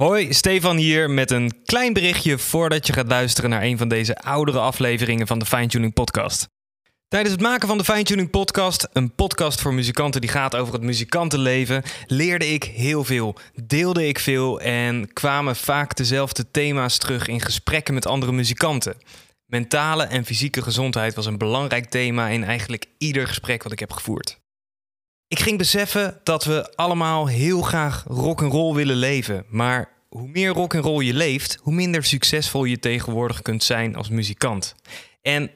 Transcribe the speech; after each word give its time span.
Hoi, 0.00 0.32
Stefan 0.32 0.76
hier 0.76 1.10
met 1.10 1.30
een 1.30 1.62
klein 1.64 1.92
berichtje 1.92 2.38
voordat 2.38 2.86
je 2.86 2.92
gaat 2.92 3.08
luisteren 3.08 3.50
naar 3.50 3.62
een 3.62 3.78
van 3.78 3.88
deze 3.88 4.16
oudere 4.16 4.58
afleveringen 4.58 5.26
van 5.26 5.38
de 5.38 5.46
Fine 5.46 5.66
Tuning 5.66 5.92
Podcast. 5.92 6.48
Tijdens 7.08 7.32
het 7.32 7.42
maken 7.42 7.68
van 7.68 7.78
de 7.78 7.84
Fine 7.84 8.02
Tuning 8.02 8.30
Podcast, 8.30 8.88
een 8.92 9.14
podcast 9.14 9.60
voor 9.60 9.74
muzikanten 9.74 10.20
die 10.20 10.30
gaat 10.30 10.56
over 10.56 10.72
het 10.74 10.82
muzikantenleven, 10.82 11.82
leerde 12.06 12.48
ik 12.48 12.64
heel 12.64 13.04
veel, 13.04 13.36
deelde 13.64 14.08
ik 14.08 14.18
veel 14.18 14.60
en 14.60 15.12
kwamen 15.12 15.56
vaak 15.56 15.96
dezelfde 15.96 16.50
thema's 16.50 16.98
terug 16.98 17.26
in 17.26 17.40
gesprekken 17.40 17.94
met 17.94 18.06
andere 18.06 18.32
muzikanten. 18.32 18.96
Mentale 19.46 20.04
en 20.04 20.24
fysieke 20.24 20.62
gezondheid 20.62 21.14
was 21.14 21.26
een 21.26 21.38
belangrijk 21.38 21.84
thema 21.84 22.28
in 22.28 22.44
eigenlijk 22.44 22.86
ieder 22.98 23.26
gesprek 23.26 23.62
wat 23.62 23.72
ik 23.72 23.78
heb 23.78 23.92
gevoerd. 23.92 24.39
Ik 25.30 25.40
ging 25.40 25.58
beseffen 25.58 26.20
dat 26.22 26.44
we 26.44 26.76
allemaal 26.76 27.26
heel 27.26 27.62
graag 27.62 28.04
rock 28.08 28.42
and 28.42 28.52
roll 28.52 28.74
willen 28.74 28.96
leven, 28.96 29.44
maar 29.48 29.88
hoe 30.08 30.28
meer 30.28 30.50
rock 30.50 30.74
and 30.74 30.84
roll 30.84 31.04
je 31.04 31.14
leeft, 31.14 31.58
hoe 31.60 31.74
minder 31.74 32.04
succesvol 32.04 32.64
je 32.64 32.78
tegenwoordig 32.78 33.42
kunt 33.42 33.62
zijn 33.62 33.96
als 33.96 34.08
muzikant. 34.08 34.74
En 35.22 35.50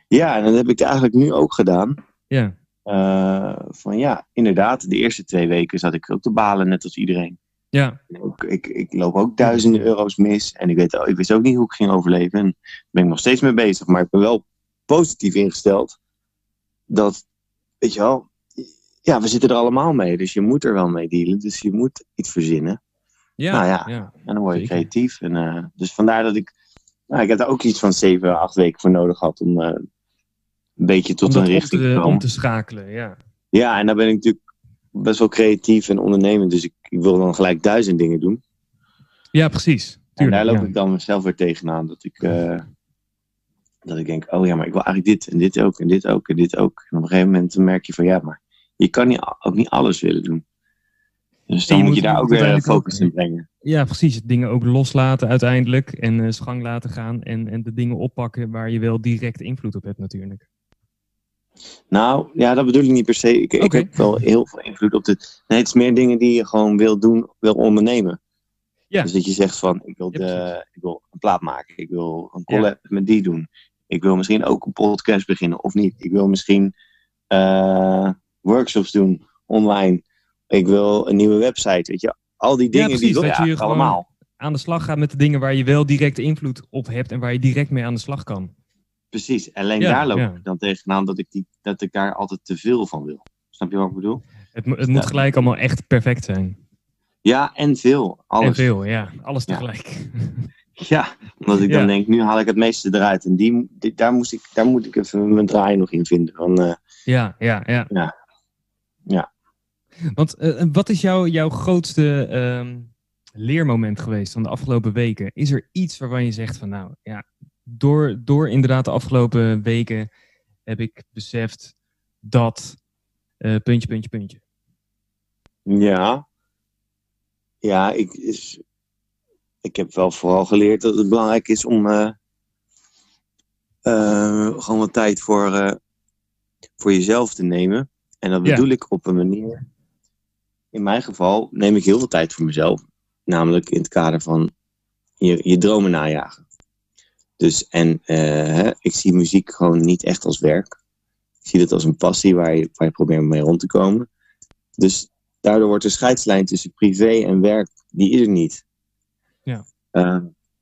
Ja, 0.08 0.38
en 0.38 0.44
dat 0.44 0.56
heb 0.56 0.70
ik 0.70 0.82
eigenlijk 0.82 1.14
nu 1.14 1.34
ook 1.34 1.54
gedaan. 1.54 1.96
Ja. 2.28 2.56
Uh, 2.86 3.56
van 3.70 3.98
ja, 3.98 4.28
inderdaad, 4.34 4.90
de 4.90 4.96
eerste 4.96 5.24
twee 5.24 5.48
weken 5.48 5.80
zat 5.80 5.94
ik 5.94 6.12
ook 6.12 6.22
te 6.22 6.32
balen, 6.32 6.68
net 6.68 6.84
als 6.84 6.98
iedereen. 6.98 7.38
Ja. 7.70 8.02
Ik, 8.08 8.44
ik, 8.44 8.68
ik 8.68 8.94
loop 8.94 9.16
ook 9.16 9.38
duizenden 9.38 9.82
euro's 9.82 10.16
mis 10.16 10.52
en 10.52 10.70
ik, 10.70 10.76
weet, 10.76 10.94
ik 10.94 11.16
wist 11.16 11.34
ook 11.34 11.42
niet 11.42 11.56
hoe 11.56 11.66
ik 11.66 11.74
ging 11.74 11.92
overleven. 11.92 12.40
En 12.40 12.46
daar 12.46 12.86
ben 12.90 13.04
ik 13.04 13.10
nog 13.10 13.20
steeds 13.20 13.42
mee 13.42 13.54
bezig, 13.54 13.88
maar 13.88 14.02
ik 14.02 14.10
ben 14.10 14.22
wel 14.22 14.46
positief 14.86 15.34
ingesteld 15.34 16.00
dat, 16.86 17.26
weet 17.78 17.94
je 17.94 18.00
wel, 18.00 18.30
ja, 19.02 19.22
we 19.22 19.28
zitten 19.28 19.50
er 19.50 19.56
allemaal 19.56 19.94
mee, 19.94 20.18
dus 20.18 20.34
je 20.34 20.42
moet 20.42 20.64
er 20.64 20.74
wel 20.74 20.88
mee 20.88 21.08
dealen. 21.08 21.40
Dus 21.40 21.60
je 21.60 21.74
moet 21.74 22.06
iets 22.16 22.32
verzinnen. 22.32 22.82
Ja, 23.36 23.52
nou 23.52 23.66
ja, 23.66 23.84
ja 23.88 24.12
en 24.26 24.34
dan 24.34 24.44
word 24.44 24.60
je 24.60 24.66
creatief. 24.66 25.22
En, 25.22 25.36
uh, 25.36 25.64
dus 25.74 25.94
vandaar 25.94 26.24
dat 26.24 26.36
ik, 26.36 26.54
nou, 27.08 27.24
ik 27.24 27.30
heb 27.30 27.38
daar 27.38 27.48
ook 27.48 27.64
iets 27.64 27.80
van 27.80 27.94
zeven, 27.94 28.40
acht 28.40 28.56
weken 28.56 28.80
voor 28.80 28.92
nodig 28.92 29.18
gehad 29.18 29.42
om 29.42 29.62
uh, 29.62 29.76
een 30.78 30.86
beetje 30.86 31.14
tot 31.14 31.36
een 31.36 31.46
richting 31.46 31.82
te, 31.82 31.94
te. 31.94 32.04
Om 32.04 32.20
te 32.20 32.30
schakelen, 32.30 32.92
ja. 32.92 33.18
Ja, 33.50 33.80
en 33.80 33.86
dan 33.86 33.96
ben 33.96 34.08
ik 34.08 34.14
natuurlijk 34.14 34.54
best 34.92 35.20
wel 35.20 35.28
creatief 35.28 35.90
en 35.90 36.00
ondernemend. 36.00 36.52
Dus 36.52 36.64
ik, 36.64 36.74
ik 36.82 37.02
wil 37.02 37.18
dan 37.18 37.36
gelijk 37.36 37.64
duizend 37.64 38.00
dingen 38.00 38.20
doen. 38.20 38.44
Ja, 39.32 39.48
precies. 39.48 40.00
Tuurlijk, 40.14 40.38
en 40.38 40.46
daar 40.46 40.46
loop 40.46 40.64
ja. 40.64 40.68
ik 40.68 40.74
dan 40.74 40.92
mezelf 40.92 41.24
weer 41.24 41.36
tegenaan. 41.36 41.88
Dat 41.88 42.04
ik, 42.04 42.22
uh, 42.22 42.60
dat 43.80 43.98
ik 43.98 44.06
denk, 44.06 44.26
oh 44.30 44.46
ja, 44.46 44.56
maar 44.56 44.66
ik 44.66 44.74
wil 44.74 44.84
eigenlijk 44.84 45.20
dit 45.20 45.34
en 45.34 45.38
dit 45.38 45.60
ook 45.60 45.80
en 45.80 45.88
dit 45.88 46.08
ook 46.08 46.28
en 46.28 46.36
dit 46.36 46.58
ook. 46.58 46.86
En 46.90 46.98
op 46.98 47.04
een 47.04 47.10
gegeven 47.10 47.32
moment 47.32 47.58
merk 47.58 47.86
je 47.86 47.94
van 47.94 48.06
ja, 48.06 48.20
maar 48.24 48.42
je 48.76 48.88
kan 48.88 49.08
niet, 49.08 49.20
ook 49.40 49.56
niet 49.56 49.70
alles 49.70 50.02
willen 50.02 50.24
doen. 50.24 50.46
Dus 51.46 51.68
dan 51.68 51.78
je 51.78 51.84
moet 51.84 51.92
moet 51.92 52.02
je 52.02 52.08
daar 52.08 52.22
ook 52.22 52.30
weer 52.30 52.62
focus 52.62 53.00
in 53.00 53.12
brengen. 53.12 53.50
Ja, 53.60 53.84
precies. 53.84 54.22
Dingen 54.22 54.50
ook 54.50 54.64
loslaten 54.64 55.28
uiteindelijk 55.28 55.92
en 55.92 56.20
eh 56.20 56.34
gang 56.34 56.62
laten 56.62 56.90
gaan 56.90 57.24
en, 57.24 57.48
en 57.48 57.64
de 57.64 57.74
dingen 57.74 57.98
oppakken 57.98 58.52
waar 58.52 58.70
je 58.70 58.80
wel 58.80 59.02
direct 59.02 59.42
invloed 59.42 59.76
op 59.76 59.84
hebt 59.84 60.00
natuurlijk. 60.00 60.50
Nou, 61.90 62.30
ja, 62.34 62.54
dat 62.54 62.66
bedoel 62.66 62.84
ik 62.84 62.90
niet 62.90 63.06
per 63.06 63.14
se. 63.14 63.42
Ik, 63.42 63.54
ik 63.54 63.72
heb 63.72 63.96
wel 63.96 64.18
heel 64.18 64.48
veel 64.48 64.60
invloed 64.60 64.94
op 64.94 65.06
dit. 65.06 65.44
Nee, 65.48 65.58
het 65.58 65.68
is 65.68 65.74
meer 65.74 65.94
dingen 65.94 66.18
die 66.18 66.34
je 66.34 66.48
gewoon 66.48 66.78
wil 66.78 67.00
doen, 67.00 67.30
wil 67.40 67.54
ondernemen. 67.54 68.22
Ja. 68.88 69.02
Dus 69.02 69.12
dat 69.12 69.26
je 69.26 69.32
zegt 69.32 69.60
van, 69.60 69.82
ik 69.86 69.98
wil, 69.98 70.10
Ja, 70.12 70.18
de, 70.18 70.66
ik 70.72 70.82
wil 70.82 71.02
een 71.12 71.20
plaat 71.20 71.42
maken. 71.42 71.78
Ik 71.78 71.90
wil 71.90 72.30
een 72.34 72.44
collab 72.44 72.80
met 72.82 73.06
die 73.06 73.22
doen. 73.22 73.48
Ik 73.88 74.04
wil 74.04 74.16
misschien 74.16 74.46
ook 74.46 74.66
een 74.66 74.74
podcast 74.74 75.28
beginnen 75.28 75.64
of 75.64 75.74
niet. 75.74 75.94
Ik 75.98 76.12
wil 76.12 76.28
misschien 76.28 76.74
eh, 77.28 78.10
workshops 78.42 78.92
doen 78.92 79.28
online. 79.46 80.04
Ik 80.48 80.68
wil 80.68 81.10
een 81.10 81.16
nieuwe 81.16 81.38
website, 81.38 81.92
weet 81.92 82.02
je. 82.02 82.16
Al 82.36 82.58
die 82.58 82.70
dingen 82.70 82.88
precies, 82.88 83.14
die 83.14 83.22
wil 83.22 83.46
je 83.46 83.58
allemaal. 83.58 84.14
Aan 84.38 84.54
de 84.54 84.60
slag 84.60 84.86
gaat 84.86 84.98
met 84.98 85.12
de 85.12 85.18
dingen 85.18 85.40
waar 85.40 85.54
je 85.54 85.64
wel 85.64 85.86
direct 85.86 86.20
invloed 86.20 86.62
op 86.70 86.88
hebt 86.88 87.12
en 87.12 87.20
waar 87.20 87.34
je 87.34 87.40
direct 87.40 87.70
mee 87.70 87.86
aan 87.86 87.94
de 87.94 88.00
slag 88.00 88.24
kan. 88.24 88.56
Precies. 89.16 89.54
Alleen 89.54 89.80
Ja, 89.82 89.92
daar 89.92 90.08
loop 90.08 90.18
ja. 90.18 90.34
ik 90.36 90.44
dan 90.44 90.58
tegenaan 90.58 91.06
dat 91.06 91.20
ik, 91.20 91.26
die, 91.30 91.48
dat 91.62 91.82
ik 91.82 91.92
daar 91.92 92.14
altijd 92.16 92.40
te 92.44 92.58
veel 92.58 92.88
van 92.88 93.04
wil. 93.04 93.24
Snap 93.50 93.72
je 93.72 93.78
wat 93.78 93.88
ik 93.90 93.96
bedoel? 93.96 94.22
Het, 94.54 94.66
het 94.66 94.88
moet 94.88 95.02
Ja. 95.04 95.08
gelijk 95.08 95.36
allemaal 95.36 95.58
echt 95.58 95.88
perfect 95.88 96.24
zijn. 96.24 96.58
Ja, 97.22 97.54
en 97.54 97.76
veel. 97.76 98.24
Alles. 98.28 98.48
En 98.48 98.56
veel, 98.56 98.84
ja. 98.84 99.12
Alles 99.22 99.46
tegelijk. 99.46 99.88
Ja, 100.74 101.08
omdat 101.38 101.62
ik 101.62 101.72
dan 101.72 101.88
denk, 101.88 102.08
nu 102.08 102.22
haal 102.22 102.40
ik 102.40 102.46
het 102.46 102.56
meeste 102.56 102.90
eruit. 102.96 103.26
En 103.26 103.36
die, 103.36 103.68
die- 103.70 103.94
daar, 103.94 104.14
moest 104.14 104.34
ik, 104.34 104.50
daar 104.54 104.66
moet 104.66 104.86
ik 104.86 104.96
even 104.96 105.34
mijn 105.34 105.46
draai 105.46 105.76
nog 105.78 105.92
in 105.92 106.06
vinden. 106.06 106.36
Van, 106.36 106.62
eh, 106.62 106.74
Ja, 107.04 107.36
ja, 107.40 107.64
ja. 107.66 107.86
Ja. 107.90 108.16
Ja. 109.04 109.34
Want 110.14 110.34
eh, 110.34 110.64
wat 110.72 110.90
is 110.90 111.02
jouw 111.02 111.28
jouw 111.28 111.50
grootste 111.50 112.28
ehm, 112.28 112.80
leermoment 113.34 114.00
geweest 114.00 114.34
van 114.34 114.44
de 114.44 114.50
afgelopen 114.50 114.94
weken? 114.94 115.32
Is 115.34 115.52
er 115.52 115.70
iets 115.72 115.98
waarvan 115.98 116.26
je 116.26 116.32
zegt 116.32 116.58
van 116.58 116.70
nou 116.70 116.92
ja, 117.04 117.24
door, 117.68 118.22
door 118.24 118.50
inderdaad 118.50 118.86
de 118.86 118.92
afgelopen 118.92 119.62
weken 119.62 120.10
heb 120.64 120.80
ik 120.80 121.04
beseft 121.12 121.76
dat 122.20 122.76
eh, 123.38 123.56
puntje, 123.64 123.88
puntje, 123.88 124.10
puntje. 124.10 124.42
ja. 125.64 126.28
Ja, 127.60 127.92
ik, 127.92 128.12
is, 128.14 128.62
ik 129.62 129.76
heb 129.76 129.94
wel 129.94 130.12
vooral 130.12 130.46
geleerd 130.46 130.82
dat 130.82 130.98
het 130.98 131.10
belangrijk 131.10 131.48
is 131.48 131.66
om 131.66 131.88
eh, 131.88 132.10
eh, 133.82 134.60
gewoon 134.62 134.80
wat 134.80 134.94
tijd 134.94 135.22
voor, 135.22 135.80
voor 136.76 136.94
jezelf 136.94 137.34
te 137.34 137.44
nemen. 137.44 137.90
En 138.20 138.30
dat 138.32 138.46
Ja. 138.46 138.56
bedoel 138.56 138.70
ik 138.70 138.92
op 138.92 139.06
een 139.06 139.16
manier. 139.16 139.68
In 140.70 140.84
mijn 140.84 141.02
geval 141.04 141.50
neem 141.52 141.76
ik 141.76 141.84
heel 141.86 141.98
veel 141.98 142.08
tijd 142.08 142.34
voor 142.34 142.46
mezelf. 142.46 142.86
Namelijk 143.24 143.70
in 143.70 143.78
het 143.78 143.88
kader 143.88 144.22
van 144.22 144.52
je, 145.14 145.50
je 145.50 145.58
dromen 145.58 145.92
najagen. 145.92 146.45
Dus 147.38 147.68
en 147.68 148.02
eh, 148.04 148.72
ik 148.80 148.94
zie 148.94 149.14
muziek 149.14 149.54
gewoon 149.54 149.82
niet 149.82 150.04
echt 150.04 150.26
als 150.26 150.40
werk. 150.40 150.84
Ik 151.42 151.50
zie 151.52 151.60
het 151.60 151.72
als 151.72 151.84
een 151.84 151.98
passie 151.98 152.36
waar 152.36 152.56
je, 152.56 152.70
waar 152.74 152.88
je 152.88 152.94
probeert 152.94 153.22
mee 153.22 153.42
rond 153.42 153.60
te 153.60 153.68
komen. 153.68 154.10
Dus 154.72 155.10
daardoor 155.40 155.68
wordt 155.68 155.84
de 155.84 155.90
scheidslijn 155.90 156.46
tussen 156.46 156.74
privé 156.74 157.24
en 157.26 157.42
werk, 157.42 157.70
die 157.90 158.12
is 158.12 158.22
er 158.22 158.28
niet. 158.30 158.66
Ja. 159.44 159.66
Eh, 159.92 160.18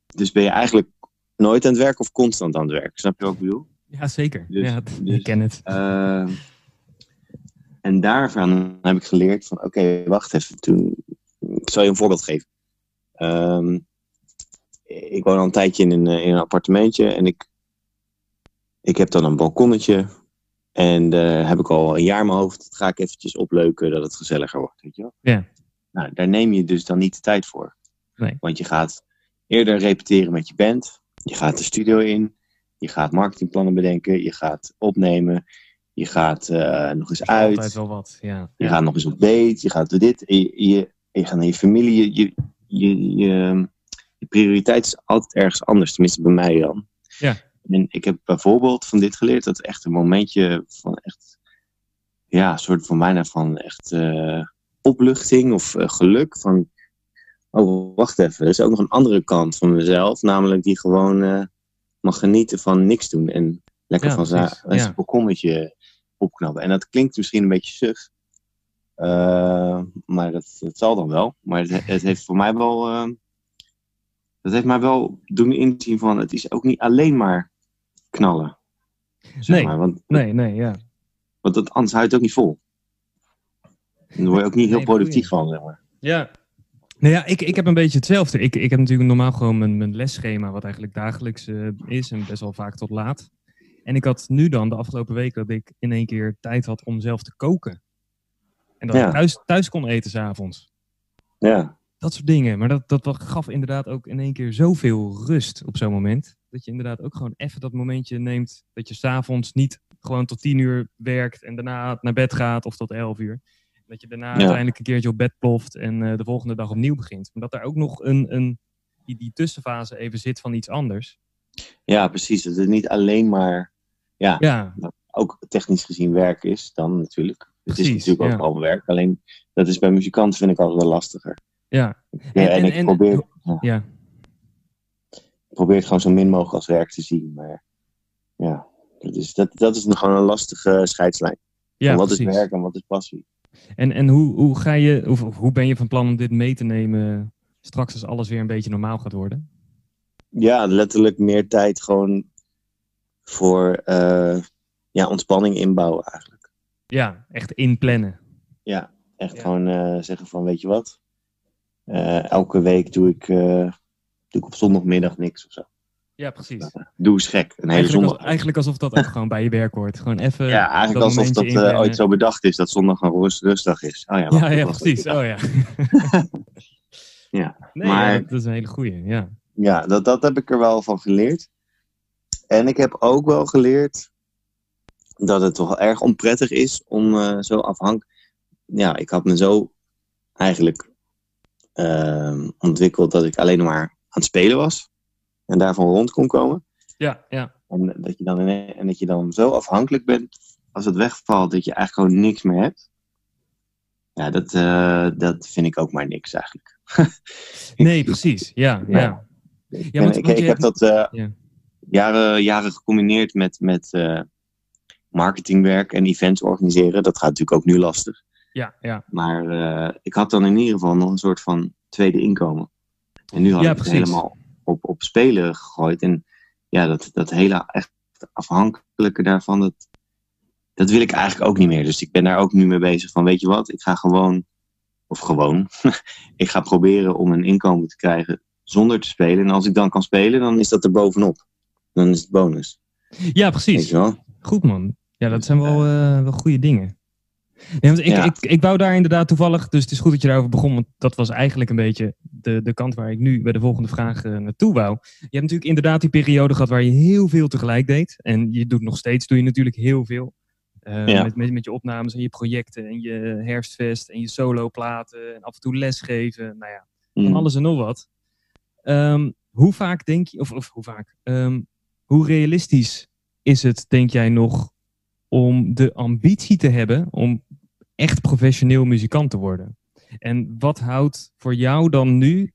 dus 0.06 0.32
ben 0.32 0.44
je 0.44 0.50
eigenlijk 0.50 0.88
nooit 1.36 1.66
aan 1.66 1.72
het 1.72 1.82
werk 1.82 2.00
of 2.00 2.12
constant 2.12 2.56
aan 2.56 2.62
het 2.62 2.72
werk. 2.72 2.98
Snap 2.98 3.20
je 3.20 3.26
wat 3.26 3.34
ik 3.34 3.40
bedoel? 3.40 3.68
Ja, 3.86 4.08
zeker. 4.08 4.46
Dus- 4.50 4.68
ja, 4.70 4.82
d- 4.84 5.00
dus- 5.02 5.16
ik 5.18 5.24
ken 5.24 5.40
het. 5.40 5.60
Eh, 5.64 6.28
en 7.82 8.00
daarvan 8.00 8.78
heb 8.82 8.96
ik 8.96 9.04
geleerd 9.04 9.46
van, 9.46 9.64
oké, 9.64 10.04
wacht 10.08 10.34
even. 10.34 10.56
Toen, 10.60 10.96
ik 11.40 11.70
zal 11.70 11.84
je 11.84 11.90
een 11.90 11.96
voorbeeld 11.96 12.24
geven. 12.24 12.48
Ehm, 13.14 13.80
ik 14.94 15.24
woon 15.24 15.38
al 15.38 15.44
een 15.44 15.52
tijdje 15.52 15.84
in 15.84 15.92
een, 15.92 16.08
eh, 16.08 16.26
in 16.26 16.34
een 16.34 16.40
appartementje 16.40 17.14
en 17.14 17.26
ik, 17.26 17.48
ik 18.82 18.98
heb 18.98 19.10
dan 19.10 19.26
een 19.26 19.36
balkonnetje. 19.36 20.08
En 20.72 21.10
daar 21.10 21.48
heb 21.48 21.60
ik 21.60 21.70
al 21.70 21.98
een 21.98 22.04
jaar 22.04 22.20
in 22.20 22.26
mijn 22.26 22.38
hoofd. 22.38 22.64
Dat 22.64 22.76
ga 22.76 22.88
ik 22.88 23.00
eventjes 23.00 23.36
opleuken, 23.36 23.92
dat 23.92 24.04
het 24.04 24.16
gezelliger 24.16 24.60
wordt. 24.60 24.82
Weet 24.82 24.96
je 24.96 25.02
wel? 25.02 25.14
Ja. 25.20 25.46
Nou, 25.92 26.14
daar 26.14 26.28
neem 26.28 26.54
je 26.54 26.64
dus 26.64 26.86
dan 26.86 26.98
niet 26.98 27.16
de 27.16 27.22
tijd 27.22 27.46
voor. 27.46 27.76
Nee. 28.16 28.38
Want 28.40 28.58
je 28.58 28.64
gaat 28.64 29.06
eerder 29.48 29.78
repeteren 29.78 30.32
met 30.32 30.48
je 30.48 30.56
band. 30.56 31.02
Je 31.14 31.36
gaat 31.36 31.58
de 31.58 31.64
studio 31.64 31.98
in. 31.98 32.36
Je 32.78 32.88
gaat 32.88 33.12
marketingplannen 33.12 33.74
bedenken. 33.74 34.24
Je 34.24 34.34
gaat 34.34 34.74
opnemen. 34.78 35.46
Je 35.94 36.06
gaat 36.06 36.50
eh, 36.50 36.92
nog 36.92 37.10
eens 37.10 37.26
uit. 37.26 37.56
Altijd 37.56 37.74
wel 37.74 37.88
wat. 37.88 38.18
Ja. 38.22 38.52
Je 38.58 38.66
ja. 38.66 38.70
gaat 38.70 38.84
nog 38.84 38.94
eens 38.94 39.06
op 39.06 39.20
date. 39.20 39.58
Je 39.58 39.70
gaat 39.70 40.00
dit. 40.00 40.24
Je, 40.26 40.68
je, 40.70 40.94
je 41.12 41.26
gaat 41.26 41.36
naar 41.36 41.46
je 41.46 41.54
familie. 41.54 42.14
Je, 42.14 42.34
je, 42.68 43.16
je, 43.16 43.68
je, 44.24 44.30
prioriteit 44.30 44.86
is 44.86 44.98
altijd 45.06 45.34
ergens 45.34 45.66
anders. 45.66 45.92
Tenminste 45.94 46.22
bij 46.22 46.32
mij 46.32 46.60
dan. 46.60 46.88
Ja. 47.18 47.36
En 47.70 47.86
ik 47.90 48.04
heb 48.04 48.18
bijvoorbeeld 48.26 48.86
van 48.86 49.00
dit 49.00 49.16
geleerd. 49.16 49.44
Dat 49.44 49.62
echt 49.62 49.86
een 49.86 49.92
momentje 49.92 50.64
van 50.68 50.96
echt... 50.96 51.40
Ja, 52.26 52.52
een 52.52 52.60
soort 52.60 52.86
van 52.86 53.00
bijna 53.00 53.24
van 53.24 53.58
echt 53.58 53.92
eh, 53.92 54.42
opluchting 54.82 55.54
of 55.54 55.76
eh, 55.76 55.90
geluk. 55.90 56.38
Van, 56.38 56.70
oh, 57.50 57.96
wacht 57.96 58.20
even. 58.20 58.46
Er 58.46 58.52
is 58.52 58.62
ook 58.62 58.70
nog 58.70 58.80
een 58.80 58.88
andere 58.88 59.24
kant 59.24 59.58
van 59.58 59.74
mezelf. 59.74 60.22
Namelijk 60.22 60.64
die 60.64 60.80
gewoon 60.80 61.24
eh, 61.24 61.44
mag 62.00 62.20
genieten 62.20 62.60
van 62.60 62.86
niks 62.88 63.10
doen. 63.10 63.30
En 63.30 63.64
lekker 63.88 64.10
Ja, 64.10 64.16
van 64.16 64.26
zijn 64.26 64.50
Ja. 64.70 64.94
balkonnetje 64.94 65.76
opknappen. 66.18 66.62
En 66.62 66.70
dat 66.70 66.90
klinkt 66.90 67.18
misschien 67.18 67.44
een 67.44 67.50
beetje 67.50 67.74
suf. 67.74 68.10
Maar 70.06 70.32
dat, 70.32 70.58
dat 70.60 70.78
zal 70.78 70.96
dan 70.96 71.08
wel. 71.08 71.36
Maar 71.40 71.62
het, 71.62 71.86
het 71.86 72.02
heeft 72.02 72.26
voor 72.26 72.36
mij 72.36 72.54
wel. 72.54 73.08
Dat 74.44 74.52
heeft 74.54 74.66
mij 74.66 74.80
wel 74.80 75.20
doen 75.26 75.52
inzien 75.52 76.00
van 76.00 76.18
het 76.18 76.34
is 76.34 76.52
ook 76.52 76.64
niet 76.64 76.80
alleen 76.80 77.18
maar 77.18 77.52
knallen. 78.10 78.58
Zeg 79.40 79.48
Nee. 79.48 79.66
maar, 79.66 79.78
want, 79.78 80.04
Nee, 80.08 80.34
nee, 80.34 80.54
ja. 80.56 80.76
want 81.42 81.56
dat, 81.56 81.70
anders 81.70 81.94
houdt 81.94 82.08
het 82.08 82.16
ook 82.16 82.26
niet 82.26 82.34
vol. 82.34 82.60
En 84.08 84.24
daar 84.24 84.28
word 84.28 84.40
je 84.40 84.46
ook 84.46 84.56
niet 84.56 84.68
heel 84.68 84.78
Nee, 84.78 84.86
productief 84.86 85.28
van, 85.28 85.50
zeg 85.50 85.62
maar. 85.64 85.80
Ja. 86.00 86.32
Nou 86.98 87.14
ja, 87.14 87.26
ik, 87.26 87.42
ik 87.42 87.56
heb 87.56 87.66
een 87.68 87.74
beetje 87.74 87.98
hetzelfde. 87.98 88.40
Ik, 88.40 88.56
ik 88.56 88.70
heb 88.70 88.80
natuurlijk 88.80 89.08
normaal 89.08 89.32
gewoon 89.32 89.58
mijn, 89.58 89.78
mijn 89.78 89.96
lesschema, 89.96 90.52
wat 90.52 90.64
eigenlijk 90.64 90.94
dagelijks 90.94 91.48
eh, 91.48 91.68
is 91.86 92.12
en 92.12 92.26
best 92.26 92.42
wel 92.42 92.54
vaak 92.54 92.76
tot 92.76 92.90
laat. 92.90 93.30
En 93.84 93.96
ik 93.96 94.04
had 94.04 94.26
nu 94.28 94.50
dan 94.50 94.70
de 94.70 94.76
afgelopen 94.76 95.16
week 95.16 95.34
dat 95.34 95.50
ik 95.50 95.74
in 95.80 95.92
één 95.92 96.06
keer 96.06 96.38
tijd 96.40 96.66
had 96.66 96.86
om 96.86 97.00
zelf 97.00 97.24
te 97.24 97.36
koken. 97.36 97.82
En 98.78 98.88
dat 98.88 98.96
Ja. 98.96 99.06
ik 99.08 99.12
thuis, 99.14 99.40
thuis 99.46 99.70
kon 99.70 99.88
eten 99.88 100.10
s'avonds. 100.12 100.72
Ja, 101.38 101.78
Dat 102.04 102.14
soort 102.14 102.28
dingen. 102.28 102.60
Maar 102.60 102.68
dat, 102.68 102.90
dat 102.90 103.22
gaf 103.22 103.50
inderdaad 103.50 103.88
ook 103.88 104.08
in 104.08 104.20
één 104.20 104.34
keer 104.34 104.54
zoveel 104.54 105.26
rust 105.26 105.64
op 105.66 105.78
zo'n 105.78 105.92
moment. 105.92 106.36
Dat 106.50 106.66
je 106.66 106.72
inderdaad 106.72 107.02
ook 107.02 107.16
gewoon 107.16 107.34
even 107.38 107.60
dat 107.60 107.72
momentje 107.72 108.18
neemt. 108.18 108.64
Dat 108.74 108.88
je 108.88 108.94
s'avonds 108.94 109.54
niet 109.54 109.80
gewoon 110.00 110.26
tot 110.26 110.42
tien 110.42 110.58
uur 110.58 110.90
werkt 110.96 111.44
en 111.44 111.56
daarna 111.56 111.98
naar 112.02 112.14
bed 112.14 112.34
gaat 112.34 112.66
of 112.66 112.76
tot 112.76 112.92
elf 112.92 113.20
uur. 113.20 113.42
Dat 113.86 114.02
je 114.02 114.08
daarna 114.08 114.34
uiteindelijk 114.34 114.78
een 114.78 114.84
keertje 114.84 115.10
op 115.10 115.18
bed 115.18 115.36
ploft 115.40 115.76
en 115.76 116.04
eh, 116.04 116.18
de 116.18 116.24
volgende 116.24 116.56
dag 116.56 116.70
opnieuw 116.70 116.96
begint. 116.96 117.30
Maar 117.34 117.50
dat 117.50 117.60
er 117.60 117.68
ook 117.68 117.76
nog 117.76 118.04
een, 118.04 118.36
een 118.36 118.60
die, 119.06 119.18
die 119.18 119.32
tussenfase 119.34 119.98
even 119.98 120.20
zit 120.20 120.40
van 120.40 120.54
iets 120.54 120.70
anders. 120.70 121.20
ja, 121.86 122.08
precies. 122.08 122.44
Dat 122.44 122.56
het 122.56 122.68
niet 122.68 122.88
alleen 122.88 123.30
maar 123.30 123.74
Ja, 124.18 124.76
ook 125.12 125.38
technisch 125.48 125.84
gezien 125.84 126.12
werk 126.12 126.44
is, 126.44 126.74
dan 126.74 126.98
natuurlijk. 126.98 127.52
het 127.64 127.80
is 127.80 127.90
natuurlijk 127.90 128.34
ook 128.34 128.40
al 128.40 128.60
werk. 128.60 128.84
Alleen 128.86 129.22
dat 129.54 129.68
is 129.68 129.80
bij 129.80 129.92
muzikanten 129.92 130.40
vind 130.40 130.52
ik 130.52 130.60
altijd 130.60 130.82
wel 130.82 130.92
lastiger. 130.92 131.38
Ja. 131.74 132.04
En, 132.34 132.50
en, 132.50 132.66
ik 132.66 132.86
probeer, 132.86 133.24
ja. 133.60 133.84
Ik 135.50 135.54
probeer 135.54 135.76
het 135.76 135.86
gewoon 135.86 136.02
zo 136.02 136.10
min 136.10 136.30
mogelijk 136.30 136.54
als 136.54 136.66
werk 136.66 136.90
te 136.90 137.02
zien. 137.02 137.34
Maar 137.36 137.64
ja, 138.36 138.68
dat 139.00 139.16
is, 139.16 139.34
dat, 139.34 139.50
dat 139.54 139.76
is 139.76 139.86
gewoon 139.90 140.16
een 140.16 140.24
lastige 140.24 140.82
scheidslijn. 140.84 141.38
Ja, 141.78 141.96
wat 141.96 142.12
is 142.12 142.20
werk 142.20 142.52
en 142.52 142.62
wat 142.62 142.76
is 142.76 142.84
passie? 142.88 143.26
En, 143.76 143.92
en 143.92 144.08
hoe, 144.08 144.34
hoe, 144.34 144.60
ga 144.60 144.74
je, 144.74 145.04
of, 145.10 145.36
hoe 145.36 145.52
ben 145.52 145.68
je 145.68 145.76
van 145.76 145.88
plan 145.88 146.08
om 146.08 146.16
dit 146.16 146.32
mee 146.32 146.56
te 146.56 146.64
nemen 146.64 147.34
straks 147.62 147.94
als 147.94 148.06
alles 148.06 148.30
weer 148.30 148.40
een 148.40 148.48
beetje 148.48 148.70
normaal 148.70 148.98
gaat 148.98 149.12
worden? 149.12 149.50
Ja, 150.30 150.66
letterlijk 150.66 151.18
meer 151.18 151.48
tijd 151.48 151.84
gewoon 151.84 152.24
voor 153.24 153.82
uh, 153.86 154.38
ja, 154.92 155.08
ontspanning 155.08 155.56
inbouwen 155.56 156.04
eigenlijk. 156.04 156.52
Ja, 156.86 157.26
echt 157.30 157.52
inplannen. 157.52 158.20
Ja, 158.64 158.94
echt 159.18 159.40
gewoon 159.40 159.68
uh, 159.68 160.02
zeggen 160.02 160.28
van 160.28 160.44
weet 160.44 160.62
je 160.62 160.68
wat, 160.68 161.02
elke 162.30 162.62
week 162.62 162.94
doe 162.94 163.10
ik, 163.10 163.26
doe 163.26 163.72
ik 164.30 164.46
op 164.46 164.56
zondagmiddag 164.56 165.18
niks 165.18 165.46
of 165.46 165.52
zo. 165.52 165.64
Ja, 166.16 166.32
precies. 166.32 166.72
doe 166.96 167.14
eens 167.14 167.28
gek. 167.28 167.54
Een 167.56 167.70
hele 167.70 167.74
eigenlijk, 167.74 168.08
zondag. 168.08 168.26
eigenlijk 168.26 168.58
alsof 168.58 168.78
dat 168.78 168.96
ook 168.96 169.06
gewoon 169.06 169.28
bij 169.28 169.44
je 169.44 169.50
werk 169.50 169.74
hoort. 169.74 170.00
Gewoon 170.00 170.20
even. 170.20 170.48
Ja, 170.48 170.70
eigenlijk 170.70 171.06
alsof 171.06 171.30
dat 171.30 171.44
uh, 171.44 171.80
ooit 171.80 171.96
zo 171.96 172.08
bedacht 172.08 172.44
is 172.44 172.56
dat 172.56 172.70
zondag 172.70 173.02
een 173.02 173.12
rust, 173.12 173.42
rustdag 173.42 173.82
is. 173.82 174.06
Oh 174.08 174.20
ja, 174.20 174.28
ja, 174.30 174.50
ja 174.50 174.66
precies. 174.66 175.06
Oh 175.06 175.24
ja. 175.26 175.38
ja, 177.42 177.72
nee, 177.74 177.88
maar, 177.88 178.22
dat 178.22 178.40
is 178.40 178.46
een 178.46 178.52
hele 178.52 178.68
goeie. 178.68 179.04
Ja, 179.04 179.30
ja 179.54 179.82
dat, 179.82 180.06
dat 180.06 180.24
heb 180.24 180.38
ik 180.38 180.50
er 180.50 180.60
wel 180.60 180.82
van 180.82 181.00
geleerd. 181.00 181.50
En 182.48 182.68
ik 182.68 182.78
heb 182.78 182.96
ook 183.00 183.26
wel 183.26 183.46
geleerd 183.46 184.12
dat 185.16 185.42
het 185.42 185.56
toch 185.56 185.78
erg 185.78 186.02
onprettig 186.02 186.50
is 186.52 186.84
om 186.88 187.16
uh, 187.16 187.38
zo 187.40 187.60
afhankelijk. 187.60 188.32
Ja, 188.66 188.96
ik 188.96 189.10
had 189.10 189.24
me 189.24 189.38
zo 189.38 189.72
eigenlijk 190.34 190.90
ontwikkeld 192.58 193.12
dat 193.12 193.24
ik 193.24 193.36
alleen 193.36 193.64
maar 193.64 193.82
aan 193.82 193.90
het 194.10 194.24
spelen 194.24 194.58
was 194.58 194.90
en 195.46 195.58
daarvan 195.58 195.86
rond 195.86 196.12
kon 196.12 196.28
komen. 196.28 196.66
Ja, 196.98 197.26
ja. 197.30 197.56
En 197.68 197.94
dat 197.98 198.18
je 198.18 198.24
dan, 198.24 198.40
en 198.48 198.88
dat 198.88 199.00
je 199.00 199.06
dan 199.06 199.32
zo 199.34 199.50
afhankelijk 199.50 200.06
bent 200.06 200.38
als 200.72 200.86
het 200.86 200.96
wegvalt 200.96 201.52
dat 201.52 201.66
je 201.66 201.74
eigenlijk 201.74 202.10
gewoon 202.10 202.26
niks 202.28 202.42
meer 202.42 202.62
hebt. 202.62 202.92
Ja, 204.14 204.30
dat, 204.30 204.54
uh, 204.54 205.10
dat 205.18 205.48
vind 205.48 205.66
ik 205.66 205.78
ook 205.80 205.92
maar 205.92 206.08
niks 206.08 206.34
eigenlijk. 206.34 206.80
nee, 207.76 208.04
precies. 208.04 208.52
Ja, 208.54 208.84
ja. 208.88 209.26
ja. 209.68 210.02
want, 210.02 210.18
ik, 210.18 210.28
ik 210.28 210.46
heb 210.46 210.60
dat 210.60 210.82
uh, 210.82 211.06
ja. 211.12 211.32
jaren, 211.80 212.44
jaren 212.44 212.72
gecombineerd 212.72 213.34
met, 213.34 213.60
met 213.60 213.88
uh, 213.92 214.22
marketingwerk 215.08 215.94
en 215.94 216.06
events 216.06 216.42
organiseren. 216.42 217.04
Dat 217.04 217.18
gaat 217.18 217.30
natuurlijk 217.30 217.58
ook 217.58 217.66
nu 217.66 217.80
lastig. 217.80 218.24
Ja, 218.54 218.76
ja. 218.82 219.04
Maar 219.08 219.98
ik 220.02 220.14
had 220.14 220.30
dan 220.30 220.46
in 220.46 220.58
ieder 220.58 220.74
geval 220.74 220.96
nog 220.96 221.10
een 221.10 221.18
soort 221.18 221.42
van 221.42 221.74
tweede 221.90 222.22
inkomen. 222.22 222.72
En 223.34 223.42
nu 223.42 223.54
had 223.54 223.64
ja, 223.64 223.72
ik 223.72 223.78
het 223.78 223.92
helemaal 223.92 224.38
op, 224.64 224.88
op 224.88 225.04
spelen 225.04 225.56
gegooid. 225.56 226.02
En 226.02 226.26
ja, 226.70 226.88
dat, 226.88 227.10
dat 227.14 227.30
hele 227.30 227.64
echt 227.68 227.92
afhankelijke 228.34 229.24
daarvan, 229.24 229.60
dat, 229.60 229.74
dat 230.74 230.90
wil 230.90 231.02
ik 231.02 231.12
eigenlijk 231.12 231.50
ook 231.50 231.58
niet 231.58 231.68
meer. 231.68 231.84
Dus 231.84 232.02
ik 232.02 232.12
ben 232.12 232.24
daar 232.24 232.38
ook 232.38 232.54
nu 232.54 232.66
mee 232.66 232.80
bezig 232.80 233.12
van, 233.12 233.24
weet 233.24 233.40
je 233.40 233.48
wat, 233.48 233.72
ik 233.72 233.82
ga 233.82 233.96
gewoon, 233.96 234.46
of 235.08 235.20
gewoon, 235.20 235.68
ik 236.36 236.50
ga 236.50 236.62
proberen 236.62 237.16
om 237.16 237.32
een 237.32 237.44
inkomen 237.44 237.88
te 237.88 237.96
krijgen 237.96 238.42
zonder 238.64 239.00
te 239.00 239.08
spelen. 239.08 239.46
En 239.46 239.52
als 239.52 239.66
ik 239.66 239.74
dan 239.74 239.90
kan 239.90 240.02
spelen, 240.02 240.40
dan 240.40 240.60
is 240.60 240.70
dat 240.70 240.84
er 240.84 240.92
bovenop. 240.92 241.46
Dan 241.94 242.08
is 242.08 242.22
het 242.22 242.30
bonus. 242.30 242.80
Ja, 243.34 243.50
precies. 243.50 243.94
Goed 244.40 244.64
man. 244.64 244.96
Ja, 245.18 245.30
dat 245.30 245.46
zijn 245.46 245.62
wel, 245.62 245.86
uh, 245.86 246.22
wel 246.22 246.32
goede 246.32 246.60
dingen. 246.60 246.98
Nee, 247.80 247.92
want 247.92 248.06
ik, 248.06 248.24
ik, 248.24 248.52
ik 248.52 248.62
wou 248.62 248.78
daar 248.78 248.96
inderdaad 248.96 249.28
toevallig, 249.28 249.70
dus 249.70 249.82
het 249.82 249.92
is 249.92 250.00
goed 250.00 250.12
dat 250.12 250.22
je 250.22 250.28
daarover 250.28 250.52
begon, 250.52 250.74
want 250.74 250.88
dat 250.98 251.16
was 251.16 251.30
eigenlijk 251.30 251.70
een 251.70 251.76
beetje 251.76 252.16
de, 252.20 252.62
de 252.62 252.74
kant 252.74 252.94
waar 252.94 253.12
ik 253.12 253.20
nu 253.20 253.42
bij 253.42 253.52
de 253.52 253.60
volgende 253.60 253.90
vraag 253.90 254.24
uh, 254.24 254.38
naartoe 254.38 254.74
wou. 254.74 254.98
Je 255.02 255.18
hebt 255.20 255.42
natuurlijk 255.42 255.64
inderdaad 255.64 256.02
die 256.02 256.10
periode 256.10 256.54
gehad 256.54 256.70
waar 256.70 256.84
je 256.84 256.92
heel 256.92 257.28
veel 257.28 257.48
tegelijk 257.48 257.88
deed. 257.88 258.16
En 258.18 258.52
je 258.52 258.66
doet 258.66 258.82
nog 258.82 258.98
steeds, 258.98 259.28
doe 259.28 259.38
je 259.38 259.44
natuurlijk 259.44 259.76
heel 259.76 260.06
veel. 260.06 260.34
Uh, 260.88 261.06
met, 261.06 261.36
met, 261.36 261.52
met, 261.52 261.66
je 261.66 261.72
opnames 261.72 262.14
en 262.14 262.22
je 262.22 262.30
projecten 262.30 262.88
en 262.88 263.02
je 263.02 263.42
herfstfest 263.46 264.10
en 264.10 264.20
je 264.20 264.30
soloplaten 264.30 265.36
en 265.36 265.42
af 265.42 265.54
en 265.54 265.62
toe 265.62 265.78
lesgeven. 265.78 266.58
Nou 266.58 266.72
ja, 266.72 266.88
van 267.14 267.24
mm. 267.24 267.36
alles 267.36 267.56
en 267.56 267.62
nog 267.62 267.78
wat. 267.78 268.08
Um, 268.84 269.34
hoe 269.50 269.74
vaak 269.74 270.06
denk 270.06 270.28
je, 270.28 270.40
of, 270.40 270.52
of 270.52 270.70
hoe 270.70 270.84
vaak, 270.84 271.16
um, 271.24 271.68
hoe 272.04 272.28
realistisch 272.28 273.08
is 273.42 273.64
het, 273.64 273.86
denk 273.88 274.10
jij 274.10 274.30
nog, 274.30 274.72
om 275.28 275.74
de 275.74 275.94
ambitie 275.94 276.58
te 276.58 276.68
hebben 276.68 277.08
om 277.10 277.43
echt 277.96 278.22
professioneel 278.22 278.86
muzikant 278.86 279.30
te 279.30 279.38
worden. 279.38 279.78
En 280.20 280.56
wat 280.60 280.80
houdt 280.80 281.32
voor 281.38 281.56
jou 281.56 281.90
dan 281.90 282.18
nu 282.18 282.54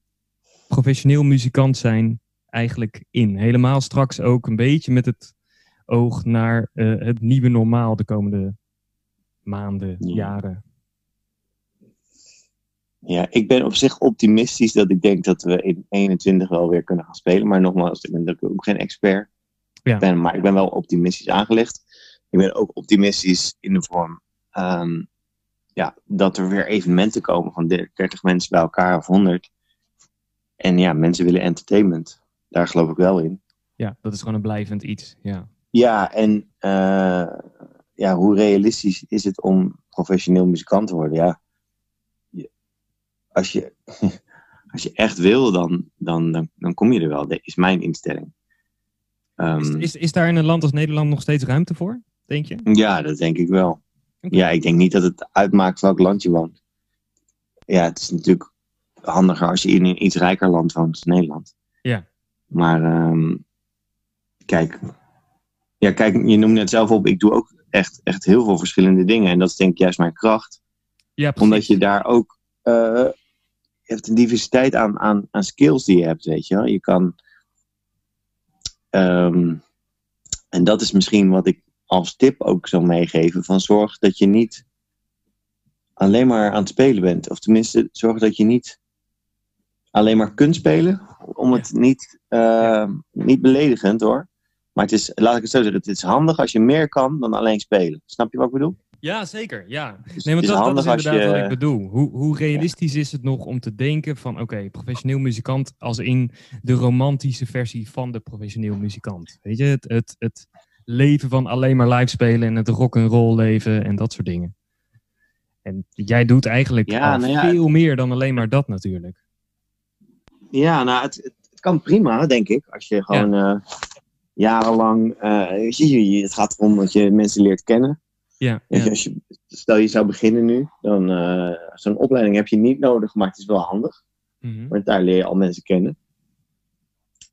professioneel 0.69 1.23
muzikant 1.23 1.77
zijn 1.77 2.21
eigenlijk 2.47 3.05
in? 3.11 3.37
Helemaal 3.37 3.81
straks 3.81 4.21
ook 4.21 4.47
een 4.47 4.57
beetje 4.57 4.93
met 4.93 5.07
het 5.07 5.35
oog 5.85 6.25
naar 6.25 6.71
uh, 6.75 7.01
het 7.01 7.21
nieuwe 7.21 7.49
normaal 7.49 7.97
de 7.97 8.05
komende 8.05 8.55
maanden, 9.41 9.97
ja. 9.99 10.15
jaren. 10.15 10.63
Ja, 12.99 13.27
ik 13.31 13.49
ben 13.49 13.65
op 13.65 13.75
zich 13.75 13.99
optimistisch 13.99 14.73
dat 14.73 14.91
ik 14.91 15.03
denk 15.03 15.25
dat 15.25 15.43
we 15.43 15.63
in 15.63 15.87
21 15.89 16.49
wel 16.49 16.69
weer 16.69 16.85
kunnen 16.85 17.05
gaan 17.05 17.15
spelen. 17.15 17.49
Maar 17.49 17.61
nogmaals, 17.61 18.03
ik 18.03 18.13
ben 18.13 18.37
ook 18.41 18.65
geen 18.65 18.79
expert. 18.79 19.29
Ja. 19.83 19.99
Ben, 19.99 20.21
maar 20.21 20.37
ik 20.37 20.43
ben 20.43 20.55
wel 20.55 20.69
optimistisch 20.69 21.29
aangelegd 21.29 21.87
ik 22.31 22.39
ben 22.39 22.55
ook 22.55 22.71
optimistisch 22.77 23.57
in 23.61 23.73
de 23.75 23.83
vorm 23.83 24.21
um, 24.53 25.09
ja, 25.79 25.97
dat 26.05 26.39
er 26.39 26.49
weer 26.49 26.67
evenementen 26.67 27.23
komen 27.23 27.53
van 27.53 27.67
30 27.67 28.23
mensen 28.23 28.51
bij 28.51 28.61
elkaar 28.61 28.97
of 28.97 29.07
100. 29.07 29.51
En 30.57 30.79
ja, 30.79 30.93
mensen 30.93 31.25
willen 31.25 31.41
entertainment. 31.41 32.23
Daar 32.49 32.69
geloof 32.69 32.91
ik 32.91 32.97
wel 32.97 33.19
in. 33.19 33.43
Ja, 33.75 33.97
dat 34.01 34.13
is 34.13 34.19
gewoon 34.19 34.35
een 34.35 34.41
blijvend 34.41 34.83
iets. 34.83 35.17
Ja, 35.23 35.49
ja 35.71 36.13
en 36.13 36.51
uh, 36.61 37.33
ja, 37.95 38.15
hoe 38.15 38.35
realistisch 38.35 39.05
is 39.09 39.25
het 39.25 39.43
om 39.43 39.81
professioneel 39.91 40.47
muzikant 40.47 40.89
te 40.89 40.95
worden? 40.95 41.17
Ja, 41.17 41.41
als 43.33 43.53
je, 43.53 43.73
als 44.73 44.83
je 44.83 44.91
echt 44.93 45.19
wil, 45.19 45.53
dan, 45.53 45.91
dan, 45.97 46.33
dan, 46.33 46.51
dan 46.55 46.75
kom 46.75 46.93
je 46.93 47.01
er 47.01 47.09
wel. 47.09 47.29
Dat 47.29 47.41
is 47.43 47.55
mijn 47.55 47.83
instelling. 47.83 48.33
Um, 49.37 49.59
is, 49.59 49.69
is, 49.69 49.97
is 49.97 50.13
daar 50.13 50.29
in 50.29 50.37
een 50.37 50.45
land 50.45 50.63
als 50.63 50.73
Nederland 50.73 51.11
nog 51.11 51.21
steeds 51.21 51.45
ruimte 51.45 51.75
voor? 51.75 52.03
denk 52.25 52.47
je? 52.47 52.57
Ja, 52.63 53.03
dat 53.03 53.17
denk 53.17 53.37
ik 53.37 53.49
wel. 53.49 53.83
Ja, 54.21 54.49
ik 54.49 54.63
denk 54.63 54.77
niet 54.77 54.93
dat 54.93 55.03
het 55.03 55.29
uitmaakt 55.33 55.81
welk 55.81 55.99
land 55.99 56.23
je 56.23 56.31
woont. 56.31 56.63
Ja, 57.67 57.83
het 57.85 57.99
is 57.99 58.11
natuurlijk 58.11 58.53
handiger 59.01 59.49
als 59.49 59.63
je 59.63 59.69
in 59.69 59.85
een 59.85 60.05
iets 60.05 60.17
rijker 60.17 60.49
land 60.49 60.73
woont 60.73 60.91
als 60.91 61.03
Nederland. 61.03 61.57
Ja. 61.83 62.07
Maar 62.47 63.09
um, 63.11 63.45
kijk, 64.45 64.81
ja, 65.79 65.93
kijk, 65.93 66.15
je 66.15 66.37
noemde 66.37 66.61
het 66.61 66.71
zelf 66.71 66.91
op, 66.91 67.07
ik 67.07 67.19
doe 67.19 67.33
ook 67.33 67.55
echt, 67.71 68.01
echt 68.05 68.25
heel 68.25 68.45
veel 68.45 68.59
verschillende 68.59 69.05
dingen. 69.05 69.31
En 69.31 69.39
dat 69.39 69.49
is 69.49 69.57
denk 69.57 69.71
ik 69.71 69.79
juist 69.79 69.99
mijn 69.99 70.13
kracht. 70.13 70.63
Ja, 71.15 71.31
precies. 71.31 71.43
Omdat 71.43 71.67
je 71.67 71.79
daar 71.79 72.05
ook, 72.05 72.39
uh, 72.65 73.09
je 73.83 73.95
hebt 73.95 74.09
een 74.09 74.15
diversiteit 74.15 74.75
aan, 74.75 74.99
aan, 74.99 75.29
aan 75.31 75.43
skills 75.43 75.85
die 75.85 75.99
je 75.99 76.05
hebt, 76.05 76.25
weet 76.25 76.47
je 76.47 76.55
wel. 76.55 76.67
Je 76.67 76.81
kan, 76.81 77.15
um, 78.91 79.63
en 80.49 80.65
dat 80.65 80.81
is 80.81 80.93
misschien 80.93 81.31
wat 81.31 81.47
ik 81.47 81.63
als 81.89 82.17
tip 82.17 82.43
ook 82.43 82.69
zou 82.69 82.87
meegeven: 82.87 83.45
van 83.45 83.61
zorg 83.61 83.99
dat 83.99 84.19
je 84.19 84.27
niet 84.27 84.67
alleen 85.95 86.27
maar 86.27 86.51
aan 86.51 86.61
het 86.61 86.69
spelen 86.69 87.03
bent. 87.03 87.31
Of 87.31 87.39
tenminste, 87.39 87.89
zorg 87.93 88.19
dat 88.19 88.37
je 88.37 88.45
niet 88.45 88.81
alleen 89.91 90.17
maar 90.17 90.35
kunt 90.35 90.55
spelen. 90.55 91.01
Om 91.33 91.53
het 91.53 91.73
niet, 91.73 92.21
uh, 92.29 92.91
niet 93.13 93.41
beledigend 93.41 94.01
hoor. 94.01 94.29
Maar 94.73 94.85
het 94.85 94.93
is, 94.93 95.13
laat 95.15 95.37
ik 95.37 95.43
het 95.43 95.51
zo 95.51 95.63
zeggen, 95.63 95.81
het 95.81 95.89
is 95.89 96.03
handig 96.03 96.39
als 96.39 96.53
je 96.53 96.61
meer 96.61 96.89
kan 96.89 97.21
dan 97.21 97.35
alleen 97.35 97.61
spelen. 97.61 98.03
Snap 98.05 98.33
je 98.33 98.39
wat 98.39 98.47
ik 98.47 98.53
bedoel? 98.53 98.77
Ja, 99.01 99.25
zeker. 99.25 99.65
Ja. 99.69 100.01
Dus 100.15 100.25
nee, 100.25 100.35
want 100.35 100.47
dat, 100.47 100.57
dat, 100.57 100.97
is 100.97 101.05
inderdaad 101.05 101.23
je... 101.23 101.31
wat 101.31 101.43
ik 101.43 101.49
bedoel. 101.49 101.89
Hoe, 101.89 102.11
hoe 102.11 102.37
realistisch 102.37 102.95
is 102.95 103.13
het 103.13 103.23
nog 103.23 103.45
om 103.45 103.61
te 103.61 103.75
denken 103.75 104.17
van... 104.17 104.41
oké, 104.41 104.71
professioneel 104.71 105.19
muzikant 105.19 105.73
als 105.79 105.99
in 105.99 106.31
de 106.63 106.73
romantische 106.73 107.47
versie 107.47 107.91
van 107.91 108.13
de 108.13 108.21
professioneel 108.21 108.77
muzikant. 108.77 109.39
Weet 109.43 109.59
je, 109.59 109.65
het, 109.65 109.85
het, 109.89 110.17
het 110.19 110.47
leven 110.91 111.29
van 111.29 111.47
alleen 111.47 111.77
maar 111.77 111.89
live 111.89 112.07
spelen 112.07 112.49
en 112.49 112.57
het 112.57 112.69
rock 112.69 112.97
and 112.97 113.11
roll 113.11 113.37
leven 113.37 113.85
en 113.85 113.97
dat 113.97 114.13
soort 114.13 114.27
dingen. 114.27 114.57
En 115.63 115.87
jij 115.91 116.25
doet 116.25 116.47
eigenlijk 116.47 116.89
nou 116.89 117.27
ja, 117.27 117.51
veel 117.51 117.69
meer 117.69 117.97
dan 117.97 118.13
alleen 118.13 118.35
maar 118.35 118.49
dat 118.49 118.69
natuurlijk. 118.69 119.25
Ja, 120.51 120.85
nou, 120.85 121.03
het, 121.03 121.33
het 121.51 121.61
kan 121.61 121.81
prima, 121.81 122.27
denk 122.27 122.49
ik. 122.49 122.67
Als 122.69 122.89
je 122.89 123.05
gewoon 123.05 123.33
ja. 123.33 123.55
uh, 123.55 123.61
jarenlang. 124.33 125.23
Uh, 125.23 125.71
je, 125.71 126.23
het 126.23 126.35
gaat 126.35 126.59
erom 126.59 126.77
dat 126.77 126.93
je 126.93 127.11
mensen 127.11 127.43
leert 127.43 127.63
kennen. 127.63 128.01
Ja, 128.37 128.63
ja. 128.69 128.89
als 128.89 129.05
je, 129.05 129.21
stel 129.47 129.77
je 129.77 129.89
zou 129.89 130.07
beginnen 130.07 130.45
nu, 130.45 130.69
dan 130.81 131.11
uh, 131.11 131.53
zo'n 131.75 131.97
opleiding 131.97 132.37
heb 132.37 132.49
je 132.49 132.57
niet 132.57 132.79
nodig, 132.79 133.15
maar 133.15 133.29
het 133.29 133.39
is 133.39 133.47
wel 133.47 133.61
handig. 133.61 134.03
Mm 134.39 134.55
-hmm. 134.55 134.69
Want 134.69 134.87
daar 134.87 135.03
leer 135.03 135.17
je 135.17 135.25
al 135.25 135.35
mensen 135.35 135.63
kennen. 135.63 135.97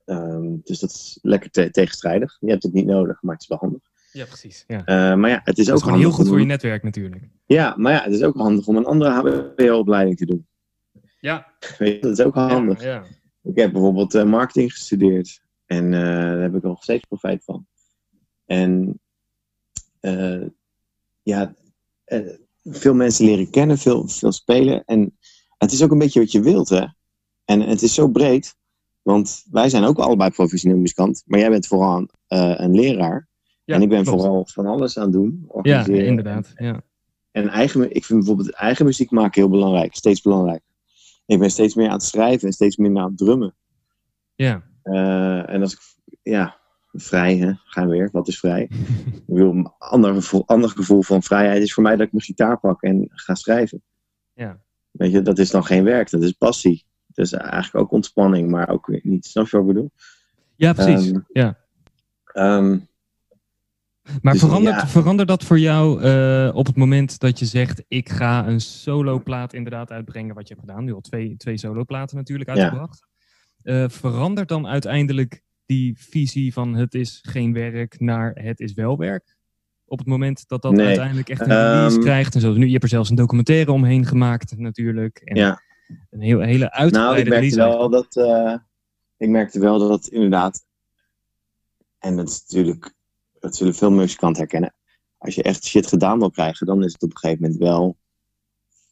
Um, 0.05 0.61
dus 0.63 0.79
dat 0.79 0.89
is 0.89 1.19
lekker 1.21 1.51
te 1.51 1.71
tegenstrijdig. 1.71 2.37
Je 2.39 2.49
hebt 2.49 2.63
het 2.63 2.73
niet 2.73 2.85
nodig, 2.85 3.21
maar 3.21 3.33
het 3.33 3.41
is 3.41 3.47
wel 3.47 3.57
handig. 3.57 3.81
Ja, 4.11 4.25
precies. 4.25 4.63
Ja. 4.67 4.79
Uh, 4.79 5.17
maar 5.17 5.29
ja, 5.29 5.41
het 5.43 5.57
is 5.57 5.65
dat 5.65 5.73
ook 5.73 5.79
is 5.79 5.85
gewoon 5.85 5.99
heel 5.99 6.11
goed 6.11 6.27
voor 6.27 6.39
je 6.39 6.45
netwerk 6.45 6.83
natuurlijk. 6.83 7.29
Ja, 7.45 7.73
maar 7.77 7.93
ja, 7.93 8.03
het 8.03 8.13
is 8.13 8.23
ook 8.23 8.35
handig 8.35 8.67
om 8.67 8.75
een 8.75 8.85
andere 8.85 9.09
HBO-opleiding 9.09 10.17
te 10.17 10.25
doen. 10.25 10.47
Ja. 11.19 11.53
Weet 11.77 11.93
je, 11.93 11.99
dat 11.99 12.19
is 12.19 12.25
ook 12.25 12.35
handig. 12.35 12.83
Ja, 12.83 12.93
ja. 12.93 13.03
Ik 13.43 13.57
heb 13.57 13.71
bijvoorbeeld 13.71 14.15
uh, 14.15 14.23
marketing 14.23 14.71
gestudeerd. 14.71 15.41
En 15.65 15.85
uh, 15.85 16.01
daar 16.01 16.41
heb 16.41 16.55
ik 16.55 16.63
nog 16.63 16.83
steeds 16.83 17.05
profijt 17.05 17.43
van. 17.43 17.67
En 18.45 18.99
ja, 21.23 21.55
veel 22.63 22.93
mensen 22.93 23.25
leren 23.25 23.49
kennen, 23.49 23.77
veel, 23.77 24.07
veel 24.07 24.31
spelen. 24.31 24.85
En 24.85 25.17
het 25.57 25.71
is 25.71 25.83
ook 25.83 25.91
een 25.91 25.97
beetje 25.97 26.19
wat 26.19 26.31
je 26.31 26.41
wilt, 26.41 26.69
hè. 26.69 26.85
En 27.45 27.61
het 27.61 27.81
is 27.81 27.93
zo 27.93 28.07
breed. 28.07 28.55
Want 29.05 29.45
wij 29.51 29.69
zijn 29.69 29.83
ook 29.83 29.97
allebei 29.97 30.29
professioneel 30.29 30.77
muzikant. 30.77 31.23
Maar 31.25 31.39
jij 31.39 31.49
bent 31.49 31.67
vooral 31.67 31.99
uh, 31.99 32.07
een 32.57 32.75
leraar. 32.75 33.27
Ja, 33.63 33.75
en 33.75 33.81
ik 33.81 33.89
ben 33.89 34.03
klopt. 34.03 34.21
vooral 34.21 34.45
van 34.45 34.65
alles 34.65 34.97
aan 34.97 35.03
het 35.03 35.13
doen. 35.13 35.39
Ja, 35.41 35.47
organiseren. 35.47 36.05
inderdaad. 36.05 36.53
Ja. 36.55 36.81
En 37.31 37.49
eigen, 37.49 37.95
ik 37.95 38.05
vind 38.05 38.19
bijvoorbeeld 38.19 38.53
eigen 38.53 38.85
muziek 38.85 39.11
maken 39.11 39.41
heel 39.41 39.49
belangrijk. 39.49 39.95
Steeds 39.95 40.21
belangrijk. 40.21 40.61
Ik 41.25 41.39
ben 41.39 41.51
steeds 41.51 41.75
meer 41.75 41.87
aan 41.87 41.93
het 41.93 42.03
schrijven 42.03 42.47
en 42.47 42.53
steeds 42.53 42.77
minder 42.77 43.03
aan 43.03 43.09
het 43.09 43.17
drummen. 43.17 43.55
Ja. 44.35 44.63
Uh, 44.83 45.49
en 45.49 45.61
als 45.61 45.73
ik, 45.73 45.79
ja, 46.21 46.57
vrij, 46.91 47.37
hè, 47.37 47.53
gaan 47.65 47.87
we 47.87 47.91
weer. 47.91 48.09
Wat 48.11 48.27
is 48.27 48.39
vrij? 48.39 48.61
ik 49.27 49.35
wil 49.35 49.51
een 49.51 49.71
ander 49.77 50.13
gevoel, 50.13 50.43
ander 50.45 50.69
gevoel 50.69 51.01
van 51.01 51.23
vrijheid 51.23 51.61
is 51.61 51.73
voor 51.73 51.83
mij 51.83 51.95
dat 51.95 52.05
ik 52.05 52.11
mijn 52.11 52.25
gitaar 52.25 52.59
pak 52.59 52.81
en 52.81 53.07
ga 53.09 53.35
schrijven. 53.35 53.81
Ja. 54.33 54.59
Weet 54.91 55.11
je, 55.11 55.21
dat 55.21 55.39
is 55.39 55.51
dan 55.51 55.65
geen 55.65 55.83
werk, 55.83 56.09
dat 56.09 56.21
is 56.21 56.31
passie. 56.31 56.85
Dat 57.15 57.25
is 57.25 57.34
eigenlijk 57.34 57.86
ook 57.86 57.91
ontspanning, 57.91 58.49
maar 58.49 58.69
ook 58.69 58.88
weer 58.88 58.99
niet. 59.04 59.25
Snap 59.25 59.47
je 59.47 59.58
wat 59.58 59.67
ik 59.67 59.73
bedoel? 59.73 59.91
Ja, 60.56 60.73
precies. 60.73 61.10
Um, 61.10 61.25
ja. 61.28 61.58
Um, 62.34 62.88
maar 64.21 64.34
dus, 64.34 64.41
verandert, 64.41 64.75
ja. 64.75 64.88
verandert 64.88 65.28
dat 65.28 65.43
voor 65.43 65.60
jou 65.60 66.04
uh, 66.04 66.56
op 66.56 66.65
het 66.65 66.75
moment 66.75 67.19
dat 67.19 67.39
je 67.39 67.45
zegt: 67.45 67.84
Ik 67.88 68.10
ga 68.10 68.47
een 68.47 68.62
soloplaat 68.62 69.54
inderdaad 69.54 69.91
uitbrengen, 69.91 70.36
wat 70.36 70.47
je 70.47 70.54
hebt 70.54 70.67
gedaan? 70.67 70.86
Nu 70.86 70.93
al 70.93 71.01
twee, 71.01 71.38
twee 71.38 71.58
soloplaten 71.58 72.17
natuurlijk 72.17 72.49
uitgebracht. 72.49 73.08
Ja. 73.63 73.84
Uh, 73.84 73.89
verandert 73.89 74.47
dan 74.47 74.67
uiteindelijk 74.67 75.43
die 75.65 75.95
visie 75.97 76.54
van 76.54 76.75
het 76.75 76.93
is 76.93 77.19
geen 77.21 77.54
werk 77.54 77.99
naar 77.99 78.32
het 78.34 78.60
is 78.60 78.73
wel 78.73 78.97
werk? 78.97 79.38
Op 79.86 79.97
het 79.97 80.08
moment 80.08 80.47
dat 80.47 80.62
dat 80.62 80.71
nee. 80.71 80.86
uiteindelijk 80.86 81.30
echt 81.30 81.41
een 81.41 81.47
release 81.47 81.95
um, 81.95 82.01
krijgt. 82.01 82.36
En 82.36 82.41
zo. 82.41 82.54
Nu, 82.54 82.65
je 82.65 82.71
hebt 82.71 82.84
er 82.84 82.89
zelfs 82.89 83.10
een 83.10 83.15
documentaire 83.15 83.71
omheen 83.71 84.06
gemaakt 84.06 84.58
natuurlijk. 84.58 85.17
En 85.17 85.36
ja. 85.36 85.62
Een 86.09 86.21
heel, 86.21 86.39
hele 86.39 86.71
uitgebreide 86.71 86.99
nou, 86.99 87.17
ik 87.17 87.27
merkte 87.27 87.55
release. 87.55 87.77
wel 87.77 87.89
dat, 87.89 88.15
uh, 88.15 88.57
ik 89.17 89.29
merkte 89.29 89.59
wel 89.59 89.79
dat 89.79 89.89
het 89.89 90.07
inderdaad, 90.07 90.65
en 91.99 92.15
dat 92.15 92.27
is 92.27 92.41
natuurlijk, 92.41 92.93
dat 93.39 93.55
zullen 93.55 93.75
veel 93.75 93.91
muzikanten 93.91 94.41
herkennen. 94.41 94.75
Als 95.17 95.35
je 95.35 95.43
echt 95.43 95.65
shit 95.65 95.87
gedaan 95.87 96.19
wil 96.19 96.31
krijgen, 96.31 96.67
dan 96.67 96.83
is 96.83 96.93
het 96.93 97.03
op 97.03 97.09
een 97.09 97.17
gegeven 97.17 97.41
moment 97.41 97.61
wel, 97.61 97.97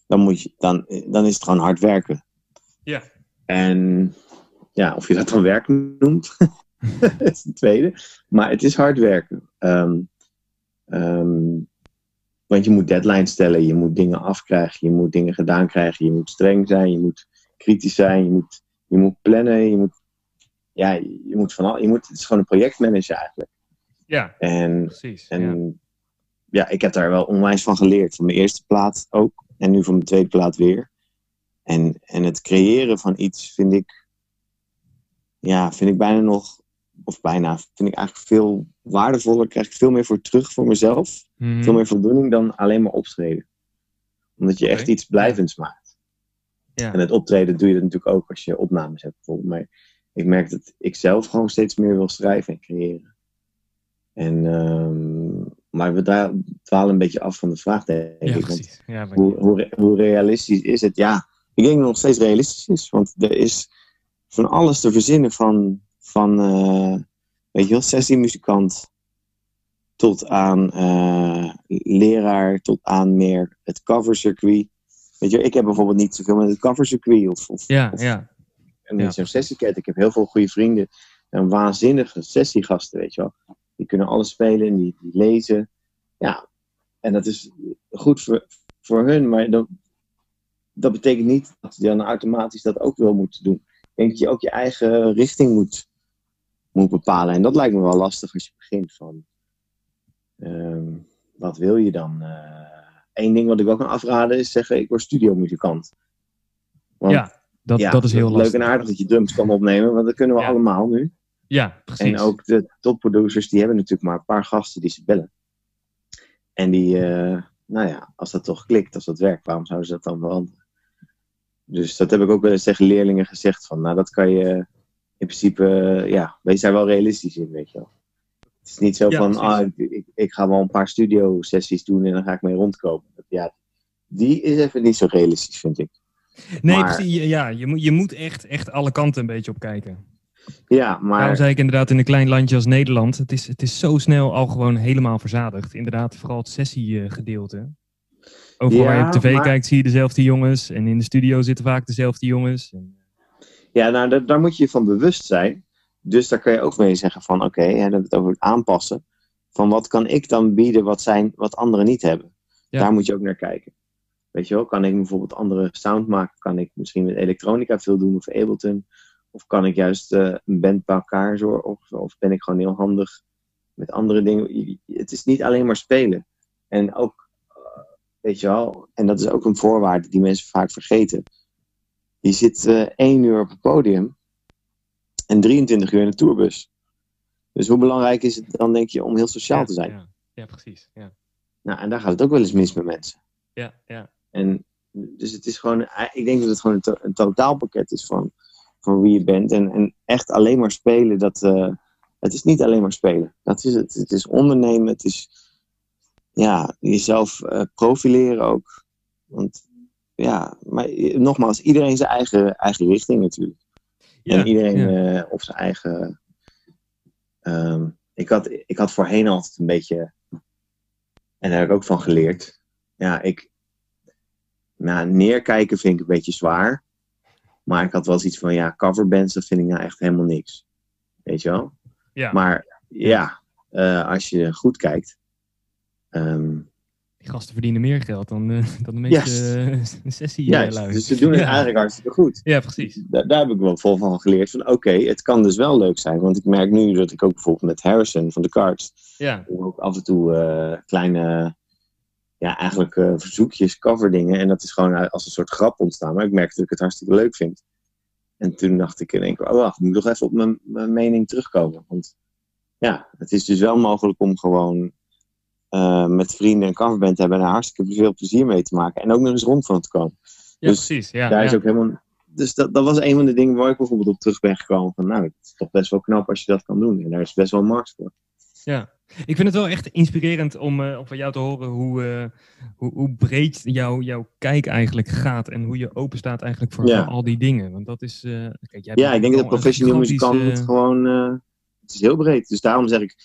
dan, 0.07 0.19
moet 0.19 0.41
je, 0.41 0.53
dan, 0.57 0.85
dan 1.07 1.25
is 1.25 1.33
het 1.33 1.43
gewoon 1.43 1.59
hard 1.59 1.79
werken. 1.79 2.25
Ja. 2.83 3.03
En 3.45 4.13
ja, 4.71 4.95
of 4.95 5.07
je 5.07 5.13
dat 5.13 5.29
dan 5.29 5.41
werk 5.41 5.67
noemt, 5.67 6.37
dat 6.99 7.21
is 7.21 7.41
de 7.41 7.53
tweede. 7.53 7.93
Maar 8.27 8.49
het 8.49 8.63
is 8.63 8.75
hard 8.75 8.99
werken. 8.99 9.49
Um, 9.59 10.09
um, 10.85 11.69
want 12.47 12.65
je 12.65 12.71
moet 12.71 12.87
deadlines 12.87 13.31
stellen, 13.31 13.65
je 13.65 13.73
moet 13.73 13.95
dingen 13.95 14.21
afkrijgen, 14.21 14.87
je 14.87 14.93
moet 14.93 15.11
dingen 15.11 15.33
gedaan 15.33 15.67
krijgen, 15.67 16.05
je 16.05 16.11
moet 16.11 16.29
streng 16.29 16.67
zijn, 16.67 16.91
je 16.91 16.99
moet 16.99 17.27
kritisch 17.57 17.95
zijn, 17.95 18.23
je 18.23 18.29
moet, 18.29 18.63
je 18.85 18.97
moet 18.97 19.21
plannen, 19.21 19.69
je 19.69 19.77
moet, 19.77 20.01
ja, 20.71 20.91
je 20.91 21.33
moet 21.35 21.53
van 21.53 21.65
al, 21.65 21.81
je 21.81 21.87
moet, 21.87 22.07
het 22.07 22.17
is 22.17 22.25
gewoon 22.25 22.41
een 22.41 22.47
projectmanager 22.47 23.15
eigenlijk. 23.15 23.49
Ja, 24.05 24.35
en, 24.37 24.85
precies. 24.85 25.27
En 25.27 25.41
ja. 26.49 26.61
ja, 26.61 26.67
ik 26.67 26.81
heb 26.81 26.93
daar 26.93 27.09
wel 27.09 27.23
onwijs 27.23 27.63
van 27.63 27.77
geleerd. 27.77 28.15
Van 28.15 28.25
mijn 28.25 28.37
eerste 28.37 28.63
plaat 28.67 29.07
ook, 29.09 29.43
en 29.57 29.71
nu 29.71 29.83
van 29.83 29.93
mijn 29.93 30.05
tweede 30.05 30.27
plaat 30.27 30.55
weer. 30.55 30.91
En, 31.63 31.99
en 32.01 32.23
het 32.23 32.41
creëren 32.41 32.99
van 32.99 33.13
iets 33.17 33.53
vind 33.53 33.73
ik, 33.73 34.07
ja, 35.39 35.71
vind 35.71 35.89
ik 35.89 35.97
bijna 35.97 36.19
nog, 36.19 36.61
of 37.03 37.21
bijna, 37.21 37.57
vind 37.57 37.89
ik 37.89 37.95
eigenlijk 37.95 38.27
veel 38.27 38.67
waardevoller. 38.81 39.47
Krijg 39.47 39.65
ik 39.67 39.73
veel 39.73 39.91
meer 39.91 40.05
voor 40.05 40.21
terug 40.21 40.51
voor 40.51 40.67
mezelf. 40.67 41.25
Mhm. 41.35 41.63
Veel 41.63 41.73
meer 41.73 41.87
voldoening 41.87 42.31
dan 42.31 42.55
alleen 42.55 42.81
maar 42.81 42.91
optreden. 42.91 43.47
Omdat 44.37 44.59
je 44.59 44.67
echt 44.67 44.87
iets 44.87 45.05
blijvends 45.05 45.55
maakt. 45.55 45.97
Ja. 46.75 46.93
En 46.93 46.99
het 46.99 47.11
optreden 47.11 47.57
doe 47.57 47.67
je 47.67 47.73
dat 47.73 47.83
natuurlijk 47.83 48.15
ook 48.15 48.29
als 48.29 48.45
je 48.45 48.57
opnames 48.57 49.01
hebt 49.01 49.15
bijvoorbeeld. 49.15 49.47
Maar 49.49 49.67
ik 50.13 50.25
merk 50.25 50.49
dat 50.49 50.73
ik 50.77 50.95
zelf 50.95 51.27
gewoon 51.27 51.49
steeds 51.49 51.75
meer 51.75 51.95
wil 51.95 52.09
schrijven 52.09 52.53
en 52.53 52.59
creëren. 52.59 53.15
En, 54.13 54.45
ehm, 54.45 55.41
maar 55.69 55.93
we 55.93 56.01
dwalen 56.63 56.89
een 56.89 56.97
beetje 56.97 57.21
af 57.21 57.37
van 57.37 57.49
de 57.49 57.57
vraag, 57.57 57.85
denk 57.85 58.19
ik. 58.19 58.31
Want 58.31 58.45
precies. 58.45 58.81
Ja, 58.87 59.05
maar- 59.05 59.17
hoe, 59.17 59.37
hoe, 59.37 59.67
hoe 59.75 59.95
realistisch 59.95 60.61
is 60.61 60.81
het? 60.81 60.95
Ja, 60.95 61.27
ik 61.53 61.63
denk 61.63 61.67
dat 61.67 61.77
het 61.77 61.85
nog 61.85 61.97
steeds 61.97 62.17
realistisch 62.17 62.67
is. 62.67 62.89
Want 62.89 63.13
er 63.17 63.31
is 63.31 63.69
van 64.27 64.49
alles 64.49 64.79
te 64.79 64.91
verzinnen 64.91 65.31
van, 65.31 65.81
van 66.03 66.39
eh, 66.39 66.95
weet 67.51 67.65
je 67.65 67.71
wel, 67.71 67.81
sessiemuzikant 67.81 68.91
tot 69.95 70.27
aan 70.27 70.71
eh, 70.71 71.53
leraar, 71.67 72.59
tot 72.59 72.79
aan 72.81 73.15
meer 73.15 73.57
het 73.63 73.83
covercircuit. 73.83 74.67
Weet 75.19 75.31
je, 75.31 75.41
ik 75.41 75.53
heb 75.53 75.63
bijvoorbeeld 75.63 75.97
niet 75.97 76.15
zoveel 76.15 76.35
met 76.35 76.49
het 76.49 76.59
covercircuit 76.59 77.27
of, 77.27 77.49
of, 77.49 77.67
ja, 77.67 77.91
of 77.93 78.01
ja. 78.01 78.29
en 78.83 78.97
Ja, 78.97 79.11
zo'n 79.11 79.25
sessieket. 79.25 79.77
Ik 79.77 79.85
heb 79.85 79.95
heel 79.95 80.11
veel 80.11 80.25
goede 80.25 80.47
vrienden 80.47 80.87
en 81.29 81.47
waanzinnige 81.47 82.21
sessiegasten, 82.21 82.99
weet 82.99 83.13
je 83.13 83.21
wel. 83.21 83.33
Die 83.75 83.85
kunnen 83.85 84.07
alles 84.07 84.29
spelen, 84.29 84.75
die, 84.75 84.95
die 85.01 85.17
lezen. 85.17 85.69
Ja, 86.17 86.47
en 86.99 87.13
dat 87.13 87.25
is 87.25 87.51
goed 87.89 88.21
voor, 88.21 88.47
voor 88.81 89.07
hun, 89.07 89.29
maar 89.29 89.49
dat, 89.49 89.67
dat 90.73 90.91
betekent 90.91 91.27
niet 91.27 91.55
dat 91.61 91.75
je 91.75 91.83
dan 91.83 92.01
automatisch 92.01 92.61
dat 92.61 92.79
ook 92.79 92.97
wil 92.97 93.13
moeten 93.13 93.43
doen. 93.43 93.63
Ik 93.81 93.89
denk 93.95 94.09
dat 94.09 94.19
je 94.19 94.29
ook 94.29 94.41
je 94.41 94.49
eigen 94.49 95.13
richting 95.13 95.53
moet, 95.53 95.87
moet 96.73 96.89
bepalen. 96.89 97.33
En 97.33 97.41
dat 97.41 97.55
lijkt 97.55 97.75
me 97.75 97.81
wel 97.81 97.97
lastig 97.97 98.33
als 98.33 98.45
je 98.45 98.51
begint 98.57 98.93
van, 98.93 99.25
ehm, 100.39 100.91
wat 101.35 101.57
wil 101.57 101.75
je 101.75 101.91
dan? 101.91 102.23
Eén 103.13 103.33
ding 103.33 103.47
wat 103.47 103.59
ik 103.59 103.65
wel 103.65 103.77
kan 103.77 103.87
afraden 103.87 104.37
is 104.37 104.51
zeggen, 104.51 104.77
ik 104.77 104.89
word 104.89 105.01
studiomuzikant. 105.01 105.91
Want 106.97 107.13
ja 107.13 107.41
dat, 107.63 107.79
ja, 107.79 107.91
dat 107.91 108.03
is 108.03 108.13
heel 108.13 108.29
leuk 108.29 108.37
lastig. 108.37 108.59
en 108.61 108.67
aardig 108.67 108.87
dat 108.87 108.97
je 108.97 109.05
drums 109.05 109.33
kan 109.33 109.49
opnemen, 109.49 109.93
want 109.93 110.05
dat 110.05 110.15
kunnen 110.15 110.35
we 110.35 110.41
Ja. 110.41 110.47
allemaal 110.47 110.87
nu. 110.87 111.11
Ja, 111.47 111.81
precies. 111.85 112.05
En 112.05 112.19
ook 112.19 112.45
de 112.45 112.69
topproducers, 112.79 113.49
die 113.49 113.59
hebben 113.59 113.77
natuurlijk 113.77 114.03
maar 114.03 114.17
een 114.17 114.25
paar 114.25 114.45
gasten 114.45 114.81
die 114.81 114.89
ze 114.89 115.03
bellen. 115.03 115.31
En 116.53 116.71
die, 116.71 116.99
eh, 117.05 117.41
nou 117.65 117.87
ja, 117.87 118.13
als 118.15 118.31
dat 118.31 118.43
toch 118.43 118.65
klikt, 118.65 118.95
als 118.95 119.05
dat 119.05 119.19
werkt, 119.19 119.45
waarom 119.45 119.65
zouden 119.65 119.87
ze 119.87 119.93
dat 119.93 120.03
dan 120.03 120.19
veranderen? 120.19 120.65
Dus 121.63 121.97
dat 121.97 122.11
heb 122.11 122.21
ik 122.21 122.29
ook 122.29 122.41
wel 122.41 122.51
eens 122.51 122.63
tegen 122.63 122.85
leerlingen 122.85 123.25
gezegd 123.25 123.67
van, 123.67 123.81
nou 123.81 123.95
dat 123.95 124.09
kan 124.09 124.29
je 124.29 124.65
in 125.17 125.27
principe, 125.27 125.65
eh, 125.65 126.09
ja, 126.09 126.39
wees 126.41 126.61
daar 126.61 126.73
wel 126.73 126.87
realistisch 126.87 127.37
in, 127.37 127.51
weet 127.51 127.71
je 127.71 127.77
wel. 127.77 127.89
Het 128.59 128.71
is 128.71 128.77
niet 128.77 128.97
zo 128.97 129.09
Ja, 129.09 129.17
van, 129.17 129.35
ah, 129.35 129.67
ik, 129.75 130.03
ik, 130.15 130.33
ga 130.33 130.47
wel 130.47 130.59
een 130.61 130.69
paar 130.69 130.87
studio-sessies 130.87 131.83
doen 131.83 132.05
en 132.05 132.13
dan 132.13 132.23
ga 132.23 132.33
ik 132.33 132.41
mee 132.41 132.55
rondkomen. 132.55 133.05
Ja, 133.27 133.53
die 134.07 134.41
is 134.41 134.57
even 134.59 134.83
niet 134.83 134.95
zo 134.95 135.05
realistisch, 135.09 135.59
vind 135.59 135.79
ik. 135.79 135.89
nee, 136.61 136.77
maar- 136.77 136.95
precies. 136.95 137.23
Ja, 137.23 137.47
je 137.47 137.67
moet, 137.67 137.83
je 137.83 137.91
moet 137.91 138.13
echt, 138.13 138.45
echt 138.45 138.71
alle 138.71 138.91
kanten 138.91 139.21
een 139.21 139.27
beetje 139.27 139.51
op 139.51 139.59
kijken. 139.59 140.05
Ja, 140.67 140.97
maar... 140.97 141.17
Daarom 141.19 141.35
zei 141.35 141.49
ik 141.49 141.57
inderdaad 141.57 141.89
in 141.89 141.97
een 141.97 142.03
klein 142.03 142.29
landje 142.29 142.55
als 142.55 142.65
Nederland, 142.65 143.17
het 143.17 143.31
is, 143.31 143.47
het 143.47 143.61
is 143.61 143.79
zo 143.79 143.97
snel 143.97 144.33
al 144.35 144.47
gewoon 144.47 144.75
helemaal 144.75 145.19
verzadigd. 145.19 145.73
Inderdaad, 145.73 146.15
vooral 146.15 146.37
het 146.37 146.47
sessiegedeelte. 146.47 147.69
Overal 148.57 148.85
waar 148.85 148.97
je 148.97 149.05
op 149.05 149.13
Ja, 149.13 149.19
tv 149.19 149.33
maar- 149.33 149.43
kijkt 149.43 149.65
zie 149.65 149.77
je 149.77 149.83
dezelfde 149.83 150.23
jongens. 150.23 150.69
En 150.69 150.87
in 150.87 150.97
de 150.97 151.03
studio 151.03 151.41
zitten 151.41 151.65
vaak 151.65 151.85
dezelfde 151.85 152.25
jongens. 152.25 152.73
En, 152.73 152.97
Ja, 153.73 153.89
nou, 153.89 154.09
daar, 154.09 154.25
daar 154.25 154.39
moet 154.39 154.57
je 154.57 154.63
je 154.63 154.69
van 154.69 154.85
bewust 154.85 155.25
zijn. 155.25 155.65
Dus 155.99 156.27
daar 156.27 156.39
kan 156.39 156.53
je 156.53 156.61
ook 156.61 156.77
mee 156.77 156.95
zeggen 156.95 157.21
van, 157.21 157.43
oké, 157.43 157.67
dan 157.67 157.79
hebben 157.79 157.99
we 157.99 158.05
het 158.05 158.15
over 158.15 158.29
het 158.29 158.39
aanpassen. 158.39 159.05
Van 159.49 159.69
wat 159.69 159.87
kan 159.87 160.07
ik 160.07 160.29
dan 160.29 160.53
bieden 160.53 160.83
wat, 160.83 161.01
zijn, 161.01 161.31
wat 161.35 161.55
anderen 161.55 161.85
niet 161.85 162.01
hebben? 162.01 162.35
Ja. 162.69 162.79
Daar 162.79 162.93
moet 162.93 163.05
je 163.05 163.13
ook 163.13 163.21
naar 163.21 163.35
kijken. 163.35 163.73
Weet 164.31 164.47
je 164.47 164.55
wel, 164.55 164.65
kan 164.65 164.85
ik 164.85 164.95
bijvoorbeeld 164.95 165.33
andere 165.33 165.69
sound 165.71 166.07
maken? 166.07 166.35
Kan 166.37 166.59
ik 166.59 166.71
misschien 166.73 167.05
met 167.05 167.15
elektronica 167.15 167.79
veel 167.79 167.97
doen 167.97 168.15
of 168.15 168.27
Ableton? 168.27 168.85
Of 169.31 169.47
kan 169.47 169.65
ik 169.65 169.75
juist 169.75 170.13
eh, 170.13 170.35
een 170.45 170.59
band 170.59 170.85
bij 170.85 170.95
elkaar 170.95 171.37
zorgen? 171.37 171.65
Of, 171.65 171.91
of 171.91 172.15
ben 172.19 172.31
ik 172.31 172.43
gewoon 172.43 172.59
heel 172.59 172.75
handig 172.75 173.21
met 173.73 173.91
andere 173.91 174.23
dingen? 174.23 174.79
Het 174.85 175.11
is 175.11 175.23
niet 175.23 175.43
alleen 175.43 175.65
maar 175.65 175.75
spelen. 175.75 176.27
En 176.67 176.95
ook, 176.95 177.29
eh, 177.47 177.81
weet 178.19 178.39
je 178.39 178.47
wel, 178.47 178.87
en 178.93 179.07
dat 179.07 179.19
is 179.19 179.29
ook 179.29 179.45
een 179.45 179.57
voorwaarde 179.57 180.07
die 180.07 180.21
mensen 180.21 180.47
vaak 180.47 180.71
vergeten. 180.71 181.23
Je 182.23 182.31
zit 182.31 182.65
eh 182.65 182.87
één 182.95 183.23
uur 183.23 183.39
op 183.39 183.49
het 183.49 183.61
podium 183.61 184.15
en 185.27 185.41
23 185.41 185.91
uur 185.91 186.01
in 186.01 186.09
de 186.09 186.15
tourbus. 186.15 186.71
Dus 187.51 187.67
hoe 187.67 187.77
belangrijk 187.77 188.23
is 188.23 188.35
het 188.35 188.45
dan, 188.51 188.73
denk 188.73 188.89
je, 188.89 189.03
om 189.03 189.15
heel 189.15 189.27
sociaal 189.27 189.59
ja, 189.59 189.65
te 189.65 189.73
zijn? 189.73 189.91
Ja, 189.91 190.07
ja, 190.33 190.45
precies. 190.45 190.89
Ja, 190.93 191.11
Nou, 191.61 191.79
en 191.79 191.89
daar 191.89 191.99
gaat 191.99 192.11
het 192.11 192.21
ook 192.21 192.29
wel 192.29 192.39
eens 192.39 192.51
mis 192.51 192.73
met 192.73 192.85
mensen. 192.85 193.19
ja, 193.53 193.73
ja. 193.85 194.11
En 194.31 194.65
dus 194.91 195.31
het 195.31 195.45
is 195.45 195.57
gewoon, 195.57 195.87
ik 196.13 196.25
denk 196.25 196.39
dat 196.39 196.49
het 196.49 196.59
gewoon 196.61 196.75
een, 196.75 196.81
to- 196.81 196.97
een 197.01 197.13
totaalpakket 197.13 197.91
is 197.91 198.05
van, 198.05 198.31
van 198.79 199.01
wie 199.01 199.13
je 199.13 199.23
bent. 199.23 199.51
En, 199.51 199.71
en 199.71 199.95
echt 200.05 200.29
alleen 200.31 200.59
maar 200.59 200.71
spelen, 200.71 201.17
dat, 201.19 201.43
eh, 201.43 201.71
het 202.19 202.33
is 202.33 202.43
niet 202.43 202.61
alleen 202.61 202.81
maar 202.81 202.91
spelen. 202.93 203.35
Dat 203.43 203.63
is 203.63 203.73
het. 203.73 203.93
Het 203.93 204.11
is 204.11 204.27
ondernemen, 204.27 204.87
het 204.87 205.03
is 205.03 205.29
ja, 206.31 206.75
jezelf 206.79 207.41
uh, 207.41 207.61
profileren 207.75 208.45
ook. 208.45 208.83
Want 209.25 209.67
ja, 210.15 210.57
maar 210.61 210.89
nogmaals, 211.19 211.61
iedereen 211.61 211.97
zijn 211.97 212.09
eigen, 212.09 212.55
eigen 212.55 212.87
richting 212.87 213.21
natuurlijk. 213.21 213.61
Ja, 214.23 214.37
en 214.37 214.47
iedereen 214.47 214.77
ja. 214.77 215.19
uh, 215.19 215.31
op 215.31 215.41
zijn 215.41 215.57
eigen. 215.57 216.21
Um, 217.41 217.97
ik, 218.13 218.29
had, 218.29 218.49
ik 218.65 218.77
had 218.77 218.91
voorheen 218.91 219.27
altijd 219.27 219.57
een 219.57 219.65
beetje. 219.65 220.13
En 221.39 221.49
daar 221.49 221.59
heb 221.59 221.67
ik 221.69 221.75
ook 221.75 221.83
van 221.83 222.01
geleerd. 222.01 222.61
Ja, 222.95 223.21
ik. 223.21 223.51
Nou, 224.75 225.09
neerkijken 225.09 225.77
vind 225.77 225.93
ik 225.93 225.99
een 225.99 226.13
beetje 226.13 226.31
zwaar. 226.31 226.83
Maar 227.63 227.83
ik 227.83 227.91
had 227.91 228.05
wel 228.05 228.23
iets 228.23 228.39
van, 228.39 228.53
ja, 228.53 228.73
coverbands, 228.77 229.33
dat 229.33 229.45
vind 229.45 229.59
ik 229.59 229.65
nou 229.65 229.81
echt 229.81 229.99
helemaal 229.99 230.25
niks. 230.25 230.65
Weet 231.23 231.41
je 231.41 231.49
wel? 231.49 231.73
Ja. 232.13 232.31
Maar 232.31 232.81
ja, 232.87 233.41
uh, 233.71 234.07
als 234.07 234.29
je 234.29 234.53
goed 234.53 234.77
kijkt. 234.77 235.17
Um, 236.09 236.71
die 237.23 237.31
gasten 237.31 237.53
verdienen 237.53 237.81
meer 237.81 238.01
geld 238.01 238.27
dan, 238.27 238.49
uh, 238.49 238.65
dan 238.85 238.95
de 238.95 239.01
meeste 239.01 239.29
yes. 239.31 239.99
uh, 240.03 240.11
sessie 240.11 240.49
ja, 240.49 240.65
Dus 240.87 241.07
ze 241.07 241.15
doen 241.15 241.31
het 241.31 241.39
ja. 241.39 241.45
eigenlijk 241.45 241.77
hartstikke 241.77 242.11
goed. 242.11 242.41
Ja, 242.43 242.59
precies. 242.59 243.03
Daar, 243.07 243.27
daar 243.27 243.39
heb 243.39 243.49
ik 243.49 243.59
wel 243.59 243.77
vol 243.77 243.97
van 243.97 244.19
geleerd. 244.19 244.49
Van 244.49 244.61
oké, 244.61 244.71
okay, 244.71 245.03
het 245.03 245.21
kan 245.21 245.43
dus 245.43 245.55
wel 245.55 245.77
leuk 245.77 245.99
zijn. 245.99 246.19
Want 246.19 246.37
ik 246.37 246.45
merk 246.45 246.71
nu 246.71 246.93
dat 246.93 247.11
ik 247.11 247.23
ook 247.23 247.33
bijvoorbeeld 247.33 247.71
met 247.71 247.81
Harrison 247.81 248.31
van 248.31 248.41
de 248.41 248.49
Cards. 248.49 248.91
Ja. 249.17 249.45
ook 249.47 249.77
af 249.77 249.95
en 249.95 250.03
toe 250.03 250.83
kleine, 250.85 251.55
ja, 252.37 252.57
eigenlijk 252.57 252.93
verzoekjes, 252.93 253.79
coverdingen. 253.79 254.39
En 254.39 254.47
dat 254.47 254.63
is 254.63 254.71
gewoon 254.71 255.09
als 255.09 255.25
een 255.25 255.31
soort 255.31 255.49
grap 255.49 255.79
ontstaan. 255.79 256.13
Maar 256.13 256.25
ik 256.25 256.31
merk 256.31 256.55
dat 256.55 256.63
ik 256.63 256.69
het 256.69 256.79
hartstikke 256.79 257.15
leuk 257.15 257.35
vind. 257.35 257.63
En 258.37 258.55
toen 258.55 258.77
dacht 258.77 258.99
ik 258.99 259.13
in 259.13 259.23
één 259.23 259.35
keer, 259.35 259.49
oh 259.49 259.55
wacht, 259.55 259.79
ik 259.79 259.85
moet 259.85 259.93
nog 259.93 260.07
even 260.07 260.25
op 260.25 260.31
mijn, 260.31 260.59
mijn 260.63 260.93
mening 260.93 261.27
terugkomen. 261.27 261.85
Want 261.87 262.15
ja, 262.77 263.07
het 263.17 263.31
is 263.31 263.45
dus 263.45 263.59
wel 263.59 263.77
mogelijk 263.77 264.19
om 264.19 264.37
gewoon 264.37 264.91
uh, 265.73 266.07
met 266.07 266.35
vrienden 266.35 266.67
een 266.67 266.73
coverband 266.73 267.17
hebben 267.17 267.37
en 267.37 267.43
daar 267.43 267.53
hartstikke 267.53 267.93
veel 267.93 268.13
plezier 268.13 268.45
mee 268.45 268.61
te 268.61 268.75
maken. 268.75 269.01
En 269.01 269.11
ook 269.11 269.19
nog 269.19 269.31
eens 269.31 269.43
rond 269.43 269.65
van 269.65 269.81
te 269.81 269.89
komen. 269.89 270.17
Ja, 270.59 270.69
dus 270.69 270.85
precies. 270.85 271.11
Ja, 271.11 271.29
daar 271.29 271.39
ja. 271.39 271.45
is 271.45 271.53
ook 271.53 271.63
helemaal. 271.63 272.01
Dus 272.25 272.53
dat, 272.53 272.73
dat 272.73 272.83
was 272.83 272.99
een 272.99 273.15
van 273.15 273.25
de 273.25 273.33
dingen 273.33 273.55
waar 273.55 273.69
ik 273.69 273.77
bijvoorbeeld 273.77 274.09
op 274.09 274.19
terug 274.19 274.39
ben 274.39 274.57
gekomen. 274.57 274.93
Van 274.95 275.07
nou, 275.07 275.23
het 275.23 275.33
is 275.41 275.53
toch 275.53 275.69
best 275.71 275.91
wel 275.91 275.99
knap 275.99 276.29
als 276.29 276.43
je 276.43 276.51
dat 276.51 276.63
kan 276.63 276.79
doen. 276.79 277.03
En 277.03 277.09
daar 277.09 277.21
is 277.21 277.33
best 277.33 277.51
wel 277.51 277.61
een 277.61 277.67
markt 277.67 277.93
voor. 277.97 278.11
Ja, 278.63 278.89
ik 279.25 279.35
vind 279.35 279.47
het 279.47 279.53
wel 279.53 279.67
echt 279.67 279.87
inspirerend 279.87 280.57
om, 280.57 280.79
uh, 280.79 280.99
om 280.99 281.07
van 281.07 281.17
jou 281.17 281.31
te 281.31 281.39
horen 281.39 281.67
hoe, 281.67 282.03
uh, 282.03 282.25
hoe, 282.75 282.91
hoe, 282.93 283.15
breed 283.15 283.61
jouw 283.63 284.01
jouw 284.01 284.29
kijk 284.37 284.65
eigenlijk 284.65 285.07
gaat. 285.07 285.49
En 285.49 285.63
hoe 285.63 285.77
je 285.77 285.95
open 285.95 286.17
staat 286.17 286.41
eigenlijk 286.41 286.73
voor, 286.73 286.87
ja. 286.87 287.03
al 287.03 287.23
die 287.23 287.37
dingen. 287.37 287.71
Want 287.71 287.85
dat 287.85 288.01
is. 288.01 288.23
Uh, 288.23 288.47
kijk, 288.69 288.85
jij 288.85 288.93
ja, 288.95 289.13
ik 289.13 289.21
denk 289.21 289.35
dat 289.35 289.47
professioneel 289.47 289.97
muzikant 289.97 290.41
het 290.41 290.59
gewoon. 290.59 291.05
het 291.81 291.93
is 291.93 292.01
heel 292.01 292.15
breed. 292.15 292.47
Dus 292.47 292.61
daarom 292.61 292.87
zeg 292.87 293.01
ik 293.01 293.15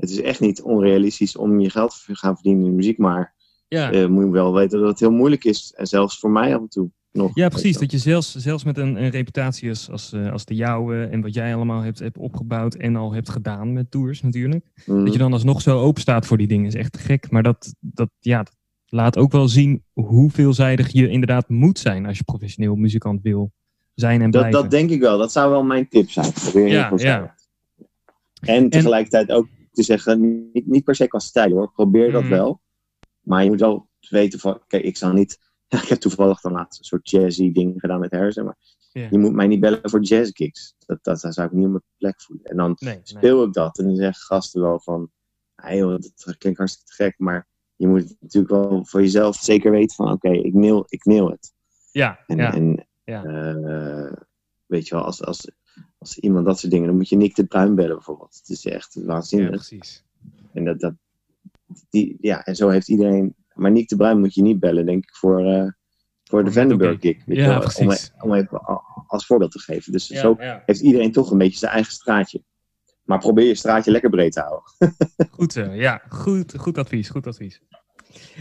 het 0.00 0.10
is 0.10 0.20
echt 0.20 0.40
niet 0.40 0.62
onrealistisch 0.62 1.36
om 1.36 1.60
je 1.60 1.70
geld 1.70 2.02
te 2.06 2.14
gaan 2.16 2.34
verdienen 2.34 2.66
in 2.66 2.74
muziek, 2.74 2.98
maar 2.98 3.34
ja. 3.68 3.92
uh, 3.92 4.06
moet 4.06 4.24
je 4.24 4.30
wel 4.30 4.54
weten 4.54 4.80
dat 4.80 4.88
het 4.88 5.00
heel 5.00 5.10
moeilijk 5.10 5.44
is. 5.44 5.72
En 5.76 5.86
zelfs 5.86 6.18
voor 6.18 6.30
mij 6.30 6.54
af 6.54 6.60
en 6.60 6.68
toe 6.68 6.90
nog. 7.12 7.30
Ja, 7.34 7.48
precies. 7.48 7.78
Dat 7.78 7.90
je 7.90 7.98
zelfs, 7.98 8.34
zelfs 8.34 8.64
met 8.64 8.78
een, 8.78 9.02
een 9.02 9.10
reputatie 9.10 9.68
als, 9.68 9.90
als, 9.90 10.12
uh, 10.12 10.32
als 10.32 10.44
de 10.44 10.54
jouwe 10.54 11.04
en 11.04 11.20
wat 11.20 11.34
jij 11.34 11.54
allemaal 11.54 11.80
hebt, 11.80 11.98
hebt 11.98 12.18
opgebouwd 12.18 12.74
en 12.74 12.96
al 12.96 13.12
hebt 13.12 13.28
gedaan 13.28 13.72
met 13.72 13.90
tours 13.90 14.22
natuurlijk. 14.22 14.66
Mm. 14.86 15.04
Dat 15.04 15.12
je 15.12 15.18
dan 15.18 15.32
alsnog 15.32 15.62
zo 15.62 15.80
open 15.80 16.00
staat 16.00 16.26
voor 16.26 16.36
die 16.36 16.46
dingen 16.46 16.66
is 16.66 16.74
echt 16.74 16.98
gek. 16.98 17.30
Maar 17.30 17.42
dat, 17.42 17.74
dat, 17.80 18.10
ja, 18.18 18.42
dat 18.42 18.56
laat 18.86 19.16
ook 19.16 19.32
wel 19.32 19.48
zien 19.48 19.84
hoe 19.92 20.30
veelzijdig 20.30 20.92
je 20.92 21.08
inderdaad 21.08 21.48
moet 21.48 21.78
zijn 21.78 22.06
als 22.06 22.18
je 22.18 22.24
professioneel 22.24 22.74
muzikant 22.74 23.22
wil 23.22 23.52
zijn 23.94 24.22
en 24.22 24.30
blijven. 24.30 24.52
Dat, 24.52 24.62
dat 24.62 24.70
denk 24.70 24.90
ik 24.90 25.00
wel. 25.00 25.18
Dat 25.18 25.32
zou 25.32 25.50
wel 25.50 25.62
mijn 25.62 25.88
tip 25.88 26.10
zijn. 26.10 26.32
Ja, 26.68 26.92
ja. 26.96 27.34
En 28.40 28.70
tegelijkertijd 28.70 29.32
ook 29.32 29.48
te 29.80 29.86
zeggen, 29.86 30.50
niet, 30.52 30.66
niet 30.66 30.84
per 30.84 30.94
se 30.94 31.06
qua 31.06 31.18
stijl 31.18 31.50
hoor, 31.50 31.72
probeer 31.72 32.12
dat 32.12 32.22
Mhm. 32.22 32.30
wel. 32.30 32.60
Maar 33.20 33.42
je 33.44 33.50
moet 33.50 33.60
wel 33.60 33.88
weten 34.08 34.38
van, 34.38 34.60
kijk, 34.66 34.82
ik 34.84 34.96
zal 34.96 35.12
niet, 35.12 35.38
ik 35.82 35.88
heb 35.88 35.98
toevallig 35.98 36.40
dan 36.40 36.52
laatst 36.52 36.78
een 36.78 36.84
soort 36.84 37.10
jazzy 37.10 37.52
ding 37.52 37.80
gedaan 37.80 38.00
met 38.00 38.10
Harrison, 38.10 38.44
maar 38.44 38.56
je 38.92 39.18
moet 39.18 39.32
mij 39.32 39.46
niet 39.46 39.60
bellen 39.60 39.90
voor 39.90 40.02
jazzgigs. 40.02 40.74
Dat, 40.86 40.98
dat, 41.02 41.20
dat 41.20 41.34
zou 41.34 41.46
ik 41.46 41.52
niet 41.52 41.64
op 41.64 41.70
mijn 41.70 41.82
plek 41.96 42.20
voelen. 42.22 42.44
En 42.44 42.56
dan 42.56 42.76
Nee, 42.78 42.94
nee. 42.94 43.00
speel 43.04 43.42
ik 43.44 43.52
dat 43.52 43.78
en 43.78 43.84
dan 43.84 43.96
zeggen 43.96 44.22
gasten 44.24 44.60
wel 44.62 44.80
van, 44.80 45.10
ah, 45.54 45.74
joh, 45.76 45.98
dat 46.24 46.36
klinkt 46.38 46.58
hartstikke 46.58 46.92
gek, 46.92 47.14
maar 47.18 47.48
je 47.76 47.86
moet 47.86 48.16
natuurlijk 48.20 48.52
wel 48.52 48.84
voor 48.84 49.00
jezelf 49.00 49.36
zeker 49.36 49.70
weten 49.70 49.96
van, 49.96 50.12
oké, 50.12 50.30
ik, 50.30 50.54
nail, 50.54 50.84
ik 50.88 51.04
nail 51.04 51.30
het. 51.30 51.52
Ja, 51.92 52.18
En, 52.26 52.36
ja. 52.36 52.54
en 52.54 52.86
Ja. 53.04 53.24
eh, 53.24 54.12
weet 54.66 54.88
je 54.88 54.94
wel, 54.94 55.04
als, 55.04 55.24
als, 55.24 55.50
als 55.98 56.18
iemand 56.18 56.46
dat 56.46 56.58
soort 56.58 56.72
dingen, 56.72 56.86
dan 56.86 56.96
moet 56.96 57.08
je 57.08 57.16
Nick 57.16 57.34
de 57.34 57.44
Bruin 57.44 57.74
bellen 57.74 57.94
bijvoorbeeld. 57.94 58.36
Het 58.38 58.48
is 58.48 58.66
echt 58.66 58.94
ja, 58.94 59.04
waanzinnig. 59.04 59.50
precies. 59.50 60.04
En 60.52 60.64
dat, 60.64 60.80
dat, 60.80 60.94
die, 61.90 62.16
ja, 62.20 62.44
en 62.44 62.56
zo 62.56 62.68
heeft 62.68 62.88
iedereen. 62.88 63.34
Maar 63.54 63.70
Nick 63.70 63.88
de 63.88 63.96
Bruin 63.96 64.18
moet 64.20 64.34
je 64.34 64.42
niet 64.42 64.60
bellen, 64.60 64.86
denk 64.86 65.04
ik, 65.04 65.14
voor, 65.16 65.38
eh, 65.38 65.70
voor 66.24 66.44
de 66.44 66.50
Voor 66.50 66.52
Vandenberg 66.52 67.00
gig. 67.00 67.22
Ja, 67.26 67.46
wel, 67.46 67.54
Om, 67.54 67.60
precies. 67.60 68.12
om 68.20 68.34
even 68.34 68.60
als 69.06 69.26
voorbeeld 69.26 69.50
te 69.52 69.58
geven. 69.58 69.92
Dus 69.92 70.08
Ja, 70.08 70.20
zo 70.20 70.34
ja. 70.38 70.62
heeft 70.66 70.80
iedereen 70.80 71.12
toch 71.12 71.30
een 71.30 71.38
beetje 71.38 71.58
zijn 71.58 71.72
eigen 71.72 71.92
straatje. 71.92 72.42
Maar 73.04 73.18
probeer 73.18 73.46
je 73.46 73.54
straatje 73.54 73.90
lekker 73.90 74.10
breed 74.10 74.32
te 74.32 74.40
houden. 74.40 74.72
Goed 75.36 75.52
zo, 75.52 75.72
ja. 75.72 76.02
Goed, 76.08 76.54
goed 76.58 76.78
advies, 76.78 77.08
goed 77.08 77.26
advies. 77.26 77.62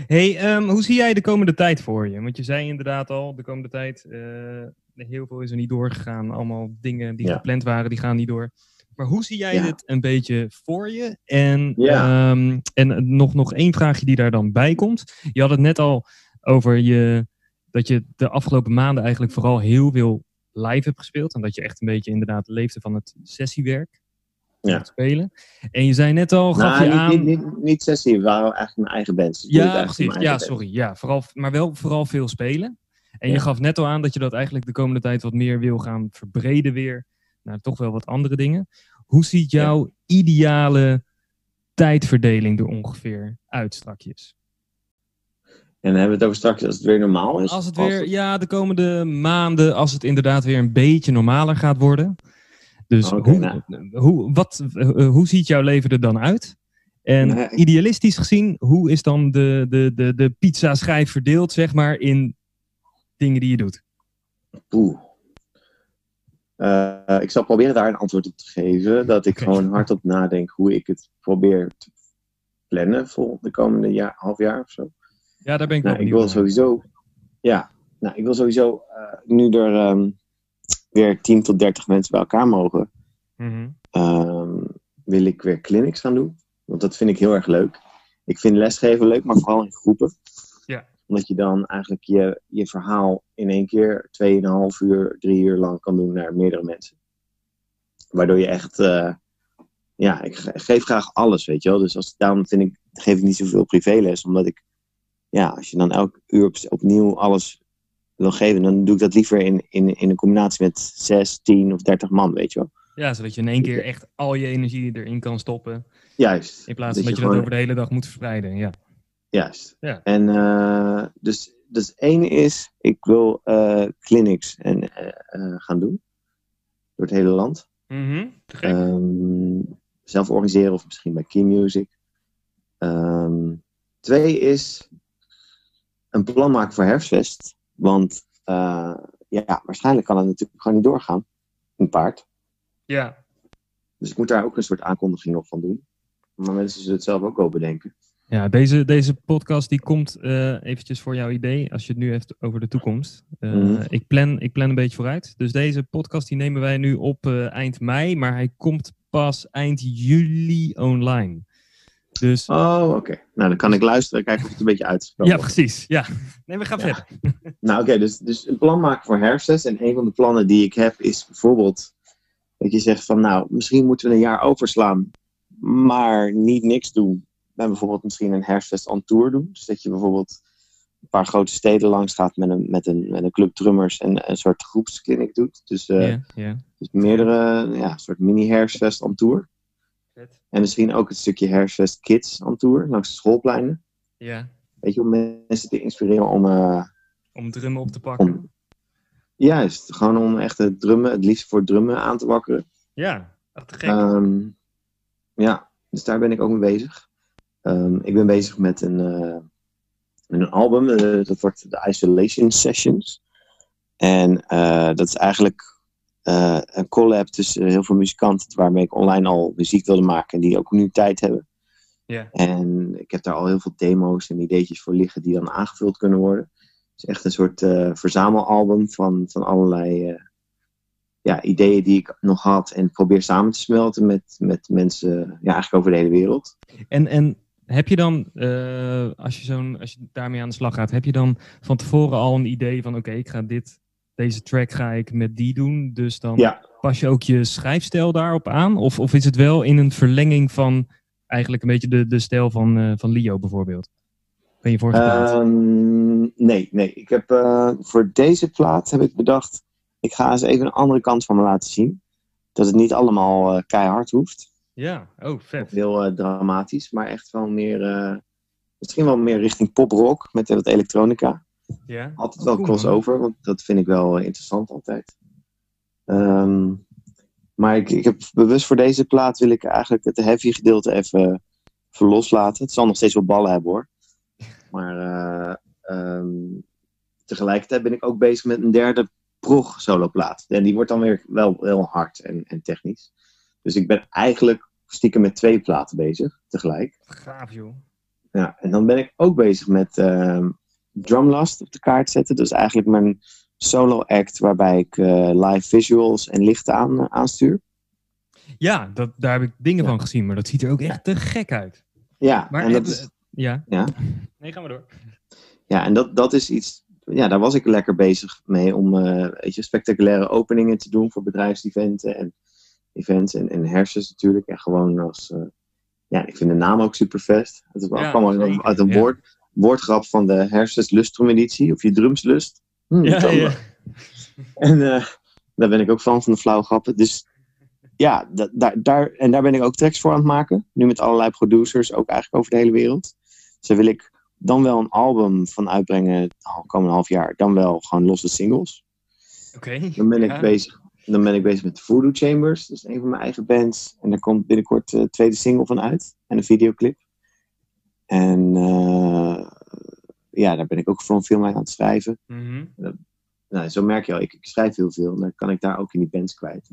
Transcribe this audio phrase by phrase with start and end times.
[0.08, 2.22] Hey, ehm, hoe zie jij de komende tijd voor je?
[2.22, 4.64] Want je zei inderdaad al, de komende tijd, eh,
[4.96, 6.32] heel veel is er niet doorgegaan.
[6.32, 7.34] Allemaal dingen die Ja.
[7.36, 8.52] gepland waren, die gaan niet door.
[8.96, 9.62] Maar hoe zie jij Ja.
[9.62, 11.18] dit een beetje voor je?
[11.26, 12.32] En, Ja.
[12.32, 15.04] ehm, en nog, nog één vraagje die daar dan bij komt.
[15.32, 16.06] Je had het net al
[16.42, 17.28] over je,
[17.72, 21.34] dat je de afgelopen maanden eigenlijk vooral heel veel live hebt gespeeld.
[21.34, 23.99] En dat je echt een beetje inderdaad leefde van het sessiewerk.
[24.62, 24.84] Ja.
[24.84, 25.32] Spelen.
[25.72, 27.10] En je zei net al, gaf Nou, je niet, aan...
[27.10, 30.14] niet, niet, niet sessie, we waren eigenlijk mijn eigen doe het Ja, precies.
[30.14, 30.42] Ja, band.
[30.42, 30.74] sorry.
[30.74, 32.78] Ja, vooral, maar wel vooral veel spelen.
[33.18, 35.60] En je gaf net al aan dat je dat eigenlijk de komende tijd wat meer
[35.60, 37.06] wil gaan verbreden weer.
[37.44, 38.68] Naar toch wel wat andere dingen.
[39.06, 41.04] Hoe ziet jouw ideale
[41.74, 44.36] tijdverdeling er ongeveer uit strakjes?
[45.82, 47.52] En dan hebben we het over straks als het weer normaal is.
[47.52, 51.78] Als het weer, ja, de komende maanden, als het inderdaad weer een beetje normaler gaat
[51.78, 52.16] worden.
[52.90, 53.98] Dus hoe, nou.
[53.98, 56.58] hoe, wat, eh, hoe ziet jouw leven er dan uit?
[57.02, 62.00] En idealistisch gezien, hoe is dan de, de, de, de pizza schijf verdeeld, zeg maar,
[62.00, 62.36] in
[63.18, 63.84] dingen die je doet?
[64.72, 65.00] Oeh.
[66.56, 69.08] Eh, ik zal proberen daar een antwoord op te geven.
[69.08, 71.92] Dat ik gewoon hardop nadenk hoe ik het probeer te
[72.68, 74.92] plannen voor de komende jaar, half jaar of zo.
[75.38, 76.84] Ja, daar ben ik Nou, ik wil sowieso.
[77.42, 78.84] Ja, nou, ik wil sowieso.
[78.96, 80.10] eh, nu er ehm,
[80.90, 82.92] weer 10 tot 30 mensen bij elkaar mogen.
[83.36, 83.70] Mhm.
[83.92, 84.58] ehm,
[85.06, 86.38] wil ik weer clinics gaan doen.
[86.66, 87.80] Want dat vind ik heel erg leuk.
[88.26, 90.14] Ik vind lesgeven leuk, maar vooral in groepen.
[90.66, 90.88] Ja.
[91.06, 95.80] Omdat je dan eigenlijk je, je verhaal in één keer 2,5 uur, 3 uur lang
[95.80, 96.98] kan doen naar meerdere mensen.
[98.10, 98.80] Waardoor je echt.
[98.80, 99.14] eh,
[99.96, 101.80] ja, ik ge- geef graag alles, weet je wel.
[101.80, 104.24] Dus als, daarom vind ik, geef ik niet zoveel privéles.
[104.26, 104.64] Omdat ik.
[105.30, 107.62] Ja, als je dan elk uur op, opnieuw alles
[108.20, 111.74] wil geven, dan doe ik dat liever in, in, in een combinatie met 6, 10
[111.74, 112.72] of 30 man, weet je wel.
[112.96, 115.86] Ja, zodat je in één keer echt al je energie erin kan stoppen.
[116.16, 116.68] Juist.
[116.68, 118.56] In plaats van dat je, gewoon- dat over de hele dag moet verspreiden.
[118.56, 118.72] Ja.
[119.30, 119.76] Juist.
[119.80, 120.04] Ja.
[120.04, 126.02] En eh, dus, dus één is, ik wil eh, clinics en, eh, gaan doen.
[126.96, 127.68] Door het hele land.
[127.88, 128.62] Gek.
[128.62, 129.62] Ehm,
[130.04, 131.88] zelf organiseren of misschien bij Key Music.
[132.78, 133.54] Ehm,
[134.00, 134.90] twee is
[136.10, 137.56] een plan maken voor herfstfest.
[137.80, 141.26] Want uh, ja, waarschijnlijk kan het natuurlijk gewoon niet doorgaan.
[141.76, 142.28] Een paard.
[142.86, 143.26] Ja.
[143.98, 145.86] Dus ik moet daar ook een soort aankondiging op van doen.
[146.36, 147.96] Maar mensen zullen het zelf ook wel bedenken.
[148.26, 152.12] Ja, deze, deze podcast die komt uh, eventjes voor jouw idee, als je het nu
[152.12, 153.24] hebt over de toekomst.
[153.40, 153.86] Uh, mm.
[153.88, 155.34] ik, plan, ik plan een beetje vooruit.
[155.38, 159.50] Dus deze podcast die nemen wij nu op uh, eind mei, maar hij komt pas
[159.50, 161.42] eind juli online.
[162.20, 162.46] Dus...
[162.46, 163.22] Oh, oké.
[163.34, 165.86] Nou, dan kan ik luisteren en kijken of het een beetje uitgesproken Ja, precies.
[165.88, 166.06] Ja.
[166.46, 166.86] Nee, we gaan ja.
[166.86, 167.08] verder.
[167.60, 167.98] nou, oké.
[167.98, 169.66] dus, dus een plan maken voor herfst.
[169.66, 171.94] En een van de plannen die ik heb is bijvoorbeeld
[172.58, 175.12] dat je zegt van, nou, misschien moeten we een jaar overslaan,
[175.60, 177.28] maar niet niks doen
[177.60, 179.50] ben bijvoorbeeld misschien een herfstfest on tour doen.
[179.52, 180.42] Dus dat je bijvoorbeeld
[181.02, 184.30] een paar grote steden langs gaat met een, met een, met een club drummers en
[184.30, 185.62] een soort groepskliniek doet.
[185.66, 186.58] Dus, uh, yeah, yeah.
[186.78, 189.50] dus meerdere, ja, een soort mini herfstfest on tour.
[190.20, 190.40] Vet.
[190.50, 193.84] En misschien ook het stukje herfstfest kids on tour langs de schoolpleinen.
[194.18, 194.50] Ja.
[194.80, 196.46] Weet je, om mensen te inspireren om...
[196.46, 196.84] Uh,
[197.34, 198.28] om drummen op te pakken.
[198.28, 198.52] Om,
[199.36, 202.70] juist, gewoon om echt het drummen, het liefst voor drummen aan te wakkeren.
[202.94, 203.90] Ja, te gek.
[203.90, 204.58] Um,
[205.34, 207.10] ja, dus daar ben ik ook mee bezig.
[207.62, 209.38] Um, ik ben bezig met een, uh,
[210.28, 213.24] met een album, uh, dat wordt de Isolation Sessions.
[213.96, 214.36] En
[214.96, 215.79] dat is eigenlijk
[216.24, 220.58] een collab tussen heel veel muzikanten waarmee ik online al muziek wilde maken en die
[220.58, 221.48] ook nu tijd hebben.
[222.06, 222.28] Yeah.
[222.32, 225.98] En ik heb daar al heel veel demo's en ideetjes voor liggen die dan aangevuld
[225.98, 226.52] kunnen worden.
[226.92, 227.60] Het is echt een soort
[228.00, 230.18] verzamelalbum van, van allerlei
[231.22, 235.54] ja, ideeën die ik nog had en probeer samen te smelten met, met mensen ja,
[235.54, 236.58] eigenlijk over de hele wereld.
[236.88, 238.32] En, en heb je dan,
[239.18, 242.18] als, je zo'n, als je daarmee aan de slag gaat, heb je dan van tevoren
[242.18, 243.80] al een idee van oké, ik ga dit,
[244.20, 245.92] deze track ga ik met die doen.
[245.94, 246.66] Dus dan ja.
[246.82, 248.78] pas je ook je schrijfstijl daarop aan?
[248.78, 250.88] Of, of is het wel in een verlenging van
[251.28, 253.90] eigenlijk een beetje de, de stijl van, uh, van Leo bijvoorbeeld?
[254.62, 255.40] Ben je plaat?
[255.40, 256.94] Um, nee, nee.
[256.94, 259.64] Ik heb uh, voor deze plaat heb ik bedacht,
[260.00, 262.02] ik ga eens even een andere kant van me laten zien.
[262.54, 264.54] Dat het niet allemaal keihard hoeft.
[264.74, 265.72] Ja, oh vet.
[265.72, 267.80] Heel uh, dramatisch, maar echt wel meer,
[268.78, 271.44] misschien wel meer richting poprock met wat elektronica.
[271.86, 272.12] Ja.
[272.16, 275.18] Altijd wel oh, cool, crossover, want dat vind ik wel interessant altijd.
[276.06, 276.88] Um,
[277.60, 281.42] maar ik, ik heb bewust voor deze plaat wil ik eigenlijk het heavy gedeelte even,
[281.92, 282.64] even loslaten.
[282.64, 283.88] Het zal nog steeds wel ballen hebben hoor.
[284.72, 285.56] Maar uh,
[285.98, 286.64] um,
[287.26, 290.46] tegelijkertijd ben ik ook bezig met een derde prog soloplaat.
[290.48, 293.14] En die wordt dan weer wel heel hard en, en technisch.
[293.62, 296.98] Dus ik ben eigenlijk stiekem met twee platen bezig tegelijk.
[297.02, 297.76] Gaaf joh.
[298.32, 300.50] Ja, en dan ben ik ook bezig met uh,
[300.92, 302.36] Drumlast op de kaart zetten.
[302.36, 303.20] Dus eigenlijk mijn
[303.58, 307.62] solo act waarbij ik uh, live visuals en lichten aan, uh, aanstuur.
[308.58, 309.90] Ja, dat, daar heb ik dingen ja.
[309.90, 311.86] van gezien, maar dat ziet er ook echt te gek uit.
[312.18, 313.64] Ja, maar en dat is, ja.
[313.68, 313.88] ja.
[314.38, 314.86] Nee, gaan we door.
[315.66, 319.28] Ja, en dat, dat is iets, ja, daar was ik lekker bezig mee om uh,
[319.40, 322.34] weet je, spectaculaire openingen te doen voor bedrijfseventen en
[322.94, 324.48] events en, en hersens natuurlijk.
[324.48, 325.42] En gewoon als, uh,
[326.08, 327.64] ja, ik vind de naam ook super vet.
[327.72, 329.00] Het Ja, kwam uit, uit een ja.
[329.00, 332.62] woord, woordgrap van de hersens lustrum editie, of je drumslust.
[332.88, 333.42] Hm, Ja, kan ja.
[333.42, 333.52] wel.
[334.54, 335.06] En eh,
[335.56, 336.96] daar ben ik ook van, van de flauwe grappen.
[336.96, 337.28] Dus
[337.96, 340.68] ja, da- daar, daar, en daar ben ik ook tracks voor aan het maken.
[340.74, 343.16] Nu met allerlei producers, ook eigenlijk over de hele wereld.
[343.60, 347.34] Dus daar wil ik dan wel een album van uitbrengen, oh, komende half jaar.
[347.36, 348.84] Dan wel gewoon losse singles.
[349.56, 349.80] Oké.
[349.96, 350.40] Dan ben ik Ja.
[350.40, 350.80] bezig.
[351.06, 352.68] Dan ben ik bezig met de Voodoo Chambers.
[352.68, 353.98] Dat is een van mijn eigen bands.
[354.02, 356.16] En daar komt binnenkort de tweede single van uit.
[356.28, 356.98] En een videoclip.
[358.10, 359.50] En eh,
[360.30, 362.20] ja, daar ben ik ook voor veel mee aan het schrijven.
[362.26, 362.66] Mhm.
[363.50, 365.14] Nou, zo merk je al, ik, ik schrijf heel veel.
[365.14, 366.70] En dan kan ik daar ook in die bands kwijt.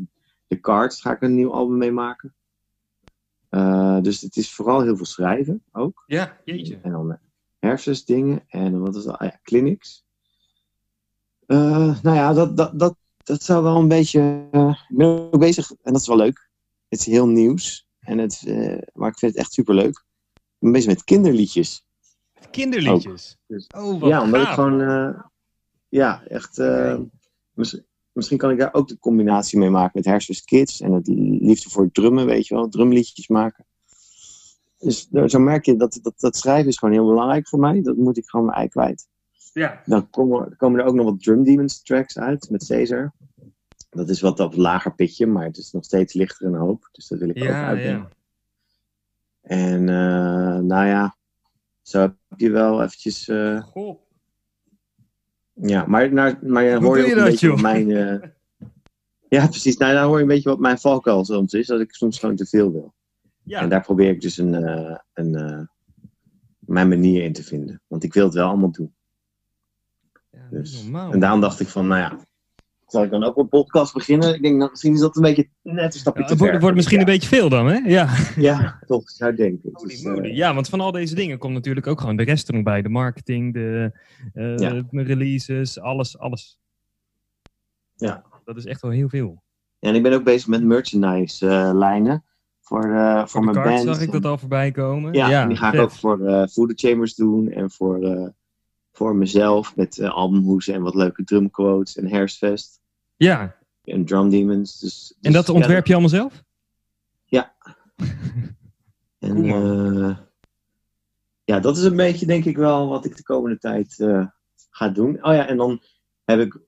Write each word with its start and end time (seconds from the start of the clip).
De 0.47 0.61
Cards 0.61 1.01
ga 1.01 1.13
ik 1.13 1.23
een 1.23 1.35
nieuw 1.35 1.53
album 1.53 1.77
mee 1.77 1.93
maken. 1.93 2.35
Eh, 3.49 4.01
dus 4.01 4.21
het 4.21 4.37
is 4.37 4.55
vooral 4.55 4.83
heel 4.83 4.97
veel 4.97 5.05
schrijven 5.05 5.63
ook. 5.73 6.05
Ja, 6.07 6.41
jeetje. 6.45 6.79
En 6.83 6.91
dan 6.91 7.11
uh, 7.11 7.17
hersensdingen. 7.59 8.45
En 8.49 8.81
wat 8.81 8.97
is 8.97 9.05
dat? 9.05 9.19
Ah 9.19 9.29
ja, 9.29 9.41
clinics. 9.43 10.05
Eh, 11.47 12.03
nou 12.03 12.17
ja, 12.17 12.33
dat, 12.33 12.57
dat, 12.57 12.79
dat, 12.79 12.97
dat 13.17 13.43
zou 13.43 13.63
wel 13.63 13.77
een 13.77 13.89
beetje... 13.89 14.49
eh, 14.51 14.79
ik 14.89 14.97
ben 14.97 15.07
ook 15.07 15.39
bezig, 15.39 15.71
en 15.71 15.93
dat 15.93 16.01
is 16.01 16.07
wel 16.09 16.17
leuk. 16.17 16.49
Het 16.89 17.01
is 17.01 17.07
heel 17.07 17.29
nieuws. 17.29 17.89
En 17.99 18.19
het, 18.19 18.43
eh, 18.47 18.83
maar 18.93 19.09
ik 19.09 19.19
vind 19.19 19.33
het 19.33 19.41
echt 19.41 19.53
super 19.53 19.75
leuk. 19.75 20.05
Ik 20.67 20.73
ben 20.73 20.81
bezig 20.81 20.95
met 20.97 21.05
kinderliedjes. 21.05 21.87
Kinderliedjes. 22.51 23.37
Dus- 23.47 23.67
Oh, 23.77 24.01
wat 24.01 24.09
ja, 24.11 24.23
omdat 24.23 24.41
ik 24.43 24.47
gewoon... 24.49 24.81
eh, 24.81 25.21
ja, 25.89 26.25
echt... 26.25 26.59
eh, 26.59 26.99
mis- 27.53 27.81
misschien 28.13 28.39
kan 28.39 28.51
ik 28.51 28.59
daar 28.59 28.75
ook 28.75 28.89
de 28.89 28.99
combinatie 28.99 29.59
mee 29.59 29.71
maken 29.71 29.91
met 29.95 30.05
Hersens 30.05 30.45
Kids. 30.45 30.81
En 30.81 30.93
het 30.93 31.07
liefde 31.41 31.71
voor 31.71 31.91
drummen, 31.93 32.27
weet 32.27 32.47
je 32.47 32.55
wel. 32.55 32.69
Drumliedjes 32.69 33.29
maken. 33.29 33.67
Dus 34.79 35.09
daar- 35.09 35.31
zo 35.31 35.39
merk 35.39 35.65
je 35.65 35.77
dat, 35.77 35.99
dat 36.03 36.15
dat 36.21 36.37
schrijven 36.37 36.69
is 36.69 36.79
gewoon 36.79 36.95
heel 36.95 37.07
belangrijk 37.07 37.49
voor 37.49 37.59
mij. 37.59 37.83
Dat 37.83 37.97
moet 37.97 38.17
ik 38.17 38.29
gewoon 38.29 38.47
mijn 38.47 38.59
ei 38.59 38.69
kwijt. 38.69 39.09
Ja. 39.53 39.83
Dan 39.85 40.11
komen, 40.11 40.57
komen 40.57 40.81
er 40.81 40.87
ook 40.87 40.95
nog 40.95 41.05
wat 41.05 41.23
Drum 41.23 41.43
Demons 41.45 41.83
tracks 41.83 42.19
uit 42.19 42.51
met 42.51 42.67
Caesar. 42.67 43.13
Dat 43.91 44.09
is 44.09 44.21
wat 44.21 44.41
een 44.41 44.57
lager 44.61 44.95
pitje, 44.95 45.27
maar 45.27 45.45
het 45.45 45.57
is 45.57 45.73
nog 45.73 45.85
steeds 45.85 46.13
lichter 46.15 46.47
een 46.47 46.55
hoop. 46.55 46.89
Dus 46.93 47.07
dat 47.09 47.19
wil 47.19 47.29
ik 47.29 47.37
ook 47.39 47.49
uitbrengen. 47.49 47.99
ja. 47.99 48.09
En 49.47 49.89
eh, 49.89 50.59
nou 50.59 50.87
ja, 50.87 51.17
zo 51.83 52.01
heb 52.01 52.15
je 52.37 52.51
wel 52.51 52.83
eventjes... 52.83 53.29
eh, 53.29 53.63
Goh. 53.63 54.01
ja, 55.53 55.85
maar, 55.87 56.13
naar, 56.13 56.39
maar 56.43 56.65
dan 56.65 56.77
Hoe 56.77 56.87
hoor 56.87 56.97
je 56.99 57.05
ook 57.05 57.11
een 57.11 57.17
dat, 57.17 57.25
beetje 57.25 57.47
joh? 57.47 57.55
wat 57.55 57.63
mijn... 57.63 57.91
eh, 57.91 58.29
ja, 59.41 59.47
precies. 59.47 59.77
Nou, 59.77 59.95
dan 59.95 60.05
hoor 60.07 60.17
je 60.17 60.23
een 60.23 60.29
beetje 60.29 60.49
wat 60.49 60.59
mijn 60.59 60.79
valkuil 60.79 61.25
soms 61.25 61.53
is. 61.53 61.67
Dat 61.67 61.81
ik 61.81 61.95
soms 61.95 62.19
gewoon 62.19 62.37
te 62.37 62.47
veel 62.47 62.73
wil. 62.73 62.95
Ja. 63.43 63.61
En 63.61 63.69
daar 63.69 63.81
probeer 63.83 64.11
ik 64.11 64.21
dus 64.21 64.39
een, 64.39 64.53
een, 65.13 65.69
mijn 66.59 66.89
manier 66.89 67.23
in 67.25 67.33
te 67.33 67.43
vinden. 67.43 67.83
Want 67.87 68.05
ik 68.05 68.15
wil 68.15 68.25
het 68.25 68.35
wel 68.35 68.49
allemaal 68.49 68.71
doen. 68.71 68.95
Ja, 70.31 70.47
dus, 70.51 70.83
normaal. 70.83 71.13
En 71.13 71.21
daarom 71.21 71.41
dacht 71.41 71.61
ik 71.61 71.69
van, 71.69 71.87
nou 71.87 72.01
ja, 72.01 72.19
zal 72.87 73.03
ik 73.03 73.11
dan 73.11 73.25
ook 73.25 73.37
een 73.37 73.49
podcast 73.49 73.95
beginnen? 73.95 74.35
Ik 74.35 74.43
denk, 74.43 74.57
nou, 74.57 74.71
misschien 74.71 74.93
is 74.93 75.01
dat 75.01 75.17
een 75.17 75.23
beetje 75.23 75.49
net 75.63 75.95
een 75.95 76.01
stapje 76.01 76.23
ja, 76.23 76.29
te 76.29 76.37
ver. 76.37 76.53
Het 76.53 76.61
wordt 76.61 76.77
misschien 76.77 76.99
een 76.99 77.05
beetje 77.05 77.29
veel 77.29 77.49
dan, 77.49 77.67
hè? 77.67 77.77
Ja, 77.77 78.09
ja 78.37 78.79
toch, 78.87 79.11
zou 79.11 79.31
ik 79.31 79.37
denken. 79.37 79.71
Dus, 79.73 80.03
uh, 80.03 80.37
ja, 80.37 80.55
want 80.55 80.69
van 80.69 80.81
al 80.81 80.93
deze 80.93 81.15
dingen 81.15 81.39
komt 81.39 81.55
natuurlijk 81.55 81.87
ook 81.87 82.01
gewoon 82.01 82.17
de 82.17 82.23
rest 82.23 82.49
er 82.49 82.55
nog 82.55 82.63
bij. 82.63 82.83
De 82.83 82.89
marketing, 82.89 83.55
de 83.55 83.93
releases, 84.91 85.81
alles, 85.81 86.19
alles. 86.19 86.59
Ja. 87.95 88.25
Dat 88.45 88.57
is 88.57 88.65
echt 88.65 88.81
wel 88.81 88.91
heel 88.91 89.09
veel. 89.09 89.43
En 89.79 89.95
ik 89.95 90.03
ben 90.03 90.13
ook 90.13 90.25
bezig 90.25 90.49
met 90.49 90.65
merchandise 90.65 91.47
lijnen 91.75 92.25
voor, 92.61 92.87
uh, 92.87 93.27
voor, 93.27 93.45
mijn 93.45 93.63
band. 93.63 93.83
zag 93.83 94.01
ik 94.01 94.13
dat 94.13 94.25
al 94.25 94.39
voorbij 94.39 94.71
komen. 94.71 95.13
Ja, 95.13 95.47
die 95.47 95.57
ga 95.57 95.73
ik 95.73 95.81
ook 95.81 95.91
voor 95.91 96.19
Food 96.51 96.73
Chambers 96.75 97.15
doen 97.15 97.51
en 97.51 97.71
voor, 97.71 97.99
voor 98.97 99.17
mezelf 99.17 99.77
met 99.77 99.97
uh, 99.97 100.15
albumhoesen 100.15 100.75
en 100.75 100.83
wat 100.83 100.95
leuke 100.95 101.25
drumquotes 101.25 101.97
en 101.97 102.11
Hairsfest. 102.11 102.81
Ja. 103.17 103.57
En 103.85 104.05
Drum 104.05 104.29
Demons. 104.29 104.79
Dus, 104.79 105.09
dus, 105.09 105.17
en 105.21 105.33
dat 105.33 105.49
ontwerp 105.49 105.87
je 105.87 105.93
allemaal 105.93 106.11
zelf? 106.11 106.45
Ja. 107.25 107.55
en 109.19 109.45
ja, 111.45 111.61
dat 111.61 111.77
is 111.77 111.83
een 111.83 111.97
beetje 111.97 112.27
denk 112.27 112.45
ik 112.45 112.57
wel 112.57 112.89
wat 112.89 113.05
ik 113.05 113.17
de 113.17 113.23
komende 113.23 113.59
tijd 113.59 113.97
ga 114.71 114.89
doen. 114.89 115.25
Oh 115.25 115.35
ja, 115.35 115.47
en 115.47 115.57
dan 115.57 115.83
heb 116.25 116.41
ik 116.41 116.59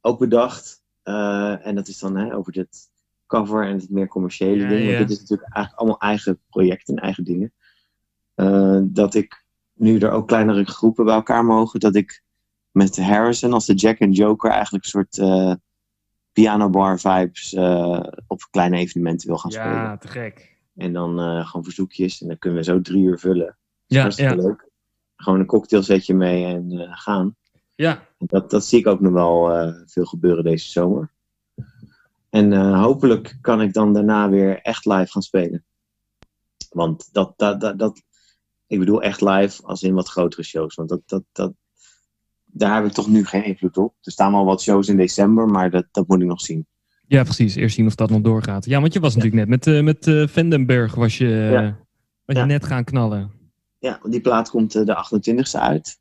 ook 0.00 0.18
bedacht, 0.18 0.82
en 1.02 1.74
dat 1.74 1.88
is 1.88 1.98
dan 1.98 2.16
hè, 2.16 2.34
over 2.34 2.52
dit 2.52 2.88
cover 3.26 3.66
en 3.66 3.74
het 3.74 3.90
meer 3.90 4.08
commerciële 4.08 4.62
ja, 4.62 4.68
dingen. 4.68 4.98
dit 4.98 5.10
is 5.10 5.20
natuurlijk 5.20 5.54
eigenlijk 5.54 5.76
allemaal 5.82 6.00
eigen 6.00 6.40
projecten, 6.50 6.96
eigen 6.96 7.24
dingen. 7.24 7.52
Uh, 8.36 8.80
dat 8.82 9.14
ik 9.14 9.46
nu 9.78 9.98
er 9.98 10.10
ook 10.10 10.26
kleinere 10.26 10.64
groepen 10.64 11.04
bij 11.04 11.14
elkaar 11.14 11.44
mogen. 11.44 11.80
Dat 11.80 11.94
ik 11.94 12.22
met 12.70 12.96
Harrison 12.96 13.52
als 13.52 13.66
de 13.66 13.74
Jack 13.74 14.00
and 14.00 14.16
Joker 14.16 14.50
eigenlijk 14.50 14.84
een 14.84 14.90
soort 14.90 15.16
uh, 15.16 15.54
piano 16.32 16.70
bar 16.70 17.00
vibes 17.00 17.52
uh, 17.52 18.04
op 18.26 18.48
kleine 18.50 18.76
evenementen 18.76 19.28
wil 19.28 19.38
gaan 19.38 19.50
spelen. 19.50 19.72
Ja, 19.72 19.96
te 19.96 20.08
gek. 20.08 20.56
En 20.76 20.92
dan 20.92 21.18
gewoon 21.46 21.64
verzoekjes 21.64 22.20
en 22.20 22.28
dan 22.28 22.38
kunnen 22.38 22.58
we 22.58 22.64
zo 22.64 22.80
drie 22.80 23.02
uur 23.02 23.18
vullen. 23.18 23.56
Dat 23.86 24.06
is 24.06 24.16
ja, 24.16 24.28
ja. 24.28 24.34
leuk. 24.34 24.68
Gewoon 25.16 25.40
een 25.40 25.46
cocktailzetje 25.46 26.14
mee 26.14 26.44
en 26.44 26.88
gaan. 26.90 27.36
Ja. 27.74 28.02
Dat, 28.18 28.50
dat 28.50 28.64
zie 28.64 28.78
ik 28.78 28.86
ook 28.86 29.00
nog 29.00 29.12
wel 29.12 29.72
veel 29.86 30.04
gebeuren 30.04 30.44
deze 30.44 30.70
zomer. 30.70 31.10
En 32.30 32.74
hopelijk 32.74 33.38
kan 33.40 33.60
ik 33.60 33.72
dan 33.72 33.92
daarna 33.92 34.28
weer 34.28 34.60
echt 34.60 34.84
live 34.84 35.10
gaan 35.10 35.22
spelen. 35.22 35.64
Want 36.70 37.08
dat, 37.12 37.32
dat, 37.36 37.60
dat, 37.60 37.78
dat, 37.78 38.02
ik 38.68 38.78
bedoel 38.78 39.02
echt 39.02 39.20
live 39.20 39.62
als 39.62 39.82
in 39.82 39.94
wat 39.94 40.08
grotere 40.08 40.42
shows. 40.42 40.74
Want 40.74 40.88
dat, 40.88 41.00
dat, 41.06 41.22
dat, 41.32 41.52
daar 42.44 42.74
heb 42.74 42.84
ik 42.84 42.92
toch 42.92 43.08
nu 43.08 43.24
geen 43.24 43.44
invloed 43.44 43.76
op. 43.76 43.94
Er 44.00 44.12
staan 44.12 44.34
al 44.34 44.44
wat 44.44 44.62
shows 44.62 44.88
in 44.88 44.96
december, 44.96 45.46
maar 45.46 45.70
dat, 45.70 45.86
dat 45.90 46.08
moet 46.08 46.20
ik 46.20 46.26
nog 46.26 46.40
zien. 46.40 46.66
Ja, 47.06 47.22
precies. 47.22 47.54
Eerst 47.54 47.74
zien 47.74 47.86
of 47.86 47.94
dat 47.94 48.10
nog 48.10 48.20
doorgaat. 48.20 48.64
Ja, 48.64 48.80
want 48.80 48.92
je 48.92 49.00
was 49.00 49.14
natuurlijk 49.14 49.48
net 49.48 49.48
met, 49.48 49.66
uh, 49.66 49.82
met 49.82 50.06
uh, 50.06 50.28
Vandenberg 50.28 50.94
was 50.94 51.18
je, 51.18 51.28
ja. 51.28 51.78
was 52.24 52.36
je 52.36 52.42
net 52.42 52.64
gaan 52.64 52.84
knallen. 52.84 53.30
Ja, 53.78 54.00
die 54.02 54.20
plaat 54.20 54.50
komt 54.50 54.72
de 54.72 55.06
28e 55.20 55.60
uit. 55.60 55.98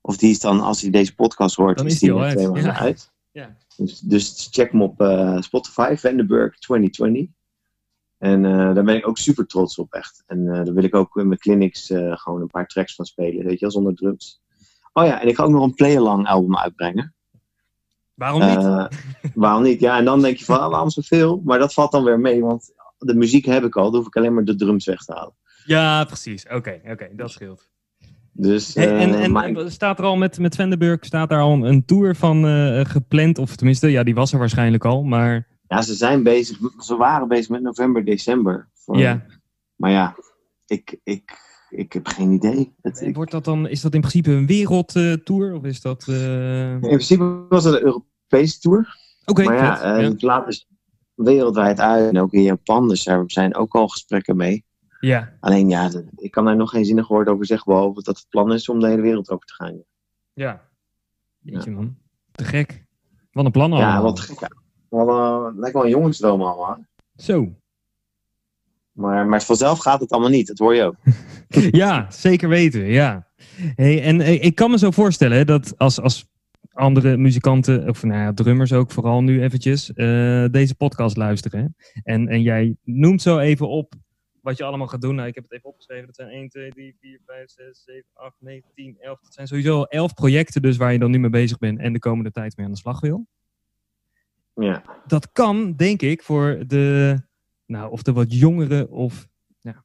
Of 0.00 0.16
die 0.16 0.30
is 0.30 0.40
dan, 0.40 0.60
als 0.60 0.80
je 0.80 0.90
deze 0.90 1.14
podcast 1.14 1.56
hoort, 1.56 1.78
dan 1.78 1.86
is, 1.86 1.98
die, 1.98 2.12
al 2.12 2.22
uit. 2.22 2.38
twee 2.38 2.62
ja. 2.62 2.78
uit. 2.78 3.12
Ja. 3.32 3.56
Dus, 3.76 4.00
dus, 4.00 4.48
check 4.50 4.72
hem 4.72 4.82
op 4.82 4.94
Spotify, 5.40 5.94
Vandenberg 5.96 6.58
2020. 6.58 7.35
En 8.18 8.44
uh, 8.44 8.74
daar 8.74 8.84
ben 8.84 8.96
ik 8.96 9.08
ook 9.08 9.18
super 9.18 9.46
trots 9.46 9.78
op, 9.78 9.92
echt. 9.92 10.22
En 10.26 10.38
uh, 10.38 10.52
daar 10.52 10.74
wil 10.74 10.84
ik 10.84 10.94
ook 10.94 11.16
in 11.16 11.26
mijn 11.26 11.40
clinics 11.40 11.86
gewoon 12.10 12.40
een 12.40 12.50
paar 12.50 12.66
tracks 12.66 12.94
van 12.94 13.04
spelen, 13.04 13.44
weet 13.44 13.52
je 13.52 13.60
wel, 13.60 13.70
zonder 13.70 13.94
drums. 13.94 14.42
Oh 14.92 15.04
ja, 15.04 15.20
en 15.20 15.28
ik 15.28 15.36
ga 15.36 15.42
ook 15.42 15.50
nog 15.50 15.62
een 15.62 15.74
play-along 15.74 16.26
album 16.26 16.56
uitbrengen. 16.56 17.14
Waarom 18.14 18.40
niet? 18.46 18.88
waarom 19.34 19.62
niet? 19.62 19.80
Ja, 19.80 19.98
en 19.98 20.04
dan 20.04 20.20
denk 20.20 20.36
je 20.36 20.44
van, 20.44 20.60
ah, 20.60 20.70
waarom 20.70 20.90
zoveel? 20.90 21.42
Maar 21.44 21.58
dat 21.58 21.72
valt 21.72 21.92
dan 21.92 22.04
weer 22.04 22.20
mee, 22.20 22.42
want 22.42 22.72
de 22.98 23.14
muziek 23.14 23.44
heb 23.44 23.64
ik 23.64 23.76
al, 23.76 23.90
dan 23.90 23.94
hoef 23.94 24.06
ik 24.06 24.16
alleen 24.16 24.34
maar 24.34 24.44
de 24.44 24.54
drums 24.54 24.86
weg 24.86 25.04
te 25.04 25.12
halen. 25.12 25.34
Ja, 25.64 26.04
precies. 26.04 26.46
Oké, 26.48 26.80
oké, 26.90 27.08
dat 27.12 27.30
scheelt. 27.30 27.68
Dus, 28.32 28.74
en 28.74 29.14
en, 29.14 29.32
maar... 29.32 29.70
staat 29.70 29.98
er 29.98 30.04
al 30.04 30.16
met, 30.16 30.38
met 30.38 30.56
Vandenberg, 30.56 31.04
staat 31.04 31.28
daar 31.28 31.40
al 31.40 31.66
een 31.66 31.84
tour 31.84 32.16
van 32.16 32.44
gepland? 32.86 33.38
Of 33.38 33.56
tenminste, 33.56 33.88
ja, 33.88 34.02
die 34.02 34.14
was 34.14 34.32
er 34.32 34.38
waarschijnlijk 34.38 34.84
al, 34.84 35.02
maar... 35.02 35.46
Ja, 35.68 35.82
ze 35.82 35.94
zijn 35.94 36.22
bezig, 36.22 36.58
ze 36.78 36.96
waren 36.96 37.28
bezig 37.28 37.48
met 37.48 37.62
november, 37.62 38.04
december. 38.04 38.68
Voor, 38.74 38.98
ja. 38.98 39.26
Maar 39.76 39.90
ja, 39.90 40.16
ik, 40.66 40.98
ik, 41.02 41.38
ik 41.70 41.92
heb 41.92 42.06
geen 42.06 42.30
idee. 42.30 42.74
Het, 42.82 43.08
Wordt 43.12 43.30
dat 43.30 43.44
dan, 43.44 43.68
is 43.68 43.80
dat 43.80 43.94
in 43.94 44.00
principe 44.00 44.30
een 44.30 44.46
wereldtour? 44.46 45.54
of 45.54 45.64
is 45.64 45.80
dat... 45.80 46.06
Uh... 46.08 46.72
In 46.72 46.80
principe 46.80 47.46
was 47.48 47.64
het 47.64 47.74
een 47.74 47.82
Europese 47.82 48.60
tour. 48.60 48.96
Oké, 49.24 49.44
Maar 49.44 49.54
ja, 49.56 49.96
uh, 49.96 50.02
ja. 50.02 50.08
het 50.08 50.22
laat 50.22 50.46
dus 50.46 50.68
wereldwijd 51.14 51.80
uit. 51.80 52.08
En 52.08 52.20
ook 52.20 52.32
in 52.32 52.42
Japan, 52.42 52.88
dus 52.88 53.04
daar 53.04 53.22
zijn 53.26 53.54
ook 53.54 53.74
al 53.74 53.88
gesprekken 53.88 54.36
mee. 54.36 54.64
Ja. 55.00 55.36
Alleen 55.40 55.68
ja, 55.68 55.90
ik 56.16 56.30
kan 56.30 56.44
daar 56.44 56.56
nog 56.56 56.70
geen 56.70 56.84
zinnig 56.84 57.08
woord 57.08 57.28
over 57.28 57.46
zeggen, 57.46 57.72
behalve 57.72 58.02
dat 58.02 58.16
het 58.16 58.26
plan 58.28 58.52
is 58.52 58.68
om 58.68 58.80
de 58.80 58.88
hele 58.88 59.02
wereld 59.02 59.30
over 59.30 59.46
te 59.46 59.54
gaan. 59.54 59.82
Ja. 60.32 60.68
Jeetje 61.38 61.70
ja. 61.70 61.76
man. 61.76 61.96
Te 62.32 62.44
gek. 62.44 62.84
Wat 63.32 63.44
een 63.44 63.50
plan 63.50 63.72
allemaal. 63.72 63.90
Ja, 63.90 64.02
wat 64.02 64.20
gek. 64.20 64.48
Uh, 64.96 65.46
lijkt 65.56 65.74
wel 65.74 65.84
een 65.84 65.90
jongensdroom 65.90 66.42
allemaal. 66.42 66.78
Zo. 67.16 67.52
Maar, 68.92 69.26
maar 69.26 69.42
vanzelf 69.42 69.78
gaat 69.78 70.00
het 70.00 70.10
allemaal 70.10 70.30
niet, 70.30 70.46
dat 70.46 70.58
hoor 70.58 70.74
je 70.74 70.82
ook. 70.82 70.96
ja, 71.82 72.06
zeker 72.10 72.48
weten, 72.48 72.84
ja. 72.84 73.26
Hey, 73.74 74.02
en 74.02 74.20
eh, 74.20 74.44
ik 74.44 74.54
kan 74.54 74.70
me 74.70 74.78
zo 74.78 74.90
voorstellen 74.90 75.46
dat 75.46 75.78
als, 75.78 76.00
als 76.00 76.26
andere 76.72 77.16
muzikanten, 77.16 77.88
of 77.88 78.02
nou 78.02 78.20
ja, 78.20 78.32
drummers 78.32 78.72
ook 78.72 78.90
vooral 78.90 79.22
nu 79.22 79.42
eventjes, 79.42 79.90
uh, 79.94 80.44
deze 80.50 80.74
podcast 80.74 81.16
luisteren. 81.16 81.76
En, 82.02 82.28
en 82.28 82.42
jij 82.42 82.76
noemt 82.84 83.22
zo 83.22 83.38
even 83.38 83.68
op 83.68 83.94
wat 84.46 84.56
je 84.56 84.64
allemaal 84.64 84.86
gaat 84.86 85.00
doen. 85.00 85.14
Nou, 85.14 85.28
ik 85.28 85.34
heb 85.34 85.44
het 85.44 85.52
even 85.52 85.68
opgeschreven. 85.68 86.06
Dat 86.06 86.14
zijn 86.14 86.28
1, 86.28 86.48
2, 86.48 86.70
3, 86.70 86.96
4, 87.00 87.20
5, 87.26 87.50
6, 87.50 87.82
7, 87.84 88.04
8, 88.14 88.34
9, 88.38 88.70
10, 88.74 88.96
11. 89.00 89.20
Dat 89.20 89.34
zijn 89.34 89.46
sowieso 89.46 89.82
11 89.82 90.14
projecten 90.14 90.62
dus 90.62 90.76
waar 90.76 90.92
je 90.92 90.98
dan 90.98 91.10
nu 91.10 91.18
mee 91.18 91.30
bezig 91.30 91.58
bent 91.58 91.78
en 91.78 91.92
de 91.92 91.98
komende 91.98 92.30
tijd 92.30 92.56
mee 92.56 92.66
aan 92.66 92.72
de 92.72 92.78
slag 92.78 93.00
wil. 93.00 93.26
Ja. 94.64 94.82
Dat 95.06 95.32
kan, 95.32 95.74
denk 95.76 96.02
ik, 96.02 96.22
voor 96.22 96.64
de, 96.66 97.16
nou, 97.66 97.90
of 97.90 98.02
de 98.02 98.12
wat 98.12 98.32
jongere 98.32 98.90
of 98.90 99.28
ja, 99.58 99.84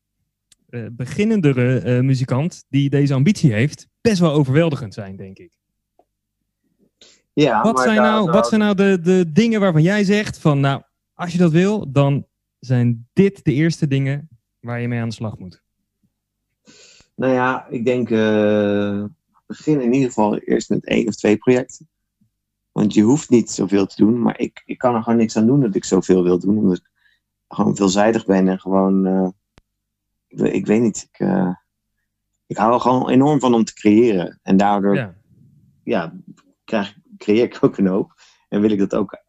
uh, 0.70 0.88
beginnendere 0.92 1.84
uh, 1.84 2.00
muzikant 2.00 2.66
die 2.70 2.90
deze 2.90 3.14
ambitie 3.14 3.54
heeft, 3.54 3.88
best 4.02 4.20
wel 4.20 4.32
overweldigend 4.32 4.94
zijn, 4.94 5.16
denk 5.16 5.38
ik. 5.38 5.60
Ja, 7.34 7.64
wat 7.64 7.76
maar 7.76 7.84
zijn 7.84 7.96
daar, 7.96 8.06
nou, 8.06 8.26
daar... 8.26 8.34
wat 8.34 8.48
zijn 8.48 8.62
nou 8.62 8.76
de, 8.76 9.00
de 9.02 9.32
dingen 9.32 9.60
waarvan 9.60 9.82
jij 9.82 10.04
zegt 10.04 10.38
van, 10.38 10.60
nou, 10.60 10.82
als 11.14 11.32
je 11.32 11.38
dat 11.38 11.52
wil, 11.52 11.92
dan 11.92 12.26
zijn 12.60 13.08
dit 13.14 13.44
de 13.44 13.54
eerste 13.54 13.88
dingen 13.88 14.30
waar 14.60 14.82
je 14.82 14.88
mee 14.88 15.00
aan 15.00 15.10
de 15.10 15.16
slag 15.16 15.38
moet? 15.38 15.64
Nou 17.16 17.34
ja, 17.34 17.68
ik 17.70 17.86
denk 17.86 18.10
uh, 18.10 19.04
begin 19.46 19.82
in 19.82 19.94
ieder 19.94 20.08
geval 20.08 20.38
eerst 20.38 20.70
met 20.70 20.86
één 20.86 21.08
of 21.08 21.16
twee 21.16 21.38
projecten. 21.38 21.90
Want 22.82 22.94
je 22.94 23.02
hoeft 23.02 23.30
niet 23.30 23.52
zoveel 23.52 23.86
te 23.86 23.96
doen, 23.96 24.22
maar 24.22 24.40
ik, 24.40 24.62
ik 24.66 24.78
kan 24.78 24.96
er 24.96 25.04
gewoon 25.04 25.18
niks 25.18 25.38
aan 25.38 25.46
doen 25.46 25.62
dat 25.62 25.76
ik 25.76 25.86
zoveel 25.86 26.24
wil 26.24 26.40
doen. 26.40 26.58
Omdat 26.58 26.78
ik 26.78 26.90
gewoon 27.48 27.76
veelzijdig 27.76 28.26
ben 28.26 28.48
en 28.48 28.60
gewoon, 28.60 29.08
uh, 29.08 29.30
ik, 30.54 30.66
weet 30.66 30.82
niet, 30.82 31.10
ik, 31.12 31.20
uh, 31.20 31.56
ik 32.48 32.58
hou 32.58 32.74
er 32.74 32.80
gewoon 32.80 33.10
enorm 33.10 33.40
van 33.40 33.54
om 33.54 33.64
te 33.64 33.74
creëren. 33.74 34.40
En 34.44 34.58
daardoor 34.58 34.96
ja. 34.96 35.16
Ja, 35.84 36.14
krijg, 36.64 36.98
creëer 37.18 37.44
ik 37.44 37.58
ook 37.62 37.78
een 37.78 37.88
hoop. 37.88 38.14
En 38.50 38.62
wil 38.62 38.72
ik 38.72 38.80
dat 38.80 38.96
ook 38.96 39.24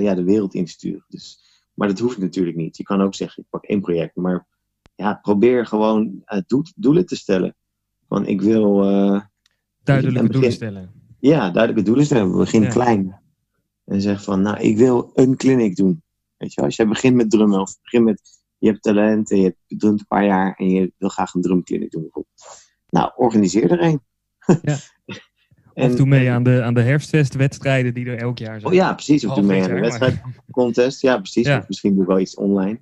ja, 0.00 0.14
de 0.14 0.24
wereld 0.24 0.54
insturen. 0.54 1.04
Dus, 1.08 1.40
maar 1.74 1.88
dat 1.88 1.98
hoeft 1.98 2.18
natuurlijk 2.18 2.56
niet. 2.56 2.76
Je 2.76 2.82
kan 2.82 3.02
ook 3.02 3.14
zeggen, 3.14 3.42
ik 3.42 3.48
pak 3.50 3.64
één 3.64 3.80
project, 3.80 4.16
maar 4.16 4.46
ja, 4.94 5.14
probeer 5.14 5.66
gewoon 5.66 6.24
doel, 6.46 6.62
doelen 6.76 7.06
te 7.06 7.16
stellen. 7.16 7.56
Van 8.08 8.26
ik 8.26 8.40
wil. 8.40 8.82
Duidelijke 9.82 10.28
doelen 10.28 10.52
stellen. 10.52 10.97
Ja, 11.20 11.50
duidelijke 11.50 11.82
doelen 11.82 12.04
stellen. 12.04 12.36
Begin 12.36 12.62
ja. 12.62 12.68
klein. 12.68 13.20
En 13.84 14.00
zeg 14.00 14.22
van, 14.22 14.42
nou, 14.42 14.60
ik 14.60 14.76
wil 14.76 15.10
een 15.14 15.36
clinic 15.36 15.76
doen. 15.76 16.02
Weet 16.36 16.54
je, 16.54 16.62
als 16.62 16.76
jij 16.76 16.88
begint 16.88 17.16
met 17.16 17.30
drummen 17.30 17.60
of 17.60 17.80
begint 17.82 18.04
met. 18.04 18.36
Je 18.60 18.68
hebt 18.68 18.82
talent 18.82 19.30
en 19.30 19.36
je 19.36 19.42
hebt 19.44 19.80
drumt 19.80 20.00
een 20.00 20.06
paar 20.06 20.24
jaar 20.24 20.54
en 20.56 20.70
je 20.70 20.92
wil 20.96 21.08
graag 21.08 21.34
een 21.34 21.42
drumclinic 21.42 21.90
doen. 21.90 22.10
Nou, 22.88 23.12
organiseer 23.16 23.70
er 23.70 23.82
een. 23.82 24.00
Ja. 24.62 24.76
en, 25.74 25.90
of 25.90 25.96
doe 25.96 26.06
mee 26.06 26.30
aan 26.30 26.42
de, 26.42 26.62
aan 26.62 26.74
de 26.74 26.82
herfstfestwedstrijden 26.82 27.94
die 27.94 28.06
er 28.06 28.18
elk 28.18 28.38
jaar 28.38 28.60
zijn. 28.60 28.72
Oh 28.72 28.78
ja, 28.78 28.94
precies. 28.94 29.24
Of 29.24 29.34
doe 29.34 29.44
mee 29.44 29.62
aan 29.62 29.74
de 29.74 29.80
wedstrijdcontest. 29.80 31.00
Ja, 31.00 31.16
precies. 31.16 31.46
Ja. 31.46 31.58
Of 31.58 31.68
misschien 31.68 31.92
doe 31.92 32.02
ik 32.02 32.08
wel 32.08 32.18
iets 32.18 32.34
online. 32.34 32.80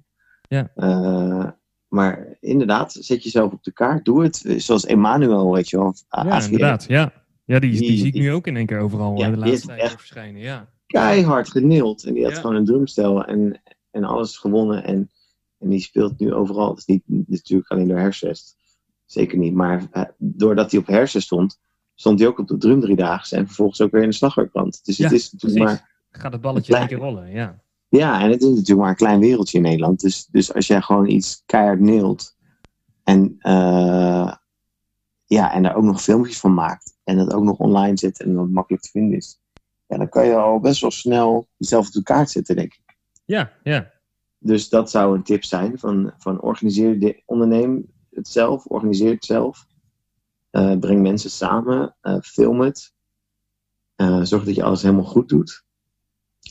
Ja. 0.48 0.70
Uh, 0.76 1.50
maar 1.88 2.36
inderdaad, 2.40 2.96
zet 3.00 3.22
jezelf 3.22 3.52
op 3.52 3.64
de 3.64 3.72
kaart. 3.72 4.04
Doe 4.04 4.22
het. 4.22 4.44
Zoals 4.56 4.86
Emmanuel, 4.86 5.52
weet 5.52 5.68
je 5.68 5.76
wel. 5.76 5.94
Ja, 6.08 6.42
inderdaad. 6.42 6.84
Ja, 6.88 7.12
ja 7.46 7.58
die, 7.58 7.70
die, 7.70 7.80
die 7.80 7.98
zie 7.98 8.06
ik 8.06 8.14
nu 8.14 8.32
ook 8.32 8.46
in 8.46 8.56
één 8.56 8.66
keer 8.66 8.78
overal 8.78 9.18
ja, 9.18 9.30
de 9.30 9.36
laatste 9.36 9.66
tijd 9.66 9.90
verschijnen. 9.90 10.40
Ja. 10.40 10.68
Keihard 10.86 11.50
genild. 11.50 12.04
En 12.04 12.14
die 12.14 12.24
had 12.24 12.32
ja. 12.32 12.40
gewoon 12.40 12.56
een 12.56 12.64
drumstel 12.64 13.24
en, 13.24 13.62
en 13.90 14.04
alles 14.04 14.36
gewonnen. 14.36 14.84
En, 14.84 15.10
En 15.58 15.68
die 15.68 15.80
speelt 15.80 16.18
nu 16.18 16.32
overal. 16.32 16.70
Het 16.70 16.78
is 16.78 16.86
niet 16.86 17.28
natuurlijk 17.28 17.70
alleen 17.70 17.88
door 17.88 17.98
Hersest. 17.98 18.56
Zeker 19.04 19.38
niet. 19.38 19.54
Maar 19.54 19.82
uh, 19.92 20.02
doordat 20.18 20.70
hij 20.70 20.80
op 20.80 20.86
Hersen 20.86 21.22
stond, 21.22 21.58
stond 21.94 22.18
hij 22.18 22.28
ook 22.28 22.38
op 22.38 22.48
de 22.48 22.56
drum 22.56 22.80
driedaagse. 22.80 23.36
En 23.36 23.46
vervolgens 23.46 23.80
ook 23.80 23.90
weer 23.90 24.02
in 24.02 24.08
de 24.08 24.14
slagwerkkrant. 24.14 24.84
Dus 24.84 24.98
het 24.98 25.12
is 25.12 25.32
natuurlijk 25.32 25.64
maar... 25.64 25.94
Gaat 26.10 26.32
het 26.32 26.40
balletje 26.40 26.76
een 26.76 26.86
keer 26.86 26.98
rollen, 26.98 27.30
ja. 27.30 27.62
Ja, 27.88 28.20
en 28.20 28.30
het 28.30 28.42
is 28.42 28.48
natuurlijk 28.48 28.78
maar 28.78 28.88
een 28.88 28.96
klein 28.96 29.20
wereldje 29.20 29.56
in 29.56 29.64
Nederland. 29.64 30.00
Dus, 30.00 30.26
dus 30.26 30.54
als 30.54 30.66
jij 30.66 30.80
gewoon 30.80 31.08
iets 31.08 31.42
keihard 31.46 31.80
neelt 31.80 32.36
en, 33.02 33.36
uh, 33.38 34.32
ja, 35.24 35.52
en 35.52 35.62
daar 35.62 35.76
ook 35.76 35.84
nog 35.84 36.02
filmpjes 36.02 36.38
van 36.38 36.54
maakt 36.54 36.95
en 37.06 37.16
dat 37.16 37.32
ook 37.32 37.44
nog 37.44 37.58
online 37.58 37.98
zet 37.98 38.20
en 38.20 38.34
dat 38.34 38.48
makkelijk 38.48 38.82
te 38.82 38.90
vinden 38.90 39.16
is, 39.16 39.40
ja, 39.86 39.96
dan 39.96 40.08
kan 40.08 40.26
je 40.26 40.34
al 40.34 40.60
best 40.60 40.80
wel 40.80 40.90
snel 40.90 41.48
jezelf 41.56 41.86
op 41.86 41.92
de 41.92 42.02
kaart 42.02 42.30
zetten, 42.30 42.56
denk 42.56 42.74
ik. 42.74 42.96
Ja, 43.24 43.52
ja. 43.62 43.92
Dus 44.38 44.68
dat 44.68 44.90
zou 44.90 45.16
een 45.16 45.22
tip 45.22 45.44
zijn 45.44 45.78
van, 45.78 46.12
van 46.18 46.40
organiseer 46.40 47.00
de 47.00 47.22
onderneem 47.24 47.92
het 48.10 48.28
zelf, 48.28 48.66
organiseer 48.66 49.10
het 49.10 49.24
zelf. 49.24 49.66
Uh, 50.50 50.78
breng 50.78 51.02
mensen 51.02 51.30
samen, 51.30 51.96
uh, 52.02 52.20
film 52.20 52.60
het. 52.60 52.94
Uh, 53.96 54.22
zorg 54.22 54.44
dat 54.44 54.54
je 54.54 54.62
alles 54.62 54.82
helemaal 54.82 55.04
goed 55.04 55.28
doet. 55.28 55.64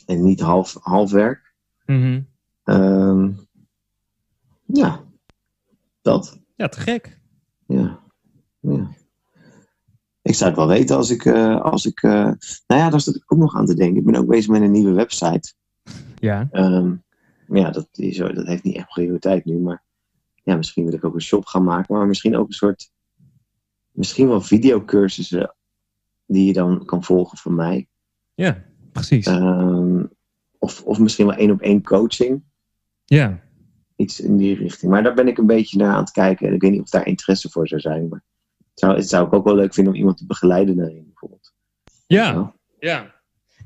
En 0.06 0.24
niet 0.24 0.40
half, 0.40 0.76
half 0.80 1.10
werk. 1.10 1.54
Mm 1.86 2.02
-hmm. 2.02 2.28
uh, 2.64 3.36
ja, 4.64 5.04
dat. 6.02 6.40
Ja, 6.56 6.68
te 6.68 6.80
gek. 6.80 7.20
Ja. 7.66 8.00
ja. 8.60 8.95
Ik 10.26 10.34
zou 10.34 10.50
het 10.50 10.58
wel 10.58 10.68
weten 10.68 10.96
als 10.96 11.10
ik. 11.10 11.24
Uh, 11.24 11.60
als 11.60 11.86
ik 11.86 12.02
uh, 12.02 12.12
nou 12.66 12.80
ja, 12.80 12.90
daar 12.90 13.00
zat 13.00 13.14
ik 13.14 13.32
ook 13.32 13.38
nog 13.38 13.54
aan 13.56 13.66
te 13.66 13.74
denken. 13.74 13.96
Ik 13.96 14.04
ben 14.04 14.14
ook 14.14 14.26
bezig 14.26 14.50
met 14.50 14.62
een 14.62 14.70
nieuwe 14.70 14.92
website. 14.92 15.54
Ja. 16.18 16.48
Um, 16.52 17.04
ja, 17.48 17.70
dat, 17.70 17.88
is, 17.92 18.16
dat 18.16 18.46
heeft 18.46 18.62
niet 18.62 18.76
echt 18.76 18.88
prioriteit 18.88 19.44
nu. 19.44 19.58
Maar 19.58 19.82
ja, 20.42 20.56
misschien 20.56 20.84
wil 20.84 20.94
ik 20.94 21.04
ook 21.04 21.14
een 21.14 21.20
shop 21.20 21.46
gaan 21.46 21.64
maken. 21.64 21.94
Maar 21.94 22.06
misschien 22.06 22.36
ook 22.36 22.46
een 22.46 22.54
soort. 22.54 22.90
Misschien 23.90 24.28
wel 24.28 24.40
videocursussen. 24.40 25.54
Die 26.26 26.46
je 26.46 26.52
dan 26.52 26.84
kan 26.84 27.04
volgen 27.04 27.38
van 27.38 27.54
mij. 27.54 27.88
Ja, 28.34 28.62
precies. 28.92 29.26
Um, 29.26 30.10
of, 30.58 30.82
of 30.82 30.98
misschien 30.98 31.26
wel 31.26 31.36
één 31.36 31.50
op 31.50 31.60
één 31.60 31.82
coaching. 31.82 32.42
Ja. 33.04 33.40
Iets 33.96 34.20
in 34.20 34.36
die 34.36 34.56
richting. 34.56 34.92
Maar 34.92 35.02
daar 35.02 35.14
ben 35.14 35.28
ik 35.28 35.38
een 35.38 35.46
beetje 35.46 35.78
naar 35.78 35.94
aan 35.94 36.00
het 36.00 36.10
kijken. 36.10 36.48
En 36.48 36.54
ik 36.54 36.60
weet 36.60 36.70
niet 36.70 36.80
of 36.80 36.90
daar 36.90 37.06
interesse 37.06 37.50
voor 37.50 37.68
zou 37.68 37.80
zijn. 37.80 38.08
Maar 38.08 38.22
zou, 38.78 38.96
het 38.96 39.08
zou 39.08 39.26
ik 39.26 39.32
ook 39.32 39.44
wel 39.44 39.54
leuk 39.54 39.74
vinden 39.74 39.92
om 39.92 39.98
iemand 39.98 40.16
te 40.16 40.26
begeleiden 40.26 40.76
daarin, 40.76 41.04
bijvoorbeeld. 41.04 41.54
Ja, 42.06 42.32
ja. 42.32 42.54
ja. 42.78 43.14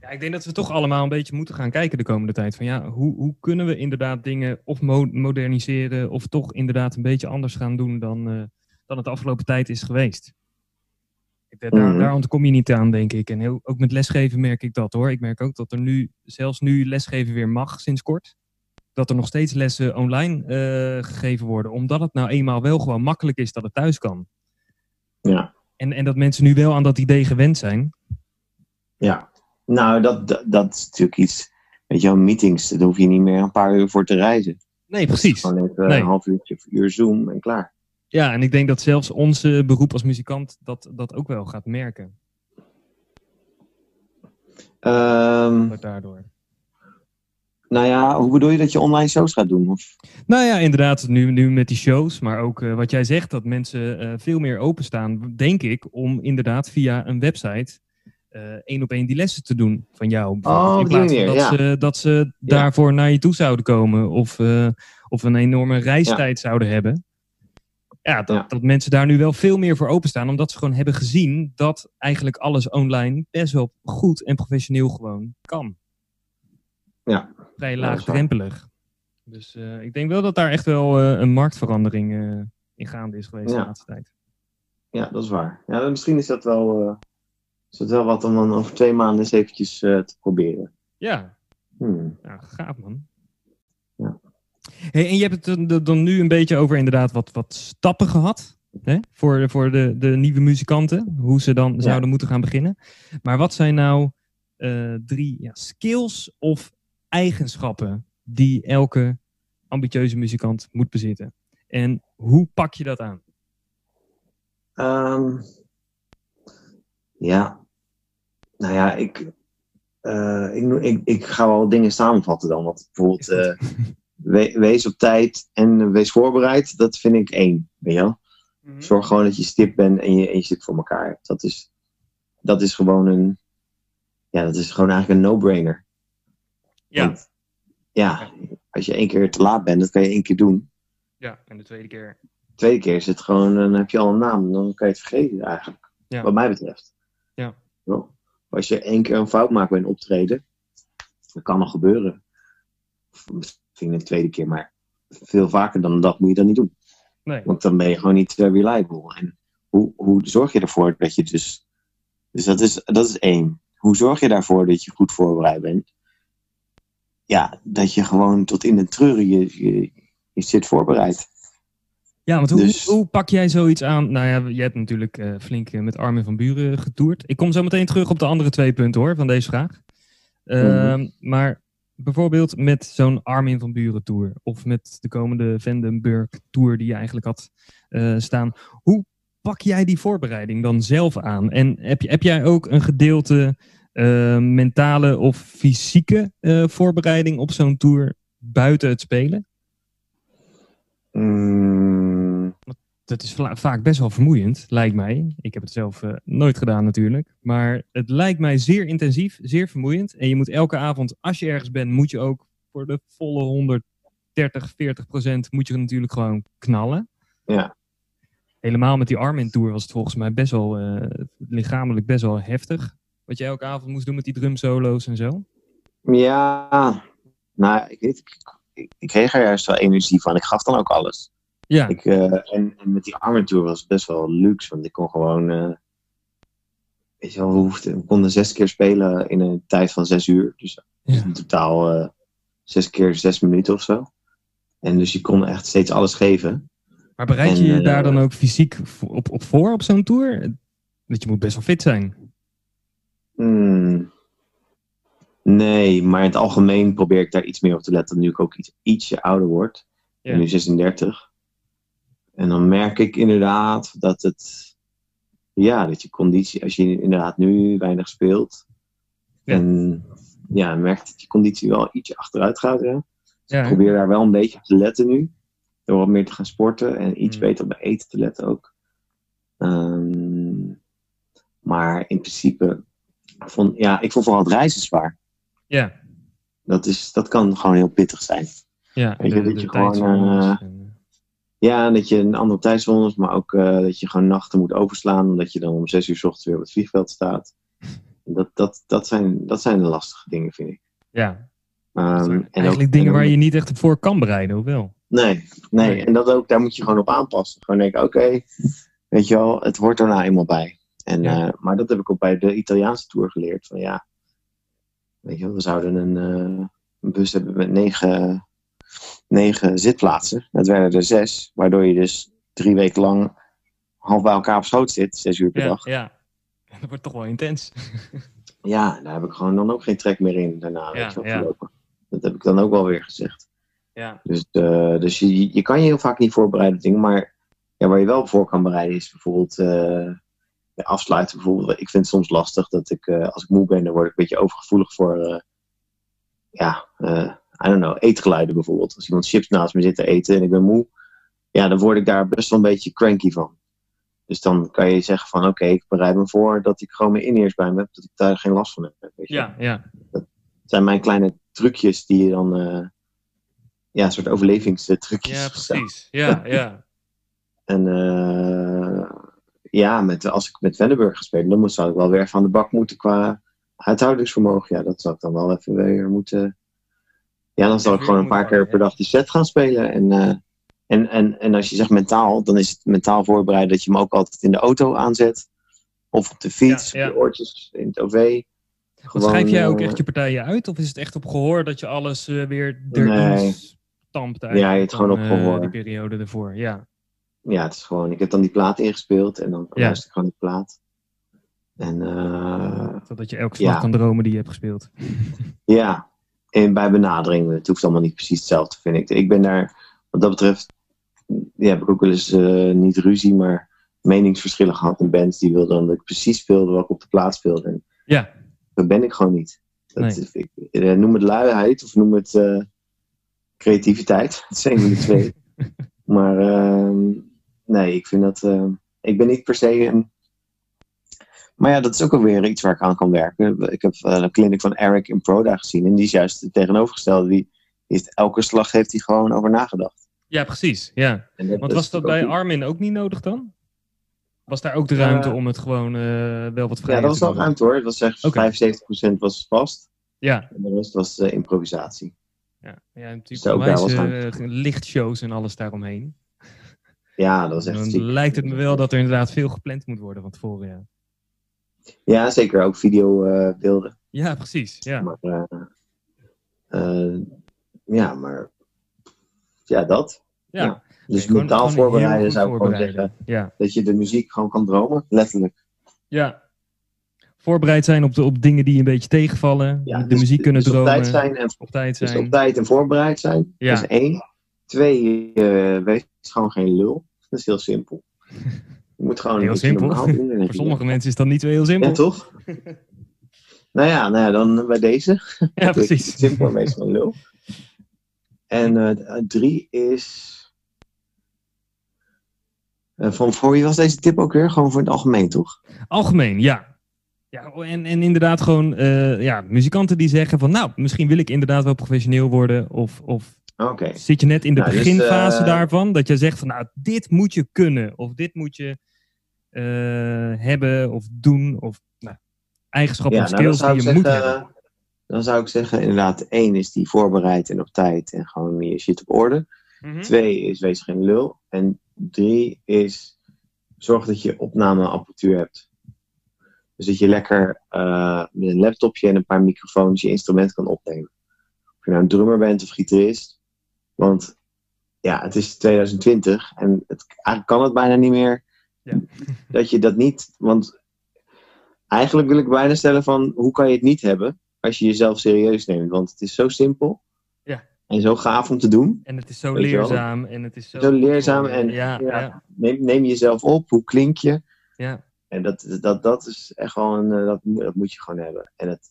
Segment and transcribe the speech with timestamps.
[0.00, 2.56] Ja, ik denk dat we toch allemaal een beetje moeten gaan kijken de komende tijd.
[2.56, 7.02] Van ja, hoe, hoe kunnen we inderdaad dingen of mo moderniseren of toch inderdaad een
[7.02, 8.42] beetje anders gaan doen dan, uh,
[8.86, 10.32] dan het de afgelopen tijd is geweest.
[11.58, 11.98] Daar, Mhm.
[11.98, 13.30] daar ontkom je niet aan, denk ik.
[13.30, 15.10] En heel, ook met lesgeven merk ik dat hoor.
[15.10, 18.36] Ik merk ook dat er nu, zelfs nu lesgeven weer mag sinds kort.
[18.92, 21.72] Dat er nog steeds lessen online uh, gegeven worden.
[21.72, 24.26] Omdat het nou eenmaal wel gewoon makkelijk is dat het thuis kan.
[25.20, 25.54] Ja.
[25.76, 27.90] En, en dat mensen nu wel aan dat idee gewend zijn.
[28.96, 29.30] Ja.
[29.64, 31.52] Nou, dat, dat, dat is natuurlijk iets.
[31.86, 34.58] Weet je wel, meetings, daar hoef je niet meer een paar uur voor te reizen.
[34.86, 35.40] Nee, precies.
[35.40, 36.00] Gewoon even Nee.
[36.00, 37.74] een half uurtje, of uur Zoom en klaar.
[38.06, 41.66] Ja, en ik denk dat zelfs onze beroep als muzikant dat, dat ook wel gaat
[41.66, 42.18] merken.
[44.80, 46.24] Ehm, Daardoor.
[47.70, 49.68] Nou ja, hoe bedoel je dat je online shows gaat doen?
[49.70, 49.96] Of?
[50.26, 53.44] Nou ja, inderdaad, nu, nu met die shows, maar ook uh, wat jij zegt, dat
[53.44, 57.78] mensen uh, veel meer openstaan, denk ik, om inderdaad via een website
[58.30, 60.38] uh, één op één die lessen te doen van jou.
[60.42, 61.48] Oh, in plaats van dat, ja.
[61.56, 64.38] ze, dat ze daarvoor naar je toe zouden komen of,
[65.08, 67.04] of een enorme reistijd zouden hebben.
[68.02, 68.44] Ja dat, Ja.
[68.48, 71.90] dat mensen daar nu wel veel meer voor openstaan, omdat ze gewoon hebben gezien dat
[71.98, 75.76] eigenlijk alles online best wel goed en professioneel gewoon kan.
[77.04, 77.30] Ja.
[77.60, 78.68] Vrij laagdrempelig.
[79.24, 82.40] Dus uh, ik denk wel dat daar echt wel uh, een marktverandering uh,
[82.74, 83.60] in gaande is geweest Ja.
[83.60, 84.12] de laatste tijd.
[84.90, 85.62] Ja, dat is waar.
[85.66, 86.98] Ja, misschien is dat wel,
[87.70, 90.72] is dat wel wat om dan over twee maanden eens eventjes te proberen.
[90.96, 91.36] Ja,
[91.78, 92.18] Hmm.
[92.22, 93.06] ja gaaf man.
[93.96, 94.20] Ja.
[94.90, 98.58] Hey, en je hebt het dan- nu een beetje over inderdaad wat, wat stappen gehad.
[98.82, 98.98] Hè?
[99.12, 101.14] Voor, voor de, de nieuwe muzikanten.
[101.18, 102.76] Hoe ze dan zouden moeten gaan beginnen.
[103.22, 104.10] Maar wat zijn nou
[104.56, 106.72] eh, drie ja, skills of
[107.10, 109.18] eigenschappen die elke
[109.68, 111.34] ambitieuze muzikant moet bezitten?
[111.68, 113.22] En hoe pak je dat aan?
[114.74, 115.36] Ehm,
[117.18, 117.60] ja,
[118.56, 119.32] nou ja, ik,
[120.00, 122.64] eh, ik, ik, ik ga wel dingen samenvatten dan.
[122.64, 123.58] Want bijvoorbeeld, eh,
[124.14, 127.70] we- wees op tijd en wees voorbereid, dat vind ik één.
[127.78, 128.18] Weet je wel?
[128.78, 131.26] Zorg gewoon dat je stip bent en je, en je zit voor elkaar hebt.
[131.26, 131.70] Dat is,
[132.40, 133.38] dat is gewoon een,
[134.30, 135.84] ja, dat is gewoon eigenlijk een no-brainer.
[136.90, 137.06] Ja.
[137.06, 137.30] Want,
[137.92, 138.32] ja,
[138.70, 140.70] als je één keer te laat bent, dat kan je één keer doen.
[141.16, 142.18] ja, en de tweede keer.
[142.54, 145.02] tweede keer is het gewoon, dan heb je al een naam, dan kan je het
[145.02, 145.92] vergeten eigenlijk.
[146.08, 146.22] Ja.
[146.22, 146.94] Wat mij betreft.
[147.34, 147.54] Ja.
[148.48, 150.46] Als je één keer een fout maakt bij een optreden,
[151.32, 152.24] dat kan nog gebeuren.
[153.32, 154.72] Misschien een tweede keer, maar
[155.08, 156.76] veel vaker dan dat moet je dat niet doen.
[157.22, 157.42] Nee.
[157.44, 159.14] Want dan ben je gewoon niet eh, reliable.
[159.14, 159.38] En
[159.68, 161.68] hoe, hoe zorg je ervoor dat je dus.
[162.30, 163.62] Dus dat is, dat is één.
[163.74, 165.92] Hoe zorg je daarvoor dat je goed voorbereid bent?
[167.30, 169.92] Ja, dat je gewoon tot in de treuren je, je,
[170.32, 171.28] je zit voorbereid.
[172.24, 174.12] Ja, want hoe, Dus- hoe pak jij zoiets aan?
[174.12, 177.22] Nou ja, je hebt natuurlijk eh, flink eh, met Armin van Buren getoerd.
[177.26, 179.80] Ik kom zo meteen terug op de andere twee punten hoor, van deze vraag.
[180.44, 181.62] Ehm, Maar
[181.94, 184.32] bijvoorbeeld met zo'n Armin van Buren tour.
[184.42, 187.50] Of met de komende Vandenberg tour die je eigenlijk had
[187.88, 188.52] eh, staan.
[188.82, 189.04] Hoe
[189.40, 191.50] pak jij die voorbereiding dan zelf aan?
[191.50, 193.56] En heb, je, heb jij ook een gedeelte
[194.00, 199.46] eh, mentale of fysieke eh, voorbereiding op zo'n tour buiten het spelen?
[201.12, 202.56] Mm,
[203.04, 205.34] dat is vaak best wel vermoeiend, lijkt mij.
[205.40, 207.34] Ik heb het zelf eh, nooit gedaan natuurlijk.
[207.40, 210.14] Maar het lijkt mij zeer intensief, zeer vermoeiend.
[210.14, 213.82] En je moet elke avond, als je ergens bent, moet je ook voor de volle
[214.32, 217.08] 30, 40 procent moet je natuurlijk gewoon knallen.
[217.44, 217.76] Ja.
[218.60, 221.00] Helemaal met die Armin Tour was het volgens mij best wel
[221.48, 222.98] lichamelijk best wel heftig.
[223.30, 225.44] Wat je elke avond moest doen met die drumsolo's en zo.
[226.02, 227.02] Ja,
[227.54, 228.38] nou, ik, weet, ik,
[228.72, 230.36] ik, ik kreeg er juist wel energie van.
[230.36, 231.30] Ik gaf dan ook alles.
[231.66, 234.86] Ja, Ik, eh, en, en met die Armin Tour was het best wel luxe, want
[234.86, 235.70] ik kon gewoon, eh,
[237.18, 240.26] weet je wel, we, hoefden, we konden zes keer spelen in een tijd van zes
[240.26, 240.54] uur.
[240.56, 241.24] Dus Ja.
[241.24, 242.08] in totaal eh,
[242.62, 244.10] zes keer zes minuten of zo.
[244.80, 246.70] En dus je kon echt steeds alles geven.
[247.16, 250.54] maar bereid je en, je daar dan ook fysiek op, op voor op zo'n tour?
[251.06, 252.19] Dat je moet best wel fit zijn.
[253.44, 254.12] Hmm.
[255.42, 258.40] Nee, maar in het algemeen probeer ik daar iets meer op te letten nu ik
[258.40, 259.86] ook iets, ietsje ouder word.
[260.22, 260.36] Ja.
[260.36, 261.30] nu 36.
[262.34, 264.76] En dan merk ik inderdaad dat het,
[265.52, 268.66] ja, dat je conditie, als je inderdaad nu weinig speelt,
[269.44, 269.54] Ja.
[269.54, 270.04] en
[270.48, 272.80] ja, dan merk je dat je conditie wel ietsje achteruit gaat.
[272.80, 273.04] Ja.
[273.44, 273.66] Ja, Ik hè?
[273.66, 275.30] probeer daar wel een beetje op te letten nu.
[275.84, 277.42] Door wat meer te gaan sporten en iets Mm.
[277.42, 278.74] beter op mijn eten te letten ook.
[279.56, 280.72] Ehm,
[281.58, 282.82] maar in principe,
[283.44, 285.18] ik vond, ja, ik vond vooral het reizen zwaar.
[285.66, 285.98] ja.
[286.62, 288.46] Dat, is, dat kan gewoon heel pittig zijn.
[288.94, 289.14] ja.
[289.18, 290.78] Weet je, dat je gewoon, eh, en-
[291.58, 294.72] Ja, dat je een andere tijdzone is, maar ook eh, dat je gewoon nachten moet
[294.72, 295.26] overslaan.
[295.28, 297.54] Omdat je dan om zes uur 's ochtends weer op het vliegveld staat.
[298.24, 300.80] Dat, dat, dat, zijn, dat zijn de lastige dingen, vind ik.
[301.10, 301.48] ja.
[301.92, 304.94] Ehm, ook- eigenlijk dingen en waar je niet echt op voor kan bereiden, of wel?
[305.06, 305.88] Nee, nee.
[305.88, 306.04] Nee.
[306.04, 307.62] En dat ook, daar moet je gewoon op aanpassen.
[307.64, 308.40] Gewoon denken, oké,
[309.08, 310.78] weet je wel, het hoort er nou eenmaal bij.
[311.04, 311.46] En, Ja.
[311.46, 313.66] eh, maar dat heb ik ook bij de Italiaanse tour geleerd.
[313.66, 314.06] Van ja,
[315.20, 316.66] weet je we zouden een, eh,
[317.00, 318.46] een bus hebben met negen,
[319.28, 320.48] negen zitplaatsen.
[320.50, 323.38] Dat werden er zes, waardoor je dus drie weken lang
[323.96, 325.84] half bij elkaar op schoot zit, zes uur per Ja, dag.
[325.84, 326.12] ja.
[326.80, 327.72] Dat wordt toch wel intens.
[328.62, 331.54] Ja, daar heb ik gewoon dan ook geen trek meer in daarna, Ja, weet je.
[332.08, 333.48] Dat heb ik dan ook wel weer gezegd.
[333.92, 334.20] Ja.
[334.22, 337.34] Dus, eh, dus je, je kan je heel vaak niet voorbereiden op dingen, maar
[337.76, 339.58] ja, waar je wel voor kan bereiden is bijvoorbeeld
[340.82, 341.36] afsluiten.
[341.36, 341.70] Bijvoorbeeld.
[341.70, 344.10] Ik vind het soms lastig dat ik, eh, als ik moe ben, dan word ik
[344.10, 345.40] een beetje overgevoelig voor, eh,
[346.50, 348.94] ja, eh, I don't know, eetgeluiden bijvoorbeeld.
[348.94, 350.86] Als iemand chips naast me zit te eten en ik ben moe,
[351.50, 353.58] ja, dan word ik daar best wel een beetje cranky van.
[354.26, 357.24] Dus dan kan je zeggen van, oké, ik bereid me voor dat ik gewoon mijn
[357.24, 358.94] in-ears bij me heb, dat ik daar geen last van heb.
[359.00, 359.34] Weet je?
[359.34, 359.90] Ja, ja.
[360.10, 360.26] Het
[360.64, 362.54] zijn mijn kleine trucjes die je dan,
[363.90, 365.42] ja, een soort overlevingstrucjes.
[365.42, 366.08] Ja, precies.
[366.10, 366.84] Ja, ja.
[367.64, 367.84] En
[369.70, 372.48] ja, met, als ik met Wendenburg gespeeld, dan moet- zou ik wel weer van de
[372.48, 373.40] bak moeten qua
[373.76, 374.76] uithoudingsvermogen.
[374.76, 376.56] Ja, dat zou ik dan wel even weer moeten.
[377.54, 379.92] Ja, dan zal Even ik gewoon een paar keer per dag die set gaan spelen.
[379.92, 380.34] En, eh,
[380.86, 384.00] en, en, en als je zegt mentaal, dan is het mentaal voorbereid dat je hem
[384.00, 385.48] ook altijd in de auto aanzet.
[386.08, 387.08] Of op de fiets, Ja, ja.
[387.08, 388.42] op je oortjes, in het OV.
[389.12, 390.68] Want schrijf jij ook eh, echt je partijen uit?
[390.68, 393.52] Of is het echt op gehoor dat je alles eh, weer erin Nee.
[394.08, 395.60] stampt Ja, eigenlijk het gewoon op eh, gehoor.
[395.60, 396.86] die periode ervoor, ja.
[397.40, 399.82] Ja, het is gewoon, ik heb dan die plaat ingespeeld en dan Ja.
[399.84, 400.80] luister ik gewoon die plaat.
[401.76, 403.80] En eh, Zodat je elke slag Ja.
[403.80, 404.90] kan dromen die je hebt gespeeld.
[405.64, 406.10] ja,
[406.50, 409.10] en bij benadering, het hoeft allemaal niet precies hetzelfde, vind ik.
[409.10, 409.76] Ik ben daar,
[410.10, 410.72] wat dat betreft,
[411.56, 413.68] ja, heb ik ook wel eens eh, niet ruzie, maar
[414.00, 417.34] meningsverschillen gehad in bands die wilden dat ik precies speelde wat ik op de plaat
[417.34, 417.62] speelde.
[417.68, 418.30] En Ja,
[418.74, 419.60] dat ben ik gewoon niet.
[419.86, 420.28] Dat, Nee.
[420.32, 422.60] ik, eh, noem het luiheid of noem het eh,
[423.56, 424.44] creativiteit.
[424.48, 425.34] Het zijn de twee.
[426.16, 427.10] maar ehm,
[427.70, 428.42] nee, ik vind dat.
[428.42, 428.64] eh,
[429.00, 430.10] ik ben niet per se een.
[431.54, 433.72] Maar ja, dat is ook alweer iets waar ik aan kan werken.
[433.72, 435.86] Ik heb een clinic van Eric in Proda gezien.
[435.86, 437.28] En die is juist het tegenovergestelde.
[437.28, 437.42] Die,
[437.86, 440.08] die heeft, elke slag heeft hij gewoon over nagedacht.
[440.26, 440.90] ja precies.
[440.94, 441.28] Ja.
[441.36, 443.52] Want was dat bij ook- Armin ook niet nodig dan?
[444.44, 446.00] Was daar ook de ruimte Eh, om het gewoon eh,
[446.54, 447.74] wel wat vrijer Ja, dat was te wel ruimte hoor.
[447.74, 448.52] Het was echt Oké.
[449.12, 449.88] 75% was vast.
[450.18, 452.14] Ja, En de rest was improvisatie.
[452.60, 452.68] ja.
[452.92, 456.14] ja Dus natuurlijk ook daar was onwijs, eh, lichtshows en alles daaromheen.
[457.16, 458.00] Ja, dat was echt Dan ziek.
[458.00, 460.68] lijkt het me wel dat er inderdaad veel gepland moet worden van tevoren.
[460.68, 460.82] Ja,
[462.04, 463.96] Ja, zeker ook videobeelden.
[464.10, 464.76] ja precies.
[464.78, 465.00] Ja.
[465.00, 465.42] Maar, eh,
[466.68, 467.18] eh,
[467.84, 468.50] ja, maar
[469.64, 470.22] ja, dat.
[470.50, 470.64] Ja.
[470.64, 470.82] Ja.
[471.06, 473.12] Dus gewoon- mentaal gewoon voorbereiden zou ik gewoon zeggen.
[473.24, 473.52] Ja.
[473.58, 475.64] Dat je de muziek gewoon kan dromen, letterlijk.
[476.08, 476.42] ja.
[477.36, 479.82] Voorbereid zijn op, de, op dingen die een beetje tegenvallen.
[479.84, 480.92] Ja, de dus- muziek kunnen dus dromen.
[480.92, 482.24] Op tijd zijn en, Op tijd dus zijn.
[482.24, 483.54] op tijd en voorbereid zijn.
[483.58, 483.74] Ja.
[483.74, 484.29] Dat is één.
[484.70, 487.04] Twee, eh wees gewoon geen lul.
[487.28, 488.02] Dat is heel simpel.
[488.96, 489.94] Je moet gewoon Heel simpel.
[489.96, 491.88] Voor je- sommige mensen is dat niet zo heel simpel.
[491.88, 492.32] Ja, toch?
[493.72, 495.20] nou ja, nou ja, dan bij deze.
[495.54, 496.18] Ja, precies.
[496.18, 497.14] Simpel meestal lul.
[498.46, 500.36] En eh, drie is...
[502.94, 504.50] eh, van, voor wie was deze tip ook weer?
[504.50, 505.62] Gewoon voor het algemeen, toch?
[505.88, 506.68] Algemeen, ja.
[507.28, 508.74] Ja, en, en inderdaad gewoon
[509.20, 512.70] ja, muzikanten die zeggen van nou, misschien wil ik inderdaad wel professioneel worden.
[512.70, 513.36] Of, of
[513.94, 515.92] Zit je net in de Nou, dus, beginfase eh, daarvan?
[515.92, 517.98] Dat je zegt van nou, dit moet je kunnen.
[517.98, 518.78] Of dit moet je
[519.50, 519.62] eh,
[520.44, 521.60] hebben of doen.
[521.60, 522.16] Of nou,
[522.68, 524.54] eigenschappen Ja, of nou, skills die je moet hebben.
[525.06, 528.78] Dan zou ik zeggen, inderdaad, één is die voorbereid en op tijd en gewoon je
[528.78, 529.46] shit op orde.
[529.80, 530.00] Mhm.
[530.00, 531.40] Twee is wees geen lul.
[531.48, 533.18] En drie is
[533.78, 535.70] zorg dat je opnameapparatuur hebt.
[536.76, 540.66] Dus dat je lekker eh, met een laptopje en een paar microfoons je instrument kan
[540.66, 541.10] opnemen.
[541.78, 543.39] Of je nou een drummer bent of gitarist.
[544.00, 544.36] Want
[545.00, 548.44] ja, het is 2020 en het, eigenlijk kan het bijna niet meer.
[548.82, 548.98] Ja.
[549.48, 550.34] Dat je dat niet.
[550.38, 550.80] Want
[551.86, 555.18] eigenlijk wil ik bijna stellen van hoe kan je het niet hebben als je jezelf
[555.18, 555.90] serieus neemt.
[555.90, 557.02] Want het is zo simpel.
[557.42, 557.64] Ja.
[557.86, 559.00] En zo gaaf om te doen.
[559.02, 560.24] En het is zo leerzaam.
[560.24, 562.42] En het is zo, Zo leerzaam en- Ja.
[562.46, 564.42] Neem, neem jezelf op, hoe klink je?
[564.76, 565.08] ja.
[565.28, 568.52] En dat, dat, dat is echt een, eh, dat, moet- dat moet je gewoon hebben.
[568.56, 568.88] En het,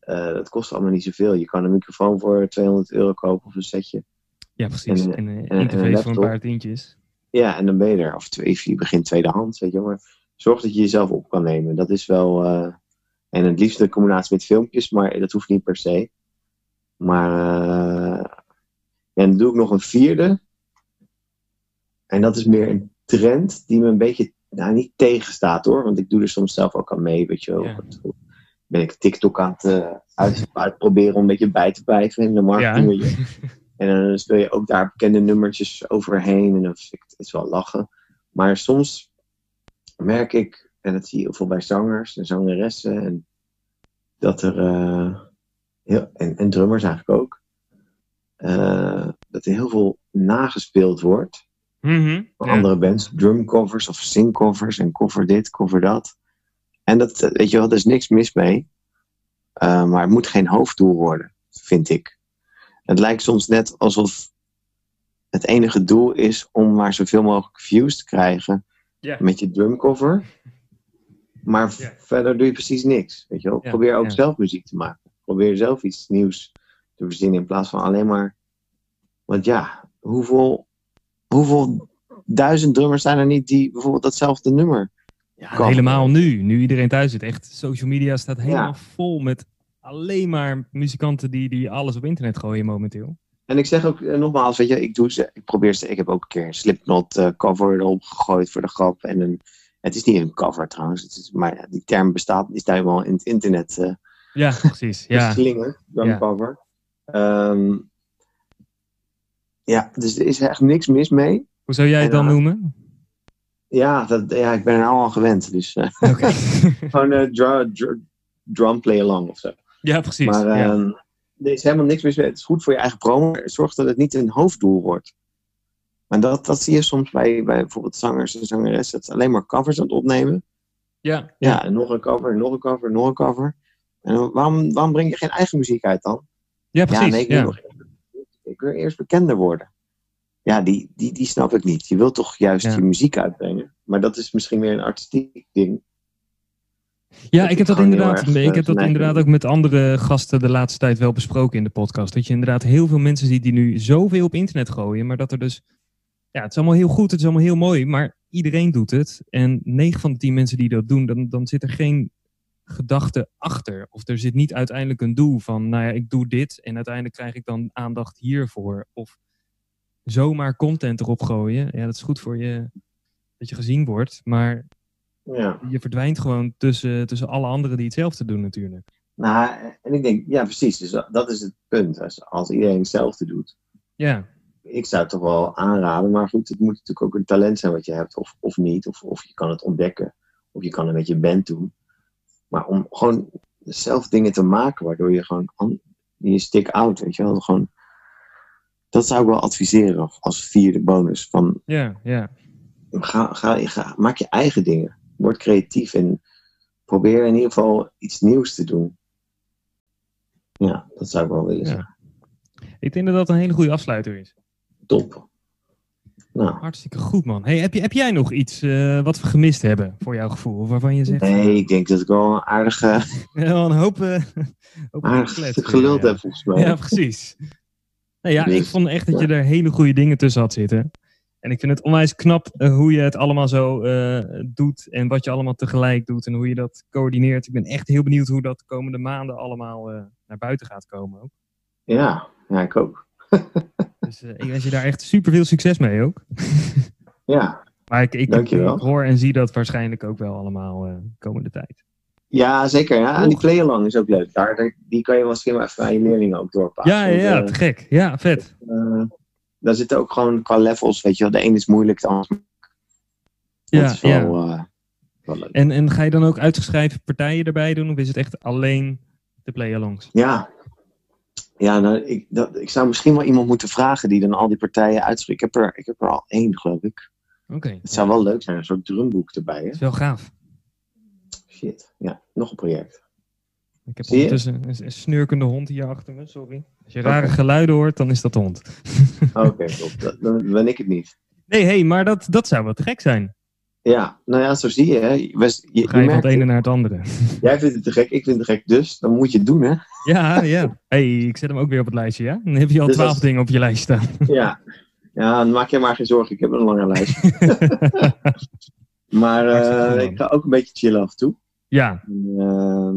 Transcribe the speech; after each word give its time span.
eh, 0.00 0.24
dat 0.32 0.48
kost 0.48 0.72
allemaal 0.72 0.90
niet 0.90 1.02
zoveel. 1.02 1.34
Je 1.34 1.44
kan 1.44 1.64
een 1.64 1.70
microfoon 1.70 2.20
voor 2.20 2.48
200 2.48 2.90
euro 2.92 3.12
kopen 3.12 3.46
of 3.46 3.54
een 3.54 3.62
setje. 3.62 4.04
Ja, 4.60 4.68
precies. 4.68 5.06
En, 5.06 5.14
En, 5.16 5.28
eh, 5.28 5.34
eh, 5.34 5.40
en 5.40 5.56
een 5.56 5.60
interface 5.60 6.02
voor 6.02 6.12
een 6.12 6.28
paar 6.28 6.40
tientjes. 6.40 6.96
Ja, 7.30 7.56
en 7.56 7.66
dan 7.66 7.78
ben 7.78 7.88
je 7.88 7.96
er. 7.96 8.14
Of 8.14 8.28
twee, 8.28 8.60
je 8.64 8.74
begint 8.74 9.04
tweedehands, 9.04 9.60
weet 9.60 9.72
je. 9.72 9.80
Maar 9.80 10.00
zorg 10.36 10.60
dat 10.60 10.74
je 10.74 10.80
jezelf 10.80 11.10
op 11.10 11.28
kan 11.28 11.42
nemen. 11.42 11.76
Dat 11.76 11.90
is 11.90 12.06
wel... 12.06 12.44
eh, 12.44 12.74
en 13.30 13.44
het 13.44 13.58
liefst 13.58 13.80
in 13.80 13.88
combinatie 13.88 14.34
met 14.36 14.44
filmpjes, 14.44 14.90
maar 14.90 15.18
dat 15.20 15.32
hoeft 15.32 15.48
niet 15.48 15.62
per 15.62 15.76
se. 15.76 16.10
Maar... 16.96 18.44
en 19.14 19.28
dan 19.28 19.36
doe 19.36 19.48
ik 19.50 19.54
nog 19.56 19.70
een 19.70 19.80
vierde. 19.80 20.40
En 22.06 22.20
dat 22.20 22.36
is 22.36 22.44
meer 22.44 22.68
een 22.68 22.92
trend 23.04 23.66
die 23.66 23.80
me 23.80 23.86
een 23.86 23.98
beetje... 23.98 24.32
Nou, 24.48 24.72
niet 24.72 24.92
tegenstaat 24.96 25.64
hoor. 25.64 25.84
Want 25.84 25.98
ik 25.98 26.10
doe 26.10 26.20
er 26.22 26.28
soms 26.28 26.54
zelf 26.54 26.74
ook 26.74 26.92
aan 26.92 27.02
mee, 27.02 27.26
weet 27.26 27.44
je 27.44 27.52
wel. 27.52 27.64
Ja. 27.64 27.84
Ben 28.66 28.80
ik 28.80 28.92
TikTok 28.92 29.40
aan 29.40 29.52
het 29.58 29.64
uh, 29.64 29.92
uit, 30.14 30.46
uitproberen 30.52 31.14
om 31.14 31.20
een 31.20 31.26
beetje 31.26 31.50
bij 31.50 31.72
te 31.72 31.84
blijven 31.84 32.24
in 32.24 32.34
de 32.34 32.42
marketing. 32.42 32.86
weet 32.86 33.10
je. 33.10 33.48
En 33.80 33.88
dan 33.88 34.18
speel 34.18 34.36
je 34.36 34.50
ook 34.50 34.66
daar 34.66 34.90
bekende 34.96 35.20
nummertjes 35.20 35.90
overheen. 35.90 36.54
En 36.54 36.62
dan 36.62 36.76
vind 36.76 36.92
ik 36.92 37.02
het 37.06 37.18
is 37.18 37.32
wel 37.32 37.48
lachen. 37.48 37.88
Maar 38.30 38.56
soms 38.56 39.12
merk 39.96 40.32
ik, 40.32 40.70
en 40.80 40.92
dat 40.92 41.08
zie 41.08 41.18
je 41.18 41.24
heel 41.24 41.32
veel 41.32 41.46
bij 41.46 41.60
zangers 41.60 42.16
en 42.16 42.24
zangeressen, 42.24 43.02
en 43.02 43.26
dat 44.18 44.42
er, 44.42 44.58
uh, 44.58 45.20
heel, 45.84 46.10
en, 46.14 46.36
en, 46.36 46.50
drummers 46.50 46.82
eigenlijk 46.82 47.20
ook, 47.20 47.40
uh, 48.38 49.08
dat 49.28 49.46
er 49.46 49.52
heel 49.52 49.68
veel 49.68 49.98
nagespeeld 50.10 51.00
wordt. 51.00 51.48
Mm 51.80 51.90
-hmm, 51.90 52.28
ja. 52.38 52.52
andere 52.52 52.76
bands, 52.76 53.10
drumcovers 53.14 53.88
of 53.88 53.96
singcovers 53.96 54.78
en 54.78 54.92
cover 54.92 55.26
dit, 55.26 55.50
cover 55.50 55.80
dat. 55.80 56.16
En 56.84 56.98
dat, 56.98 57.18
weet 57.18 57.50
je 57.50 57.58
wel, 57.58 57.68
er 57.68 57.76
is 57.76 57.84
niks 57.84 58.08
mis 58.08 58.32
mee. 58.32 58.68
Uh, 59.62 59.84
maar 59.84 60.00
het 60.00 60.10
moet 60.10 60.26
geen 60.26 60.48
hoofddoel 60.48 60.94
worden, 60.94 61.32
vind 61.50 61.88
ik. 61.88 62.18
Het 62.90 62.98
lijkt 62.98 63.22
soms 63.22 63.46
net 63.46 63.78
alsof 63.78 64.30
het 65.28 65.46
enige 65.46 65.84
doel 65.84 66.12
is 66.12 66.48
om 66.52 66.74
maar 66.74 66.94
zoveel 66.94 67.22
mogelijk 67.22 67.60
views 67.60 67.96
te 67.96 68.04
krijgen 68.04 68.64
yeah. 68.98 69.20
met 69.20 69.38
je 69.38 69.50
drumcover. 69.50 70.24
Maar 71.42 71.74
Yeah. 71.78 71.92
verder 71.98 72.36
doe 72.36 72.46
je 72.46 72.52
precies 72.52 72.84
niks. 72.84 73.26
Weet 73.28 73.42
je 73.42 73.48
wel? 73.50 73.58
Probeer 73.58 73.96
ook 73.96 74.10
zelf 74.10 74.36
muziek 74.36 74.64
te 74.66 74.76
maken. 74.76 75.10
Probeer 75.24 75.56
zelf 75.56 75.82
iets 75.82 76.08
nieuws 76.08 76.52
te 76.94 77.04
verzinnen 77.04 77.40
in 77.40 77.46
plaats 77.46 77.68
van 77.68 77.80
alleen 77.80 78.06
maar. 78.06 78.36
Want 79.24 79.44
ja, 79.44 79.90
hoeveel, 79.98 80.66
hoeveel 81.26 81.88
duizend 82.24 82.74
drummers 82.74 83.02
zijn 83.02 83.18
er 83.18 83.26
niet 83.26 83.46
die 83.46 83.70
bijvoorbeeld 83.70 84.02
datzelfde 84.02 84.50
nummer. 84.50 84.90
Ja, 85.34 85.66
helemaal 85.66 86.08
nu. 86.08 86.42
Nu 86.42 86.60
iedereen 86.60 86.88
thuis 86.88 87.10
zit. 87.10 87.22
Echt, 87.22 87.46
social 87.46 87.88
media 87.88 88.16
staat 88.16 88.40
helemaal 88.40 88.66
Ja. 88.66 88.74
vol 88.74 89.18
met 89.18 89.46
alleen 89.80 90.28
maar 90.28 90.68
muzikanten 90.72 91.30
die, 91.30 91.48
die 91.48 91.70
alles 91.70 91.96
op 91.96 92.04
internet 92.04 92.38
gooien 92.38 92.64
momenteel. 92.64 93.16
En 93.44 93.58
ik 93.58 93.66
zeg 93.66 93.84
ook 93.84 94.00
eh, 94.00 94.18
nogmaals, 94.18 94.56
weet 94.58 94.68
je, 94.68 94.80
ik, 94.80 94.94
doe 94.94 95.12
ze, 95.12 95.30
ik 95.32 95.44
probeer 95.44 95.74
ze. 95.74 95.88
Ik 95.88 95.96
heb 95.96 96.08
ook 96.08 96.22
een 96.22 96.28
keer 96.28 96.46
een 96.46 96.54
Slipknot 96.54 97.16
eh, 97.16 97.28
cover 97.36 97.74
erop 97.80 98.02
gegooid 98.02 98.50
voor 98.50 98.60
de 98.62 98.68
grap. 98.68 99.02
En 99.02 99.20
een, 99.20 99.40
het 99.80 99.94
is 99.94 100.04
niet 100.04 100.16
een 100.20 100.34
cover 100.34 100.68
trouwens, 100.68 101.02
het 101.02 101.10
is, 101.16 101.30
maar 101.30 101.66
die 101.70 101.82
term 101.84 102.12
bestaat, 102.12 102.48
die 102.48 102.60
staat 102.60 102.74
helemaal 102.76 103.02
in 103.04 103.12
het 103.12 103.22
internet. 103.24 103.78
eh 103.78 103.94
Ja, 104.32 104.52
precies. 104.68 105.04
Ja. 105.08 105.32
Slinger, 105.32 105.80
drum 105.86 106.06
Ja. 106.06 106.18
cover. 106.18 106.58
Ehm, 107.04 107.76
ja, 109.64 109.90
dus 109.94 110.18
er 110.18 110.26
is 110.26 110.40
echt 110.40 110.60
niks 110.60 110.86
mis 110.86 111.08
mee. 111.08 111.48
Hoe 111.64 111.74
zou 111.74 111.88
jij 111.88 112.02
het 112.02 112.12
dan 112.12 112.26
uh, 112.26 112.30
noemen? 112.32 112.74
Ja, 113.68 114.04
dat, 114.04 114.30
ja 114.30 114.52
ik 114.52 114.64
ben 114.64 114.74
er 114.74 114.86
al 114.86 115.10
gewend. 115.10 115.52
Dus 115.52 115.76
Oké. 116.00 116.30
gewoon 116.92 117.32
drum, 117.32 117.74
drum, 117.74 118.08
drum 118.42 118.80
play 118.80 119.00
along 119.00 119.28
of 119.28 119.38
zo. 119.38 119.52
Ja, 119.80 120.00
precies. 120.00 120.26
Maar 120.26 120.46
ja. 120.46 120.64
ehm, 120.64 120.90
er 121.42 121.52
is 121.52 121.62
helemaal 121.62 121.84
niks 121.84 122.02
mis 122.02 122.16
mee. 122.16 122.26
Het 122.26 122.36
is 122.38 122.44
goed 122.44 122.62
voor 122.62 122.72
je 122.72 122.78
eigen 122.78 122.98
promo. 122.98 123.32
Zorg 123.44 123.74
dat 123.74 123.86
het 123.86 123.96
niet 123.96 124.14
een 124.14 124.30
hoofddoel 124.30 124.82
wordt. 124.82 125.14
Maar 126.06 126.20
dat, 126.20 126.46
dat 126.46 126.62
zie 126.62 126.74
je 126.74 126.82
soms 126.82 127.10
bij, 127.10 127.44
bij 127.44 127.60
bijvoorbeeld 127.60 127.96
zangers 127.96 128.38
en 128.40 128.46
zangeressen. 128.46 128.98
Dat 128.98 129.06
ze 129.06 129.12
alleen 129.12 129.30
maar 129.30 129.46
covers 129.46 129.78
aan 129.80 129.84
het 129.86 129.94
opnemen. 129.94 130.42
ja, 131.00 131.34
Ja, 131.38 131.64
en 131.64 131.72
nog 131.72 131.90
een 131.90 132.00
cover, 132.00 132.30
en 132.32 132.38
nog 132.38 132.52
een 132.52 132.58
cover, 132.58 132.90
nog 132.90 133.06
een 133.06 133.14
cover. 133.14 133.56
En 134.00 134.32
waarom, 134.32 134.72
waarom 134.72 134.92
breng 134.92 135.10
je 135.10 135.16
geen 135.16 135.28
eigen 135.28 135.58
muziek 135.58 135.84
uit 135.84 136.02
dan? 136.02 136.28
ja, 136.70 136.84
precies. 136.84 137.04
ja, 137.04 137.10
nee, 137.10 137.22
ik 137.22 137.28
wil, 137.28 137.38
ja. 137.38 137.44
nog, 137.44 137.58
ik 138.42 138.60
wil 138.60 138.70
eerst 138.72 138.96
bekender 138.96 139.36
worden. 139.36 139.72
Ja, 140.42 140.60
die, 140.60 140.92
die, 140.94 141.12
die 141.12 141.26
snap 141.26 141.54
ik 141.54 141.64
niet. 141.64 141.88
Je 141.88 141.96
wilt 141.96 142.14
toch 142.14 142.36
juist 142.36 142.64
Ja. 142.64 142.74
je 142.74 142.80
muziek 142.82 143.18
uitbrengen. 143.18 143.74
Maar 143.82 144.00
dat 144.00 144.16
is 144.16 144.32
misschien 144.32 144.60
weer 144.60 144.72
een 144.72 144.80
artistiek 144.80 145.46
ding. 145.52 145.82
Ja, 147.30 147.42
Dat 147.42 147.50
ik 147.50 147.58
heb 147.58 147.66
dat 147.66 147.78
inderdaad. 147.78 148.18
erg, 148.18 148.28
ik 148.28 148.48
eh, 148.48 148.54
heb 148.54 148.64
dat 148.64 148.80
inderdaad 148.80 149.16
ook 149.16 149.26
met 149.26 149.44
andere 149.44 149.98
gasten 149.98 150.38
de 150.38 150.48
laatste 150.48 150.78
tijd 150.78 150.98
wel 150.98 151.12
besproken 151.12 151.58
in 151.58 151.64
de 151.64 151.70
podcast. 151.70 152.14
Dat 152.14 152.26
je 152.26 152.32
inderdaad 152.32 152.62
heel 152.62 152.86
veel 152.86 152.98
mensen 152.98 153.26
ziet 153.26 153.42
die 153.42 153.52
nu 153.52 153.78
zoveel 153.78 154.24
op 154.24 154.34
internet 154.34 154.70
gooien, 154.70 155.06
maar 155.06 155.16
dat 155.16 155.32
er 155.32 155.38
dus. 155.38 155.62
Ja, 156.30 156.42
het 156.42 156.50
is 156.50 156.56
allemaal 156.56 156.74
heel 156.74 156.88
goed, 156.88 157.10
het 157.10 157.20
is 157.20 157.26
allemaal 157.26 157.44
heel 157.44 157.56
mooi, 157.56 157.86
maar 157.86 158.16
iedereen 158.28 158.70
doet 158.70 158.90
het. 158.90 159.22
En 159.28 159.60
9 159.64 160.00
van 160.00 160.12
de 160.12 160.18
10 160.18 160.34
mensen 160.34 160.56
die 160.56 160.68
dat 160.68 160.88
doen, 160.88 161.06
dan, 161.06 161.28
dan 161.28 161.46
zit 161.46 161.62
er 161.62 161.70
geen 161.70 162.10
gedachte 162.64 163.28
achter. 163.38 163.86
Of 163.90 164.08
er 164.08 164.18
zit 164.18 164.34
niet 164.34 164.54
uiteindelijk 164.54 165.00
een 165.00 165.14
doel 165.14 165.38
van, 165.38 165.68
nou 165.68 165.84
ja, 165.84 165.90
ik 165.90 166.10
doe 166.10 166.26
dit 166.26 166.60
en 166.60 166.74
uiteindelijk 166.74 167.14
krijg 167.14 167.34
ik 167.34 167.44
dan 167.44 167.70
aandacht 167.72 168.18
hiervoor. 168.18 168.86
Of 168.92 169.18
zomaar 170.04 170.56
content 170.56 171.00
erop 171.00 171.22
gooien. 171.22 171.68
Ja, 171.72 171.84
dat 171.84 171.94
is 171.94 172.02
goed 172.02 172.20
voor 172.20 172.38
je, 172.38 172.70
dat 173.36 173.48
je 173.48 173.54
gezien 173.54 173.84
wordt, 173.84 174.20
maar 174.24 174.66
Ja. 175.36 175.60
je 175.68 175.80
verdwijnt 175.80 176.18
gewoon 176.18 176.54
tussen, 176.56 177.06
tussen 177.06 177.28
alle 177.28 177.46
anderen 177.46 177.76
die 177.76 177.86
hetzelfde 177.86 178.24
doen 178.24 178.40
natuurlijk. 178.40 178.88
Nou, 179.20 179.76
en 179.82 179.92
ik 179.92 180.02
denk, 180.02 180.24
ja, 180.26 180.44
precies. 180.44 180.78
Dus 180.78 180.90
dat, 181.10 181.30
is 181.30 181.40
het 181.40 181.54
punt. 181.68 182.00
Als, 182.00 182.24
als 182.24 182.50
iedereen 182.50 182.78
hetzelfde 182.78 183.24
doet. 183.24 183.56
Ja, 183.94 184.26
Ik 184.62 184.86
zou 184.86 185.02
het 185.02 185.10
toch 185.10 185.20
wel 185.20 185.56
aanraden. 185.56 186.10
Maar 186.10 186.28
goed, 186.28 186.48
het 186.48 186.58
moet 186.58 186.68
natuurlijk 186.68 187.02
ook 187.02 187.14
een 187.14 187.24
talent 187.24 187.58
zijn 187.58 187.72
wat 187.72 187.84
je 187.84 187.92
hebt. 187.92 188.16
Of, 188.16 188.36
of 188.40 188.56
niet. 188.56 188.86
Of, 188.86 189.02
of 189.02 189.24
je 189.24 189.34
kan 189.34 189.50
het 189.50 189.62
ontdekken. 189.62 190.14
Of 190.52 190.62
je 190.62 190.68
kan 190.68 190.86
het 190.86 190.96
met 190.96 191.06
je 191.06 191.16
band 191.16 191.46
doen. 191.46 191.72
Maar 192.48 192.66
om 192.66 192.86
gewoon 192.90 193.30
zelf 193.58 194.08
dingen 194.08 194.32
te 194.32 194.42
maken. 194.42 194.86
Waardoor 194.86 195.12
je 195.12 195.24
gewoon 195.24 195.80
je 196.16 196.38
stick 196.38 196.68
out. 196.68 197.00
Weet 197.00 197.16
je 197.16 197.22
wel. 197.22 197.40
Gewoon, 197.40 197.70
dat 198.88 199.06
zou 199.06 199.20
ik 199.20 199.28
wel 199.28 199.40
adviseren. 199.40 200.10
Als 200.20 200.44
vierde 200.44 200.80
bonus. 200.80 201.28
Van 201.28 201.62
ja, 201.64 202.00
ja. 202.02 202.30
ga, 202.90 203.32
ga, 203.32 203.66
ga, 203.66 203.94
maak 203.96 204.16
je 204.16 204.28
eigen 204.28 204.64
dingen. 204.64 204.98
Word 205.20 205.36
creatief 205.36 205.94
en 205.94 206.22
probeer 206.84 207.26
in 207.26 207.34
ieder 207.34 207.52
geval 207.52 207.90
iets 207.98 208.20
nieuws 208.20 208.54
te 208.54 208.64
doen. 208.64 208.98
Ja, 210.52 210.86
dat 210.96 211.10
zou 211.10 211.24
ik 211.24 211.30
wel 211.30 211.44
willen 211.46 211.60
Ja. 211.62 211.66
zeggen. 211.66 211.96
Ik 212.80 212.92
denk 212.92 213.06
dat 213.06 213.14
dat 213.14 213.28
een 213.28 213.36
hele 213.36 213.52
goede 213.52 213.70
afsluiter 213.70 214.18
is. 214.18 214.34
Top. 214.86 215.28
Nou, 216.32 216.58
Hartstikke 216.58 216.98
goed, 216.98 217.24
man. 217.24 217.44
Hey, 217.44 217.58
heb, 217.58 217.74
je, 217.74 217.80
heb 217.80 217.92
jij 217.92 218.10
nog 218.10 218.32
iets 218.32 218.62
eh, 218.62 219.02
wat 219.02 219.20
we 219.20 219.26
gemist 219.26 219.62
hebben, 219.62 219.96
voor 219.98 220.14
jouw 220.14 220.28
gevoel? 220.28 220.58
Of 220.58 220.68
waarvan 220.68 220.96
je 220.96 221.04
zegt, 221.04 221.20
nee, 221.20 221.56
ik 221.56 221.68
denk 221.68 221.88
dat 221.88 222.00
ik 222.00 222.06
wel 222.06 222.34
een 222.34 222.44
aardige, 222.44 223.02
wel 223.32 223.70
een 223.70 223.76
hoop, 223.76 224.00
eh 224.00 224.22
hoop 224.90 225.04
aardig 225.04 225.52
geluld 225.54 226.02
heb 226.02 226.18
volgens 226.18 226.44
mij. 226.44 226.60
Ja, 226.62 226.74
precies. 226.74 227.36
Nee, 228.20 228.32
ja, 228.32 228.46
ik 228.46 228.64
vond 228.64 228.88
echt 228.88 229.10
dat 229.10 229.20
je 229.20 229.26
er 229.26 229.44
hele 229.44 229.70
goede 229.70 229.92
dingen 229.92 230.16
tussen 230.18 230.40
had 230.40 230.52
zitten. 230.52 230.90
En 231.40 231.50
ik 231.50 231.60
vind 231.60 231.72
het 231.72 231.82
onwijs 231.82 232.14
knap 232.14 232.46
eh, 232.56 232.74
hoe 232.74 232.92
je 232.92 233.00
het 233.00 233.16
allemaal 233.16 233.48
zo 233.48 233.82
eh, 233.82 234.24
doet 234.46 234.88
en 234.90 235.08
wat 235.08 235.24
je 235.24 235.30
allemaal 235.30 235.54
tegelijk 235.54 236.06
doet 236.06 236.26
en 236.26 236.32
hoe 236.32 236.48
je 236.48 236.54
dat 236.54 236.84
coördineert. 236.90 237.46
Ik 237.46 237.52
ben 237.52 237.64
echt 237.64 237.88
heel 237.88 238.02
benieuwd 238.02 238.28
hoe 238.28 238.42
dat 238.42 238.58
de 238.58 238.64
komende 238.66 238.98
maanden 238.98 239.36
allemaal 239.36 239.90
eh, 239.90 240.02
naar 240.26 240.38
buiten 240.38 240.66
gaat 240.66 240.86
komen 240.86 241.22
ook. 241.22 241.30
Ja, 241.84 242.26
ja, 242.48 242.60
ik 242.62 242.76
ook. 242.76 243.06
dus 244.00 244.22
ik 244.22 244.44
wens 244.44 244.64
je 244.64 244.70
daar 244.70 244.84
echt 244.84 245.00
super 245.00 245.32
veel 245.32 245.44
succes 245.44 245.78
mee 245.78 246.02
ook. 246.02 246.24
ja. 247.24 247.58
Maar 247.90 248.02
ik, 248.02 248.14
ik, 248.14 248.34
ik, 248.34 248.50
hoor 248.60 249.04
en 249.04 249.18
zie 249.18 249.32
dat 249.32 249.52
waarschijnlijk 249.52 250.04
ook 250.04 250.18
wel 250.18 250.34
allemaal 250.34 250.86
uh, 250.86 250.94
komende 251.18 251.50
tijd. 251.50 251.84
Ja, 252.26 252.68
zeker. 252.68 252.98
Ja. 252.98 253.22
En 253.22 253.28
die 253.28 253.38
play-along 253.38 253.86
is 253.86 253.96
ook 253.96 254.08
leuk. 254.08 254.32
Daar, 254.32 254.76
die 254.78 255.02
kan 255.02 255.18
je 255.18 255.24
misschien 255.24 255.54
wel 255.54 255.62
even 255.62 255.84
aan 255.84 255.92
je 255.92 256.00
leerlingen 256.00 256.38
ook 256.38 256.52
doorpassen. 256.52 256.94
Ja, 256.94 257.04
ja, 257.04 257.22
ja 257.22 257.42
te 257.42 257.54
gek. 257.54 257.86
Ja, 257.88 258.18
vet. 258.18 258.56
Daar 259.60 259.74
zitten 259.74 259.98
ook 259.98 260.12
gewoon 260.12 260.42
qua 260.42 260.56
levels, 260.56 261.00
weet 261.00 261.16
je 261.16 261.22
wel. 261.22 261.32
De 261.32 261.44
een 261.44 261.54
is 261.54 261.66
moeilijk, 261.66 262.00
de 262.00 262.06
ander 262.06 262.42
ja, 263.64 263.90
is 263.90 264.00
wel, 264.00 264.46
ja. 264.46 264.68
Uh, 265.24 265.44
en, 265.52 265.70
en 265.70 265.90
ga 265.90 266.02
je 266.02 266.10
dan 266.10 266.24
ook 266.24 266.38
uitgeschreven 266.38 267.02
partijen 267.04 267.44
erbij 267.44 267.74
doen? 267.74 267.90
Of 267.90 267.96
is 267.96 268.08
het 268.08 268.16
echt 268.16 268.40
alleen 268.40 269.00
de 269.42 269.52
play-alongs? 269.52 270.08
Ja. 270.12 270.50
Ja, 271.56 271.80
nou, 271.80 271.96
ik, 271.96 272.26
dat, 272.28 272.56
ik 272.56 272.70
zou 272.70 272.86
misschien 272.86 273.14
wel 273.14 273.22
iemand 273.22 273.46
moeten 273.46 273.68
vragen 273.68 274.08
die 274.08 274.20
dan 274.20 274.34
al 274.34 274.48
die 274.48 274.56
partijen 274.56 275.04
uitschrijft. 275.04 275.42
Ik 275.42 275.52
heb 275.52 275.64
er, 275.64 275.72
ik 275.78 275.86
heb 275.86 276.00
er 276.00 276.08
al 276.08 276.24
één, 276.26 276.58
geloof 276.58 276.82
ik. 276.82 277.10
Oké. 277.48 277.78
Het 277.82 277.92
zou 277.92 278.08
wel 278.08 278.22
leuk 278.22 278.42
zijn, 278.42 278.56
een 278.56 278.64
soort 278.64 278.84
drumboek 278.84 279.30
erbij. 279.30 279.58
Hè? 279.58 279.64
Dat 279.64 279.74
is 279.74 279.80
wel 279.80 279.92
gaaf. 279.92 280.30
Shit, 281.48 281.94
ja, 281.98 282.22
nog 282.34 282.50
een 282.50 282.56
project. 282.56 283.02
Ik 283.90 283.96
heb 283.96 284.10
ondertussen 284.10 284.54
een, 284.54 284.84
een 284.84 284.92
snurkende 284.92 285.44
hond 285.44 285.68
hier 285.68 285.86
achter 285.86 286.14
me, 286.14 286.26
sorry. 286.26 286.64
Als 286.84 286.92
je 286.92 287.00
rare 287.00 287.28
geluiden 287.28 287.74
hoort, 287.74 287.96
dan 287.96 288.10
is 288.10 288.20
dat 288.20 288.32
de 288.32 288.38
hond. 288.38 288.62
Oké, 289.34 289.66
dan 290.20 290.50
ben 290.52 290.68
ik 290.68 290.78
het 290.78 290.86
niet. 290.86 291.18
Nee, 291.46 291.64
hey, 291.64 291.84
maar 291.84 292.04
dat, 292.04 292.26
dat 292.30 292.48
zou 292.48 292.64
wel 292.64 292.72
te 292.72 292.82
gek 292.82 293.00
zijn. 293.00 293.34
Ja, 293.82 294.20
nou 294.24 294.42
ja, 294.42 294.54
zo 294.54 294.68
zie 294.68 294.86
je. 294.86 294.98
Hè. 294.98 295.12
Je, 295.12 295.60
je, 295.72 295.88
Ga 295.88 295.98
je, 295.98 296.06
van 296.06 296.16
het 296.16 296.24
ene 296.24 296.44
naar 296.44 296.56
het 296.56 296.66
andere. 296.66 297.00
Jij 297.40 297.58
vindt 297.58 297.74
het 297.74 297.84
te 297.84 297.92
gek, 297.92 298.10
ik 298.10 298.24
vind 298.24 298.36
het 298.36 298.46
te 298.46 298.52
gek, 298.52 298.62
dus 298.66 298.98
dan 298.98 299.16
moet 299.16 299.32
je 299.32 299.38
het 299.38 299.46
doen, 299.46 299.62
hè? 299.62 299.74
Ja, 300.04 300.42
ja. 300.42 300.78
hey, 300.88 301.18
ik 301.18 301.36
zet 301.36 301.50
hem 301.50 301.58
ook 301.58 301.68
weer 301.68 301.80
op 301.80 301.86
het 301.86 301.94
lijstje, 301.94 302.24
ja? 302.24 302.40
Dan 302.44 302.54
heb 302.54 302.70
je 302.70 302.80
al 302.80 302.86
dus 302.86 302.96
twaalf 302.96 303.18
dingen 303.18 303.40
op 303.40 303.48
je 303.48 303.58
lijst 303.58 303.82
staan. 303.82 304.06
Ja. 304.26 304.60
ja, 305.14 305.38
dan 305.38 305.50
maak 305.50 305.68
je 305.68 305.78
maar 305.78 305.96
geen 305.96 306.06
zorgen, 306.06 306.34
ik 306.34 306.40
heb 306.40 306.50
een 306.50 306.62
lange 306.62 306.86
lijst. 306.86 307.22
maar 309.22 309.46
uh, 309.46 310.02
ik 310.02 310.16
ga 310.16 310.26
ook 310.26 310.44
een 310.44 310.50
beetje 310.50 310.72
chillen 310.72 311.00
af 311.00 311.10
en 311.10 311.16
toe. 311.16 311.34
Ja. 311.68 312.02
Uh, 312.36 312.92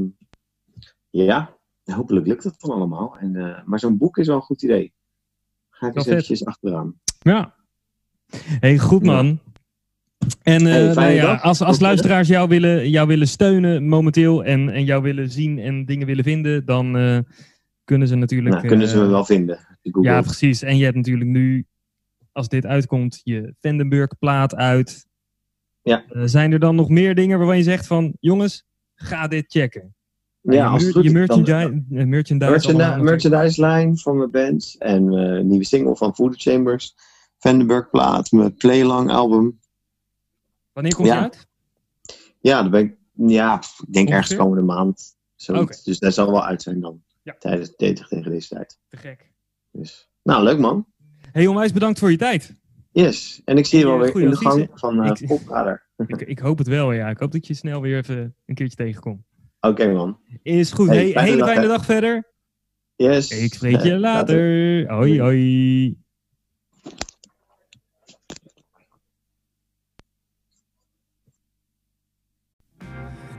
ja, 1.22 1.58
hopelijk 1.84 2.28
lukt 2.28 2.44
het 2.44 2.60
dan 2.60 2.72
allemaal. 2.72 3.18
En, 3.20 3.36
uh, 3.36 3.64
maar 3.66 3.80
zo'n 3.80 3.98
boek 3.98 4.18
is 4.18 4.28
wel 4.28 4.36
een 4.36 4.42
goed 4.42 4.64
idee. 4.64 4.94
Ga 5.70 5.88
ik 5.88 5.96
eens 5.96 6.06
eventjes 6.06 6.46
achteraan. 6.46 7.00
Ja. 7.20 7.56
hey, 8.60 8.78
goed 8.78 9.04
man. 9.04 9.40
En 10.42 10.66
uh, 10.66 10.96
nou 10.96 11.12
ja, 11.12 11.36
als, 11.36 11.62
als 11.62 11.80
luisteraars 11.80 12.28
jou 12.28 12.50
willen, 12.50 12.90
jou 12.90 13.08
willen 13.08 13.28
steunen 13.28 13.88
momenteel 13.88 14.44
en, 14.44 14.70
en 14.70 14.86
jou 14.86 15.02
willen 15.02 15.30
zien 15.30 15.60
en 15.60 15.86
dingen 15.86 16.08
willen 16.08 16.24
vinden, 16.24 16.66
dan 16.66 16.98
uh, 16.98 17.20
kunnen 17.84 18.08
ze 18.08 18.16
natuurlijk... 18.16 18.56
Nou, 18.56 18.68
kunnen 18.68 18.88
ze 18.88 19.06
wel 19.06 19.26
vinden. 19.26 19.60
Ja, 20.02 20.22
precies. 20.22 20.62
En 20.62 20.78
je 20.78 20.84
hebt 20.84 20.96
natuurlijk 20.96 21.30
nu, 21.30 21.66
als 22.32 22.48
dit 22.48 22.66
uitkomt, 22.66 23.22
je 23.24 23.54
Vandenburg 23.60 24.18
plaat 24.20 24.56
uit. 24.56 25.08
Ja. 25.82 26.04
zijn 26.26 26.52
er 26.52 26.60
dan 26.60 26.76
nog 26.76 26.90
meer 26.90 27.16
dingen 27.16 27.38
waarvan 27.38 27.58
je 27.58 27.64
zegt 27.64 27.88
van, 27.88 28.14
jongens, 28.20 28.66
ga 28.96 29.28
dit 29.28 29.46
checken? 29.48 29.96
Ja, 30.44 30.78
je, 30.78 31.04
je 31.04 31.12
merchandise, 31.12 31.84
merchandise, 33.02 33.92
van 34.04 34.18
mijn 34.18 34.32
band 34.32 34.76
en 34.80 35.14
een 35.14 35.48
nieuwe 35.48 35.66
single 35.66 35.96
van 35.96 36.16
Food 36.16 36.36
Chambers. 36.42 36.96
Vandenburg 37.38 37.90
plaat, 37.90 38.32
mijn 38.32 38.56
Playlang 38.56 39.10
album. 39.10 39.60
Wanneer 40.74 40.96
komt 40.96 41.08
ja. 41.08 41.14
die 41.14 41.24
uit? 41.24 41.48
Ja, 42.40 42.62
dan 42.62 42.72
ben 42.72 42.82
ik, 42.82 42.96
ja, 43.14 43.60
ik 43.60 43.94
denk 43.94 44.10
ergens 44.10 44.36
komende 44.36 44.64
maand. 44.64 45.16
Dus 45.84 46.00
dat 46.00 46.14
zal 46.14 46.32
wel 46.32 46.46
uit 46.46 46.62
zijn 46.62 46.80
dan. 46.80 47.04
Ja. 47.22 47.36
Tijdens, 47.40 47.76
tegen 47.76 48.24
deze 48.24 48.48
tijd. 48.48 48.80
Te 48.90 48.98
gek. 48.98 49.32
Dus, 49.72 50.10
nou, 50.24 50.44
leuk 50.44 50.60
man. 50.60 50.86
Hey 51.32 51.48
onwijs 51.48 51.72
bedankt 51.72 52.00
voor 52.00 52.12
je 52.12 52.18
tijd. 52.18 52.56
Yes, 52.92 53.42
en 53.46 53.58
ik 53.58 53.66
zie 53.66 53.80
je 53.80 53.86
wel 53.86 53.98
weer 53.98 54.22
in 54.22 54.30
de 54.30 54.36
gang 54.36 54.70
van 54.74 55.06
uh, 55.06 55.12
ik, 55.12 55.20
ik, 56.20 56.22
ik, 56.22 56.40
hoop 56.40 56.58
het 56.58 56.68
wel, 56.68 56.92
ja. 56.92 57.10
Ik 57.10 57.18
hoop 57.18 57.32
dat 57.32 57.48
je 57.48 57.54
snel 57.54 57.82
weer 57.82 57.98
even 57.98 58.36
een 58.46 58.56
keertje 58.56 58.76
tegenkomt. 58.76 59.26
Oké 59.68 59.94
man. 59.94 60.18
Is 60.42 60.72
goed. 60.72 60.88
Hey, 60.88 61.12
hey 61.14 61.24
hele 61.24 61.44
fijne 61.44 61.68
dag, 61.68 61.86
verder. 61.86 62.32
Yes. 62.96 63.30
Ik 63.30 63.54
spreek 63.54 63.82
je 63.82 63.98
later. 63.98 64.36
later. 64.36 64.94
Hoi, 64.94 65.22
hoi. 65.22 65.98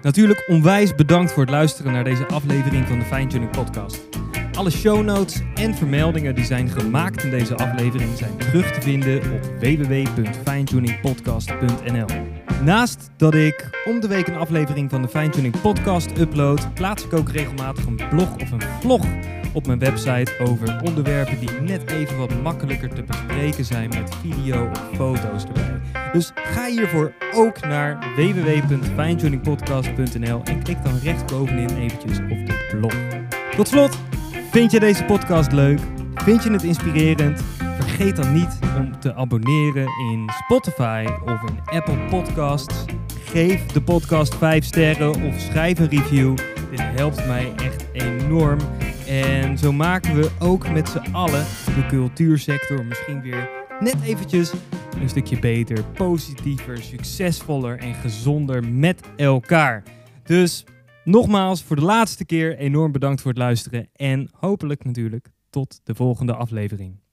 Natuurlijk 0.02 0.44
onwijs 0.48 0.94
bedankt 0.94 1.32
voor 1.32 1.42
het 1.42 1.50
luisteren 1.50 1.92
naar 1.92 2.04
deze 2.04 2.26
aflevering 2.26 2.86
van 2.86 2.98
de 2.98 3.04
Fine 3.04 3.26
Tuning 3.26 3.50
Podcast. 3.50 4.08
Alle 4.52 4.70
show 4.70 5.04
notes 5.04 5.40
en 5.54 5.74
vermeldingen 5.74 6.34
die 6.34 6.44
zijn 6.44 6.68
gemaakt 6.68 7.22
in 7.22 7.30
deze 7.30 7.56
aflevering 7.56 8.16
zijn 8.16 8.36
terug 8.36 8.72
te 8.72 8.80
vinden 8.80 9.32
op 9.32 9.42
www.finetuningpodcast.nl. 9.60 12.43
Naast 12.64 13.10
dat 13.16 13.34
ik 13.34 13.70
om 13.84 14.00
de 14.00 14.08
week 14.08 14.26
een 14.26 14.36
aflevering 14.36 14.90
van 14.90 15.02
de 15.02 15.08
Fine 15.08 15.50
Podcast 15.62 16.18
upload, 16.18 16.74
plaats 16.74 17.04
ik 17.04 17.12
ook 17.12 17.30
regelmatig 17.30 17.86
een 17.86 18.00
blog 18.10 18.34
of 18.34 18.50
een 18.50 18.62
vlog 18.80 19.06
op 19.52 19.66
mijn 19.66 19.78
website 19.78 20.32
over 20.38 20.80
onderwerpen 20.82 21.40
die 21.40 21.50
net 21.50 21.90
even 21.90 22.18
wat 22.18 22.42
makkelijker 22.42 22.94
te 22.94 23.02
bespreken 23.02 23.64
zijn 23.64 23.88
met 23.88 24.14
video 24.14 24.70
of 24.70 24.80
foto's 24.94 25.44
erbij. 25.44 25.80
Dus 26.12 26.32
ga 26.34 26.66
hiervoor 26.66 27.12
ook 27.34 27.60
naar 27.60 28.14
www.fijntuningpodcast.nl 28.16 30.40
en 30.44 30.62
klik 30.62 30.84
dan 30.84 30.98
rechtsbovenin 31.02 31.78
eventjes 31.78 32.18
op 32.18 32.46
de 32.46 32.76
blog. 32.80 32.94
Tot 33.56 33.68
slot, 33.68 33.98
vind 34.50 34.70
je 34.70 34.80
deze 34.80 35.04
podcast 35.04 35.52
leuk? 35.52 35.80
Vind 36.14 36.42
je 36.42 36.50
het 36.50 36.62
inspirerend? 36.62 37.42
Vergeet 37.74 38.16
dan 38.16 38.32
niet 38.32 38.58
om 38.76 39.00
te 39.00 39.14
abonneren 39.14 39.88
in 40.12 40.30
Spotify 40.44 41.06
of 41.24 41.42
in 41.42 41.58
Apple 41.64 41.98
Podcasts. 42.10 42.84
Geef 43.24 43.66
de 43.66 43.82
podcast 43.82 44.34
5 44.34 44.64
sterren 44.64 45.22
of 45.22 45.40
schrijf 45.40 45.78
een 45.78 45.88
review. 45.88 46.36
Dit 46.70 46.80
helpt 46.80 47.26
mij 47.26 47.52
echt 47.56 47.86
enorm. 47.92 48.58
En 49.08 49.58
zo 49.58 49.72
maken 49.72 50.14
we 50.14 50.30
ook 50.38 50.68
met 50.70 50.88
z'n 50.88 51.12
allen 51.12 51.44
de 51.64 51.86
cultuursector 51.88 52.84
misschien 52.84 53.20
weer 53.20 53.48
net 53.80 53.96
eventjes 54.02 54.52
een 55.00 55.08
stukje 55.08 55.38
beter, 55.38 55.84
positiever, 55.84 56.82
succesvoller 56.82 57.78
en 57.78 57.94
gezonder 57.94 58.64
met 58.64 59.00
elkaar. 59.16 59.82
Dus 60.22 60.64
nogmaals, 61.04 61.62
voor 61.62 61.76
de 61.76 61.82
laatste 61.82 62.24
keer 62.24 62.56
enorm 62.56 62.92
bedankt 62.92 63.20
voor 63.20 63.30
het 63.30 63.40
luisteren 63.40 63.88
en 63.92 64.30
hopelijk 64.32 64.84
natuurlijk 64.84 65.28
tot 65.50 65.80
de 65.84 65.94
volgende 65.94 66.34
aflevering. 66.34 67.03